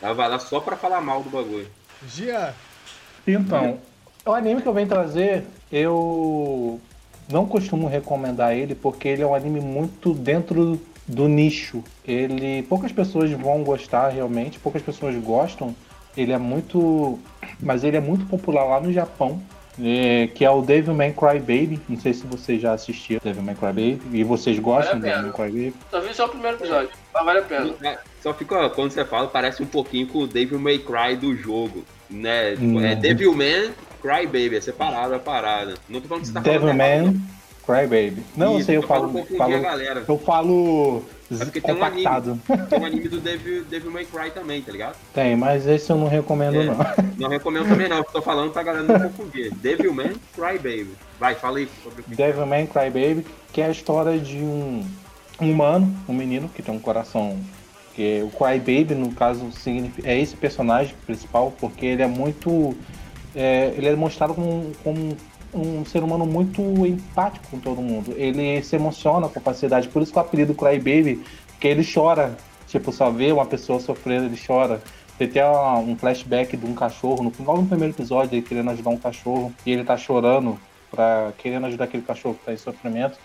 Ela 0.00 0.14
vai 0.14 0.28
lá 0.28 0.38
só 0.38 0.60
pra 0.60 0.76
falar 0.76 1.00
mal 1.00 1.22
do 1.22 1.30
bagulho. 1.30 1.68
Gian, 2.08 2.52
Então, 3.26 3.78
o 4.24 4.32
anime 4.32 4.60
que 4.62 4.68
eu 4.68 4.74
venho 4.74 4.86
trazer, 4.88 5.44
eu 5.72 6.80
não 7.28 7.46
costumo 7.46 7.88
recomendar 7.88 8.54
ele 8.54 8.74
porque 8.74 9.08
ele 9.08 9.22
é 9.22 9.26
um 9.26 9.34
anime 9.34 9.60
muito 9.60 10.12
dentro 10.12 10.80
do 11.06 11.28
nicho. 11.28 11.82
Ele 12.04 12.62
poucas 12.64 12.92
pessoas 12.92 13.30
vão 13.32 13.62
gostar 13.64 14.08
realmente, 14.08 14.58
poucas 14.58 14.82
pessoas 14.82 15.14
gostam. 15.16 15.74
Ele 16.16 16.32
é 16.32 16.38
muito, 16.38 17.18
mas 17.60 17.84
ele 17.84 17.96
é 17.96 18.00
muito 18.00 18.26
popular 18.26 18.64
lá 18.64 18.80
no 18.80 18.92
Japão. 18.92 19.40
É, 19.82 20.28
que 20.34 20.44
é 20.44 20.50
o 20.50 20.62
Devilman 20.62 21.12
Crybaby. 21.12 21.80
Não 21.88 21.98
sei 21.98 22.14
se 22.14 22.26
vocês 22.26 22.60
já 22.60 22.72
assistiram 22.72 23.20
Devilman 23.22 23.54
Crybaby. 23.54 24.00
E 24.12 24.24
vocês 24.24 24.58
gostam 24.58 24.98
do 24.98 25.02
Vale 25.02 25.12
a 25.12 25.16
Devilman 25.16 25.32
Crybaby? 25.32 25.74
Só 25.90 26.00
vi 26.00 26.14
só 26.14 26.26
o 26.26 26.28
primeiro 26.28 26.56
episódio, 26.56 26.90
mas 27.12 27.24
vale 27.24 27.38
a 27.40 27.42
pena. 27.42 27.74
Só 28.22 28.32
fica, 28.34 28.68
quando 28.70 28.90
você 28.90 29.04
fala, 29.04 29.28
parece 29.28 29.62
um 29.62 29.66
pouquinho 29.66 30.06
com 30.06 30.20
o 30.20 30.26
Devil 30.26 30.58
May 30.58 30.78
Cry 30.78 31.16
do 31.16 31.34
jogo. 31.36 31.84
Né? 32.08 32.52
Tipo, 32.52 32.80
É 32.80 32.92
Uhum. 32.94 33.00
Devilman 33.00 33.70
Crybaby, 34.00 34.56
é 34.56 34.60
separado 34.60 35.14
a 35.14 35.18
parada. 35.18 35.74
Não 35.88 36.00
tô 36.00 36.08
falando 36.08 36.22
que 36.22 36.28
você 36.28 36.34
tá 36.34 36.42
falando 36.42 36.62
errado, 36.62 36.78
Devilman 36.78 37.22
Crybaby. 37.66 38.22
Não, 38.36 38.52
eu 38.52 38.58
Isso, 38.58 38.66
sei, 38.66 38.76
eu 38.76 38.80
tô 38.82 38.86
falando 38.88 39.12
falo, 39.12 39.26
falo, 39.36 39.80
eu 40.08 40.18
falo 40.18 41.04
É 41.30 41.44
porque 41.44 41.60
tem 41.60 41.74
um 41.74 41.78
compactado. 41.78 42.40
Tem 42.68 42.78
um 42.80 42.84
anime 42.84 43.08
do 43.08 43.20
Devil, 43.20 43.64
Devil 43.64 43.90
May 43.90 44.04
Cry 44.04 44.30
também, 44.30 44.62
tá 44.62 44.70
ligado? 44.72 44.96
Tem, 45.12 45.36
mas 45.36 45.66
esse 45.66 45.90
eu 45.90 45.96
não 45.96 46.08
recomendo 46.08 46.60
É. 46.60 46.64
não. 46.64 46.76
Não 47.18 47.28
recomendo 47.28 47.68
também 47.68 47.88
não, 47.88 48.02
tô 48.04 48.22
falando 48.22 48.52
pra 48.52 48.62
galera 48.62 48.84
não 48.84 49.10
confundir. 49.10 49.52
Devilman 49.54 50.12
Crybaby. 50.34 50.90
Vai, 51.18 51.34
fala 51.34 51.58
aí 51.58 51.68
sobre 51.82 52.02
o 52.02 52.04
que 52.04 52.14
Devilman 52.14 52.66
Crybaby, 52.66 53.26
que 53.52 53.60
é 53.60 53.66
a 53.66 53.70
história 53.70 54.18
de 54.18 54.36
um 54.36 54.84
um 55.40 55.50
humano, 55.50 55.94
um 56.08 56.14
menino 56.14 56.48
que 56.48 56.62
tem 56.62 56.74
um 56.74 56.78
coração 56.78 57.38
que 57.94 58.22
o 58.22 58.30
Crybaby, 58.30 58.94
no 58.94 59.12
caso, 59.12 59.48
é 60.04 60.18
esse 60.18 60.36
personagem 60.36 60.94
principal, 61.06 61.52
porque 61.58 61.86
ele 61.86 62.02
é 62.02 62.06
muito 62.06 62.76
é, 63.34 63.72
ele 63.76 63.86
é 63.86 63.96
mostrado 63.96 64.34
como, 64.34 64.72
como 64.82 65.16
um 65.54 65.84
ser 65.84 66.02
humano 66.02 66.26
muito 66.26 66.60
empático 66.86 67.46
com 67.50 67.58
todo 67.58 67.80
mundo. 67.80 68.14
Ele 68.16 68.62
se 68.62 68.76
emociona 68.76 69.28
com 69.28 69.40
facilidade, 69.40 69.88
por 69.88 70.02
isso 70.02 70.12
que 70.12 70.18
o 70.18 70.22
apelido 70.22 70.54
Crybaby, 70.54 71.22
que 71.60 71.68
ele 71.68 71.84
chora, 71.84 72.36
tipo, 72.66 72.92
só 72.92 73.10
vê 73.10 73.32
uma 73.32 73.46
pessoa 73.46 73.80
sofrendo, 73.80 74.26
ele 74.26 74.38
chora. 74.44 74.80
Tem 75.18 75.28
até 75.28 75.48
um 75.48 75.96
flashback 75.96 76.56
de 76.56 76.66
um 76.66 76.74
cachorro, 76.74 77.22
no 77.22 77.30
primeiro 77.30 77.94
episódio, 77.94 78.34
ele 78.34 78.42
querendo 78.42 78.70
ajudar 78.70 78.90
um 78.90 78.98
cachorro, 78.98 79.52
e 79.64 79.72
ele 79.72 79.82
tá 79.82 79.96
chorando, 79.96 80.58
pra, 80.90 81.32
querendo 81.38 81.66
ajudar 81.66 81.84
aquele 81.84 82.02
cachorro 82.02 82.34
que 82.34 82.44
tá 82.44 82.52
em 82.52 82.58
sofrimento. 82.58 83.18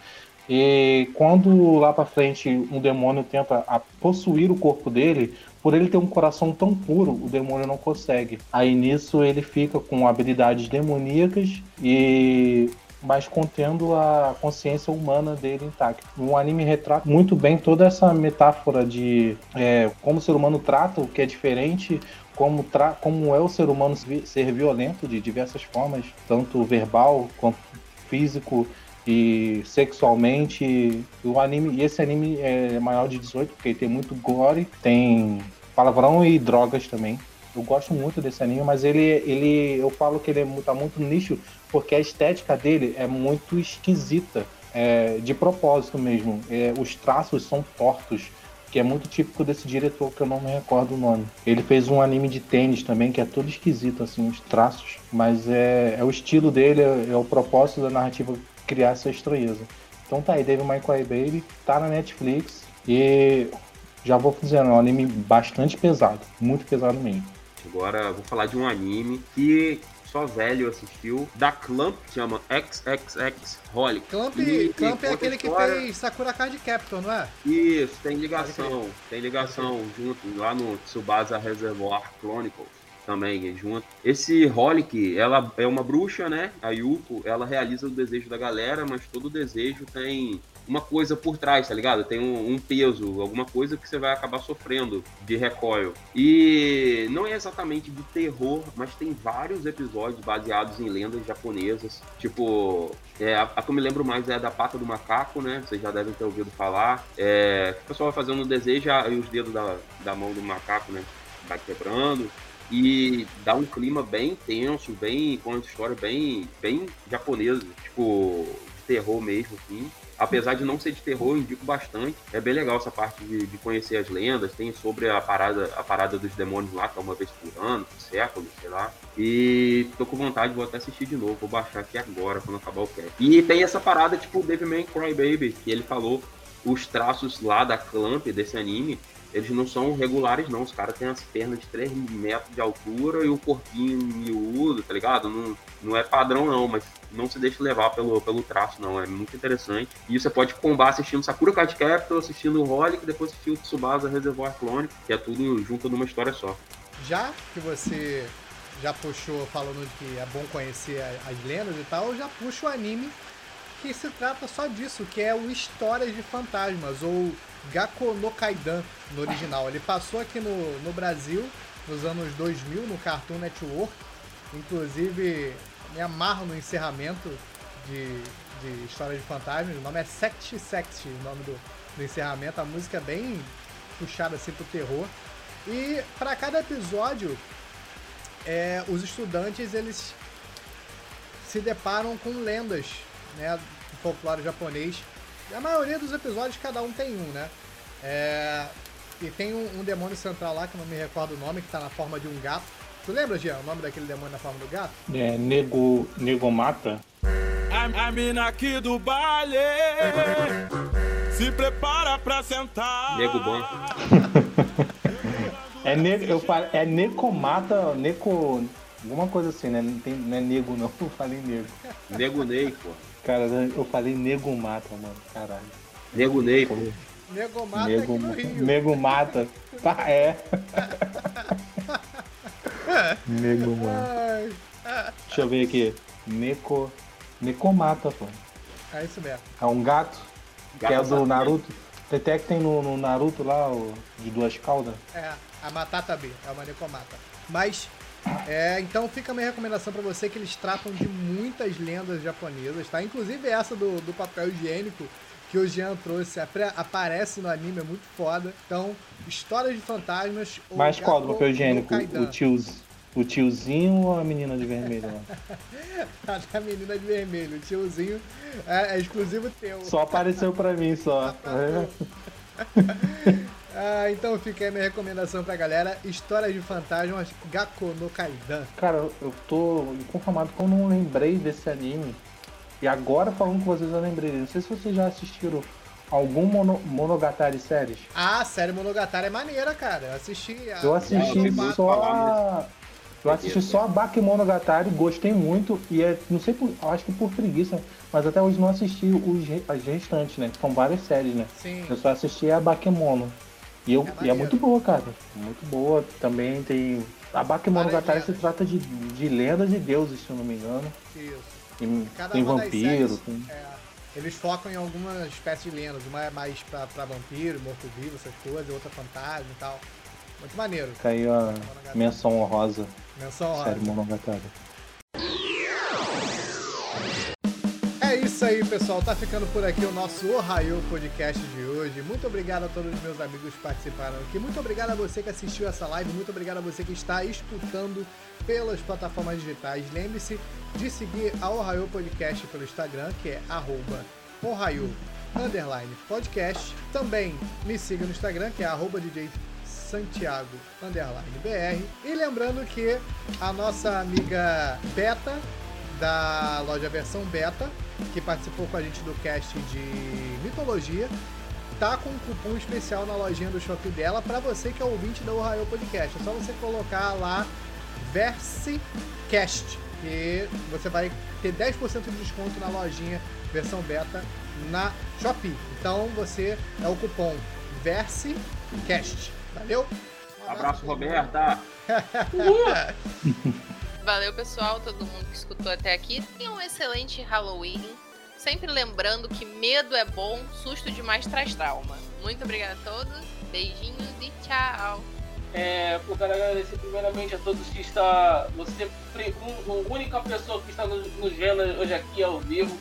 E 0.49 1.09
quando 1.13 1.78
lá 1.78 1.93
pra 1.93 2.05
frente 2.05 2.49
um 2.49 2.80
demônio 2.80 3.24
tenta 3.24 3.63
possuir 3.99 4.51
o 4.51 4.57
corpo 4.57 4.89
dele, 4.89 5.36
por 5.62 5.74
ele 5.74 5.89
ter 5.89 5.97
um 5.97 6.07
coração 6.07 6.51
tão 6.51 6.74
puro, 6.74 7.12
o 7.12 7.30
demônio 7.30 7.68
não 7.68 7.78
consegue. 7.78 8.39
Aí 8.51 8.74
nisso 8.74 9.24
ele 9.24 9.41
fica 9.41 9.80
com 9.80 10.07
habilidades 10.07 10.68
demoníacas 10.68 11.62
e 11.82 12.70
mas 13.03 13.28
contendo 13.28 13.95
a 13.95 14.36
consciência 14.39 14.93
humana 14.93 15.36
dele 15.36 15.66
intacta. 15.66 16.07
Um 16.18 16.38
anime 16.38 16.64
retrata 16.64 17.09
muito 17.09 17.36
bem 17.36 17.57
toda 17.57 17.86
essa 17.86 18.14
metáfora 18.14 18.86
de 18.86 19.36
é, 19.55 19.89
como 20.01 20.20
o 20.20 20.22
ser 20.22 20.34
humano 20.34 20.59
trata 20.59 21.01
o 21.01 21.07
que 21.07 21.22
é 21.22 21.26
diferente, 21.26 21.99
como, 22.36 22.64
tra 22.64 22.91
como 22.91 23.36
é 23.36 23.39
o 23.39 23.49
ser 23.49 23.70
humano 23.70 23.95
ser 23.95 24.51
violento 24.51 25.07
de 25.07 25.20
diversas 25.20 25.64
formas, 25.64 26.05
tanto 26.28 26.64
verbal 26.64 27.28
quanto 27.38 27.57
físico 28.07 28.68
e 29.05 29.61
sexualmente. 29.65 31.03
O 31.23 31.39
anime, 31.39 31.77
e 31.77 31.83
esse 31.83 32.01
anime 32.01 32.37
é 32.39 32.79
maior 32.79 33.07
de 33.07 33.17
18, 33.17 33.53
porque 33.53 33.73
tem 33.73 33.89
muito 33.89 34.15
gore, 34.15 34.67
tem 34.81 35.39
palavrão 35.75 36.25
e 36.25 36.37
drogas 36.37 36.87
também. 36.87 37.19
Eu 37.55 37.63
gosto 37.63 37.93
muito 37.93 38.21
desse 38.21 38.41
anime, 38.41 38.61
mas 38.61 38.83
ele, 38.83 38.99
ele 38.99 39.79
eu 39.79 39.89
falo 39.89 40.19
que 40.19 40.31
ele 40.31 40.39
é, 40.39 40.47
tá 40.63 40.73
muito 40.73 41.01
nicho 41.01 41.37
porque 41.71 41.95
a 41.95 41.99
estética 41.99 42.55
dele 42.55 42.95
é 42.97 43.07
muito 43.07 43.57
esquisita, 43.59 44.45
é, 44.73 45.17
de 45.21 45.33
propósito 45.33 45.97
mesmo. 45.97 46.39
É, 46.49 46.73
os 46.79 46.95
traços 46.95 47.43
são 47.43 47.63
tortos, 47.77 48.29
que 48.71 48.79
é 48.79 48.83
muito 48.83 49.09
típico 49.09 49.43
desse 49.43 49.67
diretor 49.67 50.11
que 50.11 50.21
eu 50.21 50.27
não 50.27 50.39
me 50.39 50.51
recordo 50.51 50.95
o 50.95 50.97
nome. 50.97 51.25
Ele 51.45 51.61
fez 51.61 51.89
um 51.89 52.01
anime 52.01 52.29
de 52.29 52.39
tênis 52.39 52.83
também 52.83 53.11
que 53.11 53.19
é 53.19 53.25
todo 53.25 53.49
esquisito 53.49 54.01
assim, 54.01 54.29
os 54.29 54.39
traços, 54.39 54.97
mas 55.11 55.49
é, 55.49 55.97
é 55.99 56.03
o 56.03 56.09
estilo 56.09 56.51
dele, 56.51 56.81
é, 56.81 57.07
é 57.11 57.17
o 57.17 57.23
propósito 57.23 57.81
da 57.81 57.89
narrativa 57.89 58.33
criar 58.72 58.91
essa 58.91 59.09
estranheza. 59.09 59.59
Então 60.07 60.22
tá 60.22 60.34
aí, 60.34 60.43
Devil 60.43 60.63
May 60.63 60.80
Cry 60.80 61.03
Baby, 61.03 61.43
tá 61.65 61.78
na 61.78 61.89
Netflix 61.89 62.63
e 62.88 63.47
já 64.05 64.17
vou 64.17 64.36
dizendo, 64.41 64.69
é 64.69 64.74
um 64.74 64.80
anime 64.80 65.05
bastante 65.05 65.76
pesado, 65.76 66.22
muito 66.39 66.65
pesado 66.65 66.97
mesmo. 66.97 67.26
Agora 67.65 68.11
vou 68.13 68.24
falar 68.24 68.45
de 68.45 68.57
um 68.57 68.67
anime 68.67 69.22
que 69.36 69.82
só 70.05 70.26
velho 70.26 70.67
assistiu, 70.67 71.28
da 71.36 71.51
Clamp, 71.51 71.95
que 72.07 72.13
chama 72.15 72.41
XXX 72.49 73.59
Holic. 73.74 74.05
Clamp, 74.07 74.38
e, 74.39 74.74
Clamp 74.76 75.03
é 75.03 75.13
aquele 75.13 75.36
história... 75.36 75.76
que 75.76 75.82
fez 75.82 75.97
Sakura 75.97 76.34
Card 76.34 76.57
Captor, 76.59 77.01
não 77.01 77.11
é? 77.11 77.28
Isso, 77.45 77.95
tem 78.03 78.17
ligação, 78.17 78.89
tem 79.09 79.22
ligação 79.22 79.86
junto, 79.97 80.19
lá 80.38 80.53
no 80.53 80.78
Tsubasa 80.80 81.38
Reservoir 81.38 82.03
Chronicles 82.19 82.80
também 83.05 83.55
junto. 83.57 83.85
Esse 84.03 84.45
Holic, 84.45 85.17
ela 85.17 85.51
é 85.57 85.67
uma 85.67 85.83
bruxa, 85.83 86.29
né? 86.29 86.51
A 86.61 86.69
Yuko, 86.71 87.21
ela 87.25 87.45
realiza 87.45 87.87
o 87.87 87.89
desejo 87.89 88.29
da 88.29 88.37
galera, 88.37 88.85
mas 88.87 89.01
todo 89.11 89.29
desejo 89.29 89.85
tem 89.91 90.39
uma 90.67 90.81
coisa 90.81 91.15
por 91.15 91.37
trás, 91.37 91.67
tá 91.67 91.73
ligado? 91.73 92.03
Tem 92.03 92.19
um, 92.19 92.53
um, 92.53 92.59
peso, 92.59 93.21
alguma 93.21 93.45
coisa 93.45 93.75
que 93.75 93.87
você 93.87 93.97
vai 93.97 94.13
acabar 94.13 94.39
sofrendo 94.39 95.03
de 95.23 95.35
recoil. 95.35 95.93
E 96.15 97.07
não 97.09 97.25
é 97.25 97.33
exatamente 97.33 97.89
de 97.91 98.03
terror, 98.03 98.63
mas 98.75 98.93
tem 98.95 99.11
vários 99.11 99.65
episódios 99.65 100.23
baseados 100.23 100.79
em 100.79 100.87
lendas 100.87 101.25
japonesas. 101.25 102.01
Tipo, 102.19 102.95
é, 103.19 103.35
a, 103.35 103.43
a, 103.55 103.61
que 103.61 103.69
eu 103.69 103.75
me 103.75 103.81
lembro 103.81 104.05
mais 104.05 104.29
é 104.29 104.35
a 104.35 104.39
da 104.39 104.51
pata 104.51 104.77
do 104.77 104.85
macaco, 104.85 105.41
né? 105.41 105.63
Vocês 105.67 105.81
já 105.81 105.91
devem 105.91 106.13
ter 106.13 106.23
ouvido 106.23 106.51
falar. 106.51 107.05
É, 107.17 107.75
o 107.83 107.87
pessoal 107.87 108.11
vai 108.11 108.23
fazendo 108.23 108.41
um 108.41 108.47
desejo 108.47 108.89
e 109.09 109.15
os 109.15 109.27
dedos 109.29 109.51
da, 109.51 109.75
da 110.05 110.15
mão 110.15 110.31
do 110.31 110.41
macaco, 110.41 110.91
né? 110.91 111.03
Vai 111.47 111.59
quebrando 111.59 112.29
e 112.72 113.28
dá 113.43 113.53
um 113.53 113.65
clima 113.65 114.01
bem 114.01 114.38
tenso, 114.47 114.93
bem 114.93 115.38
com 115.38 115.51
uma 115.51 115.59
história 115.59 115.95
bem, 115.99 116.47
bem 116.61 116.86
japonesa, 117.09 117.61
tipo 117.84 118.47
de 118.78 118.84
terror 118.88 119.22
mesmo, 119.22 119.57
assim. 119.57 119.91
Apesar 120.17 120.53
de 120.53 120.63
não 120.63 120.80
ser 120.80 120.91
de 120.91 121.01
terror, 121.01 121.36
eu 121.36 121.38
indico 121.39 121.65
bastante. 121.65 122.15
É 122.32 122.39
bem 122.39 122.53
legal 122.53 122.78
essa 122.78 122.91
parte 122.91 123.24
de, 123.24 123.47
de, 123.47 123.57
conhecer 123.57 123.97
as 123.97 124.07
lendas. 124.07 124.51
Tem 124.53 124.72
sobre 124.72 125.09
a 125.09 125.19
parada, 125.19 125.74
a 125.76 125.84
parada 125.84 126.19
dos 126.19 126.32
demônios 126.36 126.72
lá, 126.74 126.88
que 126.88 126.99
é 126.99 127.01
uma 127.01 127.15
vez 127.15 127.30
por 127.32 127.65
ano, 127.65 127.86
por 127.86 127.99
século, 127.99 128.45
sei 128.61 128.69
lá. 128.69 128.93
E 129.17 129.88
tô 129.97 130.05
com 130.05 130.15
vontade, 130.15 130.53
vou 130.53 130.63
até 130.63 130.78
assistir 130.78 131.07
de 131.07 131.17
novo. 131.17 131.38
Vou 131.41 131.49
baixar 131.49 131.80
aqui 131.80 131.97
agora, 131.97 132.39
quando 132.39 132.57
acabar 132.57 132.82
o 132.82 132.88
cast. 132.88 133.11
E 133.19 133.41
tem 133.41 133.63
essa 133.63 133.80
parada, 133.80 134.15
tipo, 134.15 134.43
Devil 134.43 134.67
May 134.67 134.84
Cry 134.84 135.11
Baby, 135.11 135.55
que 135.63 135.72
ele 135.72 135.82
falou. 135.82 136.22
Os 136.63 136.86
traços 136.86 137.41
lá 137.41 137.63
da 137.63 137.76
Clamp, 137.76 138.28
desse 138.28 138.55
anime, 138.55 138.99
eles 139.34 139.49
não 139.51 139.65
são 139.67 139.95
regulares, 139.95 140.49
não. 140.49 140.61
Os 140.61 140.71
caras 140.71 140.97
têm 140.97 141.07
as 141.07 141.21
pernas 141.21 141.59
de 141.59 141.67
3 141.67 141.91
metros 141.91 142.53
de 142.53 142.61
altura 142.61 143.25
e 143.25 143.29
o 143.29 143.38
corpinho 143.38 143.97
miúdo, 143.97 144.84
tá 144.84 144.93
ligado? 144.93 145.29
Não, 145.29 145.57
não 145.82 145.97
é 145.97 146.03
padrão, 146.03 146.45
não, 146.45 146.67
mas 146.67 146.84
não 147.11 147.29
se 147.29 147.39
deixe 147.39 147.61
levar 147.61 147.91
pelo, 147.91 148.19
pelo 148.21 148.43
traço, 148.43 148.82
não. 148.82 149.01
É 149.01 149.05
muito 149.05 149.36
interessante. 149.36 149.89
E 150.09 150.19
você 150.19 150.29
pode 150.29 150.53
combar 150.55 150.89
assistindo 150.89 151.23
Sakura 151.23 151.53
Card 151.53 151.75
Captor, 151.75 152.19
assistindo 152.19 152.61
o 152.61 152.69
Holic, 152.69 153.05
depois 153.05 153.32
assistir 153.32 153.51
o 153.51 153.57
Tsubasa 153.57 154.09
Reservoir 154.09 154.53
Clone, 154.59 154.89
que 155.05 155.13
é 155.13 155.17
tudo 155.17 155.63
junto 155.63 155.89
numa 155.89 156.05
história 156.05 156.34
só. 156.34 156.57
Já 157.07 157.32
que 157.53 157.59
você 157.59 158.27
já 158.82 158.93
puxou 158.93 159.45
falando 159.47 159.88
que 159.97 160.17
é 160.17 160.25
bom 160.34 160.43
conhecer 160.51 161.01
as 161.27 161.45
lendas 161.45 161.75
e 161.75 161.86
tal, 161.89 162.07
eu 162.07 162.17
já 162.17 162.27
puxo 162.39 162.65
o 162.65 162.69
anime 162.69 163.09
que 163.82 163.93
se 163.93 164.09
trata 164.11 164.47
só 164.47 164.67
disso, 164.67 165.05
que 165.05 165.21
é 165.21 165.34
o 165.34 165.49
Histórias 165.49 166.15
de 166.15 166.21
Fantasmas, 166.21 167.01
ou 167.01 167.32
Gakko 167.72 168.14
no 168.16 168.32
Kaidan 168.32 168.84
no 169.12 169.22
original. 169.22 169.70
Ele 169.70 169.80
passou 169.80 170.20
aqui 170.20 170.39
no, 170.39 170.80
no 170.82 170.91
Brasil 170.93 171.47
nos 171.88 172.03
anos 172.05 172.34
2000 172.36 172.88
no 172.88 172.97
Cartoon 172.97 173.38
Network. 173.38 173.93
Inclusive, 174.53 175.53
me 175.93 176.01
amarro 176.01 176.45
no 176.45 176.55
encerramento 176.55 177.30
de, 177.88 178.22
de 178.62 178.86
História 178.86 179.18
de 179.18 179.24
Fantasmas. 179.24 179.76
O 179.78 179.82
nome 179.82 179.99
é 179.99 180.03
Sect 180.03 180.57
Sect, 180.59 181.07
o 181.07 181.24
nome 181.24 181.43
do, 181.43 181.59
do 181.95 182.03
encerramento. 182.03 182.59
A 182.59 182.66
música 182.66 182.97
é 182.97 183.01
bem 183.01 183.41
puxada 183.99 184.36
assim 184.36 184.51
pro 184.51 184.66
terror. 184.66 185.05
E 185.68 186.01
para 186.18 186.36
cada 186.36 186.59
episódio, 186.59 187.38
é, 188.45 188.84
os 188.88 189.03
estudantes 189.03 189.74
eles 189.74 190.14
se 191.47 191.59
deparam 191.59 192.18
com 192.18 192.30
lendas 192.30 192.88
né, 193.38 193.55
do 193.57 193.97
folclore 194.01 194.41
japonês 194.41 195.03
a 195.55 195.59
maioria 195.61 195.99
dos 195.99 196.11
episódios, 196.11 196.57
cada 196.61 196.81
um 196.81 196.91
tem 196.91 197.13
um, 197.15 197.31
né? 197.33 197.49
É... 198.03 198.65
E 199.21 199.29
tem 199.29 199.53
um, 199.53 199.79
um, 199.79 199.83
demônio 199.83 200.15
central 200.15 200.55
lá, 200.55 200.67
que 200.67 200.75
eu 200.75 200.79
não 200.79 200.87
me 200.87 200.97
recordo 200.97 201.35
o 201.35 201.37
nome, 201.37 201.61
que 201.61 201.67
tá 201.67 201.79
na 201.79 201.89
forma 201.89 202.19
de 202.19 202.27
um 202.27 202.39
gato. 202.41 202.63
Tu 203.05 203.11
lembra, 203.11 203.37
Jean, 203.37 203.57
o 203.57 203.63
nome 203.63 203.81
daquele 203.81 204.07
demônio 204.07 204.31
na 204.31 204.39
forma 204.39 204.57
do 204.59 204.67
gato? 204.67 204.91
É, 205.13 205.37
Nego, 205.37 206.07
Nego 206.17 206.49
Mata. 206.49 206.99
A, 207.71 208.07
a 208.07 208.11
mina 208.11 208.47
aqui 208.47 208.79
do 208.79 208.97
baile 208.97 209.57
se 211.33 211.51
prepara 211.51 212.17
pra 212.17 212.41
sentar. 212.41 213.17
Nego 213.17 213.39
bom. 213.39 213.61
é, 215.85 215.95
ne, 215.95 216.27
eu 216.27 216.39
falo, 216.39 216.65
é 216.73 216.85
Necomata, 216.85 217.93
Neco... 217.95 218.63
Alguma 219.03 219.27
coisa 219.27 219.49
assim, 219.49 219.69
né? 219.69 219.81
Não, 219.81 219.99
tem, 219.99 220.13
não 220.13 220.37
é 220.37 220.41
nego 220.41 220.77
não, 220.77 220.91
eu 221.01 221.09
falei 221.09 221.41
nego. 221.43 221.65
Nego 222.09 222.43
Ney, 222.43 222.71
pô. 222.83 222.89
Cara, 223.24 223.43
eu 223.43 223.86
falei 223.86 224.15
nego 224.15 224.55
mata, 224.55 224.89
mano. 224.95 225.15
Caralho. 225.34 225.61
Nego 226.13 226.41
Ney, 226.41 226.65
pô. 226.65 226.76
Nego 227.32 227.65
mata 227.65 227.88
nego, 227.88 228.15
aqui 228.15 228.24
no 228.24 228.34
Rio. 228.34 228.65
Nego 228.65 228.95
mata. 228.95 229.47
Pá, 229.84 230.09
é. 230.09 230.38
nego 233.28 233.76
mata. 233.76 235.13
Deixa 235.28 235.41
eu 235.41 235.47
ver 235.47 235.65
aqui. 235.65 235.95
Neko. 236.26 236.91
Neko 237.39 237.72
mata, 237.74 238.11
pô. 238.11 238.26
É 238.93 239.05
isso 239.05 239.22
mesmo. 239.22 239.39
É 239.61 239.65
um 239.65 239.82
gato. 239.82 240.17
gato 240.80 240.88
que 240.88 240.93
é 240.93 241.03
do 241.03 241.26
Naruto. 241.26 241.72
Até 242.11 242.38
que 242.38 242.45
tem 242.45 242.59
no, 242.59 242.82
no, 242.82 242.97
Naruto 242.97 243.41
lá, 243.41 243.72
o 243.72 243.93
de 244.19 244.30
duas 244.32 244.57
caudas. 244.57 244.93
É, 245.15 245.32
a 245.63 245.72
Matata 245.72 246.17
B, 246.17 246.30
é 246.45 246.51
uma 246.51 246.65
Nekomata. 246.65 247.15
Mas 247.47 247.88
é, 248.47 248.80
então 248.80 249.07
fica 249.09 249.32
a 249.32 249.36
minha 249.36 249.47
recomendação 249.47 249.91
para 249.91 250.01
você 250.01 250.30
que 250.30 250.38
eles 250.38 250.55
tratam 250.55 250.91
de 250.91 251.07
muitas 251.07 251.80
lendas 251.80 252.22
japonesas, 252.22 252.88
tá? 252.88 253.01
Inclusive 253.01 253.47
essa 253.47 253.76
do, 253.76 253.99
do 254.01 254.13
papel 254.13 254.49
higiênico 254.49 255.07
que 255.49 255.57
o 255.57 255.67
Jean 255.67 255.95
trouxe 255.97 256.39
aparece 256.39 257.41
no 257.41 257.49
anime, 257.49 257.80
é 257.80 257.84
muito 257.84 258.03
foda. 258.15 258.53
Então, 258.65 258.95
histórias 259.28 259.76
de 259.76 259.82
fantasmas. 259.82 260.61
Mas 260.74 260.99
qual 260.99 261.19
do 261.22 261.34
papel 261.34 261.49
higiênico? 261.49 261.93
O, 261.93 262.26
tiozinho, 262.28 262.78
o 263.15 263.24
tiozinho 263.24 263.93
ou 264.05 264.19
a 264.19 264.24
menina 264.24 264.57
de 264.57 264.65
vermelho? 264.65 265.11
a 266.53 266.59
menina 266.61 266.97
de 266.97 267.05
vermelho. 267.05 267.57
O 267.57 267.59
tiozinho 267.59 268.22
é, 268.65 268.95
é 268.95 268.99
exclusivo 268.99 269.51
teu. 269.59 269.84
Só 269.84 270.01
apareceu 270.01 270.53
pra 270.53 270.74
mim, 270.74 270.95
só. 270.95 271.36
Ah, 273.76 274.11
então 274.11 274.38
fica 274.38 274.65
aí 274.65 274.69
a 274.69 274.72
minha 274.72 274.84
recomendação 274.84 275.43
pra 275.43 275.55
galera: 275.55 275.97
Histórias 276.03 276.53
de 276.53 276.59
Fantasmas 276.61 277.30
Gakko 277.51 277.93
no 277.99 278.09
Kaidan. 278.09 278.63
Cara, 278.78 278.97
eu 278.97 279.34
tô 279.47 279.93
inconformado 279.99 280.49
que 280.55 280.61
eu 280.61 280.67
não 280.67 280.88
lembrei 280.88 281.38
desse 281.38 281.69
anime. 281.69 282.15
E 282.82 282.88
agora 282.88 283.32
falando 283.32 283.63
com 283.63 283.65
vocês 283.65 283.91
eu 283.91 284.01
lembrei. 284.01 284.32
Não 284.32 284.47
sei 284.47 284.61
se 284.61 284.69
vocês 284.69 284.95
já 284.95 285.07
assistiram 285.07 285.61
algum 286.09 286.45
mono, 286.45 286.82
Monogatari 286.86 287.59
séries. 287.59 287.99
Ah, 288.13 288.41
a 288.41 288.45
série 288.45 288.72
Monogatari 288.72 289.28
é 289.28 289.30
maneira, 289.30 289.74
cara. 289.74 290.07
Eu 290.07 290.15
assisti. 290.15 290.57
A... 290.72 290.84
Eu 290.84 290.93
assisti 290.93 291.51
só 291.76 292.03
a... 292.03 292.65
Eu 293.24 293.30
assisti 293.30 293.61
só 293.61 293.84
a 293.84 293.88
Bakemonogatari, 293.88 294.89
gostei 294.89 295.32
muito 295.32 295.80
e 295.91 296.01
é, 296.01 296.17
não 296.28 296.39
sei 296.39 296.55
por, 296.55 296.74
acho 296.82 297.05
que 297.05 297.11
por 297.11 297.30
preguiça, 297.32 297.80
mas 298.11 298.26
até 298.26 298.41
hoje 298.41 298.59
não 298.59 298.67
assisti 298.67 299.05
os 299.05 299.69
as 299.69 299.84
restantes, 299.84 300.39
né? 300.39 300.51
São 300.59 300.72
várias 300.72 301.01
séries, 301.01 301.36
né? 301.36 301.45
Sim. 301.61 301.86
Eu 301.88 301.97
só 301.97 302.09
assisti 302.09 302.49
a 302.49 302.59
Bakemono. 302.59 303.32
E, 303.88 303.93
eu, 303.93 304.07
é, 304.21 304.25
e 304.25 304.29
é 304.29 304.34
muito 304.34 304.57
boa, 304.57 304.79
cara. 304.79 305.03
Muito 305.36 305.65
boa. 305.65 306.03
Também 306.19 306.61
tem. 306.63 307.05
A 307.34 307.43
Bakemonogatari 307.43 308.21
se 308.21 308.34
trata 308.34 308.65
de, 308.65 308.77
de 308.79 309.29
lendas 309.29 309.69
de 309.69 309.79
deuses, 309.79 310.19
se 310.19 310.29
eu 310.29 310.36
não 310.36 310.43
me 310.43 310.55
engano. 310.55 310.91
Isso. 311.15 311.61
Tem, 311.77 312.07
tem 312.32 312.43
vampiro, 312.43 313.17
tem... 313.17 313.43
é, 313.49 313.65
eles 314.15 314.36
focam 314.36 314.71
em 314.71 314.75
alguma 314.75 315.25
espécie 315.25 315.69
de 315.69 315.75
lendas. 315.75 316.03
Uma 316.05 316.25
é 316.25 316.29
mais 316.29 316.59
pra, 316.69 316.86
pra 316.88 317.05
vampiro, 317.05 317.59
morto-vivo, 317.61 318.15
essas 318.15 318.34
coisas, 318.43 318.69
outra 318.71 318.89
fantasma 318.91 319.47
e 319.49 319.59
tal. 319.59 319.79
Muito 320.39 320.55
maneiro. 320.55 320.91
Caiu 321.01 321.34
a 321.34 321.53
menção 321.95 322.39
honrosa, 322.39 322.86
Menção 323.19 323.51
rosa. 323.53 323.63
série 323.63 323.79
Monogatari. 323.79 324.41
Isso 328.41 328.45
aí, 328.45 328.65
pessoal. 328.65 329.03
Tá 329.03 329.15
ficando 329.15 329.45
por 329.53 329.63
aqui 329.63 329.85
o 329.85 329.91
nosso 329.91 330.27
Ohio 330.27 330.81
Podcast 330.89 331.39
de 331.39 331.61
hoje. 331.61 332.01
Muito 332.01 332.25
obrigado 332.25 332.63
a 332.63 332.67
todos 332.69 332.91
os 332.91 332.99
meus 333.03 333.21
amigos 333.21 333.53
que 333.53 333.61
participaram 333.61 334.17
aqui. 334.17 334.39
Muito 334.39 334.59
obrigado 334.59 334.89
a 334.89 334.95
você 334.95 335.21
que 335.21 335.29
assistiu 335.29 335.67
essa 335.67 335.85
live. 335.85 336.11
Muito 336.13 336.31
obrigado 336.31 336.57
a 336.57 336.61
você 336.61 336.83
que 336.83 336.91
está 336.91 337.23
escutando 337.23 338.03
pelas 338.47 338.79
plataformas 338.79 339.39
digitais. 339.39 339.85
Lembre-se 339.93 340.39
de 340.75 340.89
seguir 340.89 341.31
a 341.39 341.51
Ohio 341.51 341.87
Podcast 341.91 342.47
pelo 342.47 342.63
Instagram, 342.63 343.11
que 343.21 343.29
é 343.29 343.41
arroba 343.47 344.03
Ohio 344.41 344.89
underline 345.35 345.95
podcast. 346.07 346.73
Também 346.91 347.37
me 347.63 347.77
siga 347.77 348.05
no 348.05 348.11
Instagram, 348.11 348.49
que 348.57 348.63
é 348.63 348.65
arroba 348.65 348.99
DJ 348.99 349.29
Santiago 349.63 350.57
underline 350.81 351.37
BR. 351.43 351.85
E 352.03 352.15
lembrando 352.15 352.65
que 352.65 352.97
a 353.39 353.53
nossa 353.53 353.99
amiga 353.99 354.79
Beta 354.95 355.37
da 356.01 356.63
loja 356.65 356.89
versão 356.89 357.23
beta, 357.25 357.69
que 358.13 358.21
participou 358.21 358.67
com 358.67 358.77
a 358.77 358.81
gente 358.81 358.99
do 359.01 359.13
cast 359.21 359.57
de 359.57 359.79
mitologia, 360.43 361.07
tá 361.79 361.97
com 361.97 362.09
um 362.09 362.17
cupom 362.19 362.57
especial 362.57 363.05
na 363.05 363.15
lojinha 363.15 363.49
do 363.49 363.59
Shopee 363.59 363.89
dela 363.89 364.21
para 364.21 364.39
você 364.39 364.71
que 364.71 364.81
é 364.81 364.85
ouvinte 364.85 365.23
da 365.23 365.33
Ohio 365.33 365.65
Podcast. 365.65 366.15
É 366.19 366.23
só 366.23 366.31
você 366.31 366.53
colocar 366.61 367.13
lá 367.13 367.45
VerseCast 368.13 369.79
e 370.03 370.47
você 370.69 370.89
vai 370.89 371.11
ter 371.41 371.53
10% 371.53 372.01
de 372.03 372.11
desconto 372.11 372.59
na 372.59 372.67
lojinha 372.67 373.21
versão 373.51 373.81
beta 373.81 374.23
na 374.69 374.91
Shopee. 375.21 375.55
Então 375.79 376.07
você 376.15 376.57
é 376.83 376.87
o 376.87 376.95
cupom 376.95 377.35
VerseCast. 377.83 379.31
Valeu? 379.55 379.85
Um 380.45 380.51
Abraço, 380.51 380.85
Roberta. 380.85 381.59
Valeu, 384.03 384.33
pessoal, 384.33 384.79
todo 384.79 385.05
mundo 385.05 385.25
que 385.29 385.37
escutou 385.37 385.71
até 385.71 385.93
aqui. 385.93 386.23
Tenha 386.37 386.51
um 386.51 386.59
excelente 386.59 387.21
Halloween. 387.21 387.81
Sempre 388.35 388.71
lembrando 388.71 389.29
que 389.29 389.45
medo 389.45 389.95
é 389.95 390.03
bom, 390.03 390.39
susto 390.63 390.89
demais 390.91 391.27
traz 391.27 391.53
trauma. 391.53 391.95
Muito 392.23 392.43
obrigada 392.43 392.73
a 392.73 392.83
todos. 392.83 393.23
Beijinhos 393.51 394.09
e 394.19 394.31
tchau. 394.43 395.03
É, 395.53 395.99
eu 396.07 396.17
quero 396.17 396.33
agradecer 396.33 396.77
primeiramente 396.79 397.35
a 397.35 397.37
todos 397.37 397.67
que 397.67 397.81
está. 397.81 398.47
Você, 398.55 398.85
um, 399.67 399.71
a 399.71 399.93
única 399.93 400.19
pessoa 400.21 400.61
que 400.61 400.71
está 400.71 400.87
nos, 400.87 401.05
nos 401.17 401.33
vendo 401.33 401.61
hoje 401.61 401.93
aqui 401.93 402.23
ao 402.23 402.39
vivo. 402.39 402.75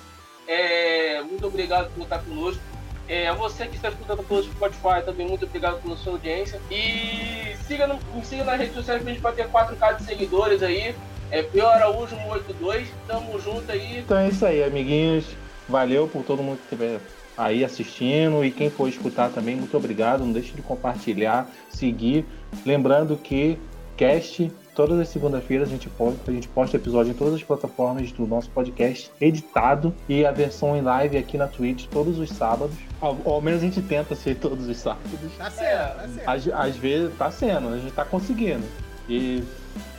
É, 0.49 1.21
muito 1.23 1.47
obrigado 1.47 1.93
por 1.95 2.05
estar 2.05 2.21
conosco. 2.21 2.63
É, 3.07 3.31
você 3.33 3.67
que 3.67 3.77
está 3.77 3.89
escutando 3.89 4.23
pelo 4.23 4.43
Spotify 4.43 5.05
também, 5.05 5.29
muito 5.29 5.45
obrigado 5.45 5.83
pela 5.83 5.97
sua 5.97 6.13
audiência. 6.13 6.61
E 6.71 7.50
siga, 7.71 7.87
no, 7.87 7.99
me 8.13 8.25
siga 8.25 8.45
nas 8.45 8.59
redes 8.59 8.75
sociais 8.75 9.01
pra 9.01 9.13
gente 9.13 9.23
bater 9.23 9.47
4K 9.49 9.97
de 9.99 10.05
seguidores 10.05 10.63
aí. 10.63 10.95
É 11.31 11.43
Pio 11.43 11.69
Araújo 11.69 12.17
182. 12.17 12.89
Tamo 13.07 13.39
junto 13.39 13.71
aí. 13.71 14.01
Então 14.01 14.19
é 14.19 14.29
isso 14.29 14.45
aí, 14.45 14.65
amiguinhos. 14.65 15.25
Valeu 15.69 16.09
por 16.09 16.25
todo 16.25 16.43
mundo 16.43 16.59
que 16.59 16.75
estiver 16.75 17.01
aí 17.39 17.65
assistindo 17.65 18.45
e 18.45 18.51
quem 18.51 18.69
for 18.69 18.89
escutar 18.89 19.31
também, 19.31 19.55
muito 19.55 19.77
obrigado. 19.77 20.25
Não 20.25 20.33
deixe 20.33 20.53
de 20.53 20.63
compartilhar, 20.63 21.49
seguir. 21.69 22.27
Lembrando 22.67 23.17
que 23.17 23.57
cast 23.97 24.51
todas 24.81 24.99
as 24.99 25.09
segundas-feiras 25.11 25.69
a 25.69 25.71
gente 25.71 25.91
posta, 25.91 26.31
a 26.31 26.33
gente 26.33 26.49
posta 26.49 26.77
episódio 26.79 27.11
em 27.11 27.15
todas 27.15 27.35
as 27.35 27.43
plataformas 27.43 28.11
do 28.13 28.27
nosso 28.27 28.49
podcast 28.49 29.11
editado 29.21 29.95
e 30.09 30.25
a 30.25 30.33
versão 30.33 30.75
em 30.75 30.81
live 30.81 31.19
aqui 31.19 31.37
na 31.37 31.47
Twitch 31.47 31.85
todos 31.89 32.19
os 32.19 32.31
sábados. 32.31 32.75
Ao, 32.99 33.15
ao 33.27 33.43
menos 33.43 33.61
a 33.61 33.67
gente 33.67 33.83
tenta 33.83 34.15
ser 34.15 34.37
todos 34.37 34.67
os 34.67 34.79
sábados. 34.79 35.11
Tá 35.37 35.51
certo, 35.51 35.97
tá 35.97 36.09
certo. 36.09 36.29
Às, 36.31 36.49
às 36.49 36.77
vezes 36.77 37.15
tá 37.19 37.31
sendo, 37.31 37.69
a 37.69 37.79
gente 37.79 37.93
tá 37.93 38.07
conseguindo. 38.07 38.65
E, 39.07 39.45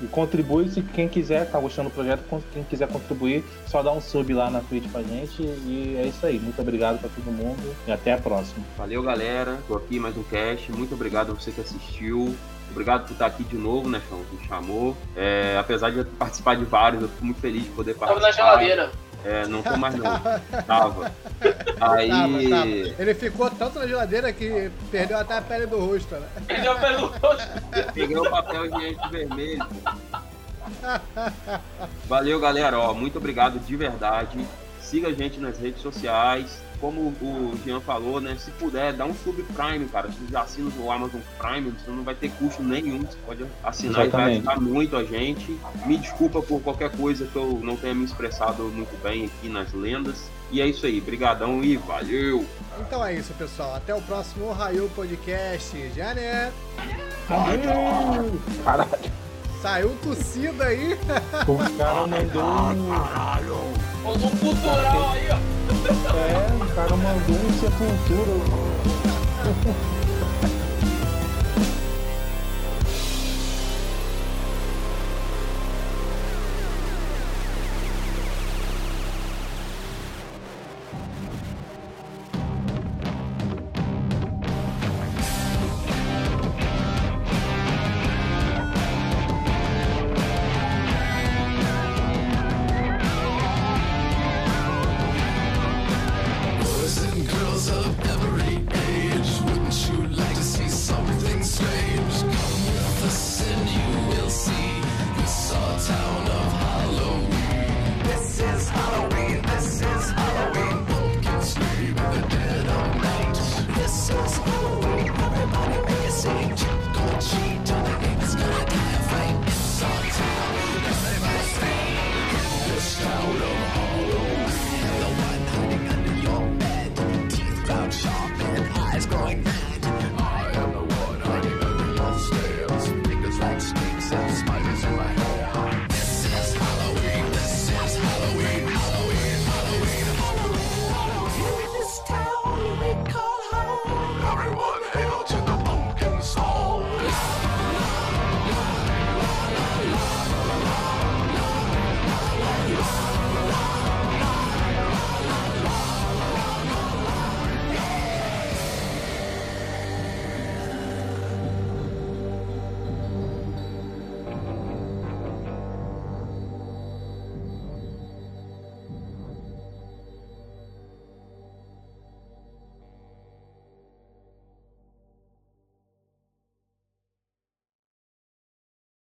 e 0.01 0.07
contribui 0.07 0.67
se 0.67 0.81
quem 0.81 1.07
quiser, 1.07 1.45
tá 1.51 1.59
gostando 1.59 1.89
do 1.89 1.93
projeto, 1.93 2.23
quem 2.51 2.63
quiser 2.63 2.87
contribuir, 2.87 3.43
só 3.67 3.83
dá 3.83 3.91
um 3.91 4.01
sub 4.01 4.33
lá 4.33 4.49
na 4.49 4.61
Twitch 4.61 4.89
pra 4.91 5.03
gente. 5.03 5.43
E 5.43 5.95
é 5.99 6.07
isso 6.07 6.25
aí. 6.25 6.39
Muito 6.39 6.59
obrigado 6.59 6.99
pra 6.99 7.09
todo 7.09 7.31
mundo 7.31 7.75
e 7.85 7.91
até 7.91 8.13
a 8.13 8.17
próxima. 8.17 8.65
Valeu, 8.75 9.03
galera. 9.03 9.59
Tô 9.67 9.75
aqui 9.75 9.99
mais 9.99 10.17
um 10.17 10.23
cast. 10.23 10.71
Muito 10.71 10.95
obrigado 10.95 11.31
a 11.31 11.35
você 11.35 11.51
que 11.51 11.61
assistiu. 11.61 12.35
Obrigado 12.71 13.05
por 13.05 13.13
estar 13.13 13.25
aqui 13.25 13.43
de 13.43 13.57
novo, 13.57 13.89
né, 13.89 14.01
Chão? 14.09 14.23
Que 14.29 14.35
me 14.37 14.47
chamou. 14.47 14.97
É, 15.15 15.57
apesar 15.59 15.91
de 15.91 15.99
eu 15.99 16.05
participar 16.05 16.55
de 16.55 16.65
vários, 16.65 17.01
eu 17.03 17.09
fico 17.09 17.25
muito 17.25 17.39
feliz 17.41 17.63
de 17.63 17.69
poder 17.69 17.93
Tava 17.95 18.13
participar. 18.13 18.45
na 18.45 18.51
geladeira. 18.51 18.91
É, 19.23 19.45
não 19.45 19.61
tô 19.61 19.77
mais 19.77 19.93
não. 19.95 20.05
Tava. 20.65 21.11
Aí. 21.79 22.09
Tava, 22.09 22.49
tava. 22.49 23.01
Ele 23.01 23.13
ficou 23.13 23.49
tanto 23.51 23.77
na 23.77 23.85
geladeira 23.87 24.33
que 24.33 24.71
perdeu 24.89 25.17
até 25.17 25.37
a 25.37 25.41
pele 25.41 25.67
do 25.67 25.79
rosto, 25.79 26.15
né? 26.15 26.27
Perdeu 26.47 26.75
pelo 26.79 27.07
rosto. 27.07 27.47
Peguei 27.93 28.17
o 28.17 28.29
papel 28.29 28.65
higiênico 28.65 29.09
vermelho. 29.09 29.67
Valeu, 32.07 32.39
galera. 32.39 32.79
Ó, 32.79 32.93
muito 32.93 33.17
obrigado 33.17 33.59
de 33.59 33.75
verdade. 33.75 34.43
Siga 34.79 35.09
a 35.09 35.13
gente 35.13 35.39
nas 35.39 35.59
redes 35.59 35.81
sociais. 35.81 36.63
Como 36.81 36.99
o 37.21 37.59
Jean 37.63 37.79
falou, 37.79 38.19
né? 38.19 38.35
Se 38.39 38.49
puder, 38.51 38.91
dá 38.93 39.05
um 39.05 39.13
subprime, 39.13 39.87
cara. 39.87 40.11
Se 40.11 40.17
você 40.17 40.35
assina 40.35 40.71
o 40.79 40.91
Amazon 40.91 41.21
Prime, 41.37 41.69
você 41.69 41.91
não 41.91 42.03
vai 42.03 42.15
ter 42.15 42.31
custo 42.31 42.63
nenhum. 42.63 43.01
Você 43.01 43.17
pode 43.23 43.45
assinar 43.63 44.01
Exatamente. 44.01 44.39
e 44.39 44.41
vai 44.41 44.55
ajudar 44.55 44.59
muito 44.59 44.97
a 44.97 45.03
gente. 45.03 45.59
Me 45.85 45.97
desculpa 45.97 46.41
por 46.41 46.59
qualquer 46.61 46.89
coisa 46.89 47.27
que 47.27 47.35
eu 47.35 47.59
não 47.61 47.77
tenha 47.77 47.93
me 47.93 48.03
expressado 48.03 48.63
muito 48.63 48.99
bem 49.03 49.25
aqui 49.25 49.47
nas 49.47 49.71
lendas. 49.73 50.29
E 50.51 50.59
é 50.59 50.65
isso 50.67 50.85
aí. 50.85 50.99
Brigadão 50.99 51.63
e 51.63 51.77
valeu! 51.77 52.45
Então 52.79 53.05
é 53.05 53.13
isso, 53.13 53.33
pessoal. 53.35 53.75
Até 53.75 53.93
o 53.93 54.01
próximo 54.01 54.49
Ohio 54.49 54.89
Podcast. 54.95 55.77
Já 55.95 56.13
né? 56.15 56.51
Caralho, 57.27 58.91
Saiu 59.61 59.95
tossido 60.01 60.63
aí. 60.63 60.97
o 61.47 61.77
cara 61.77 62.07
mandou 62.07 62.43
um. 62.43 62.87
Mandou 64.03 64.27
um 64.27 64.37
cultural 64.37 65.11
aí, 65.11 65.29
ó. 65.29 65.35
É, 66.17 66.63
o 66.63 66.75
cara 66.75 66.95
mandou 66.97 67.35
um 67.35 67.51
sepultura. 67.59 68.31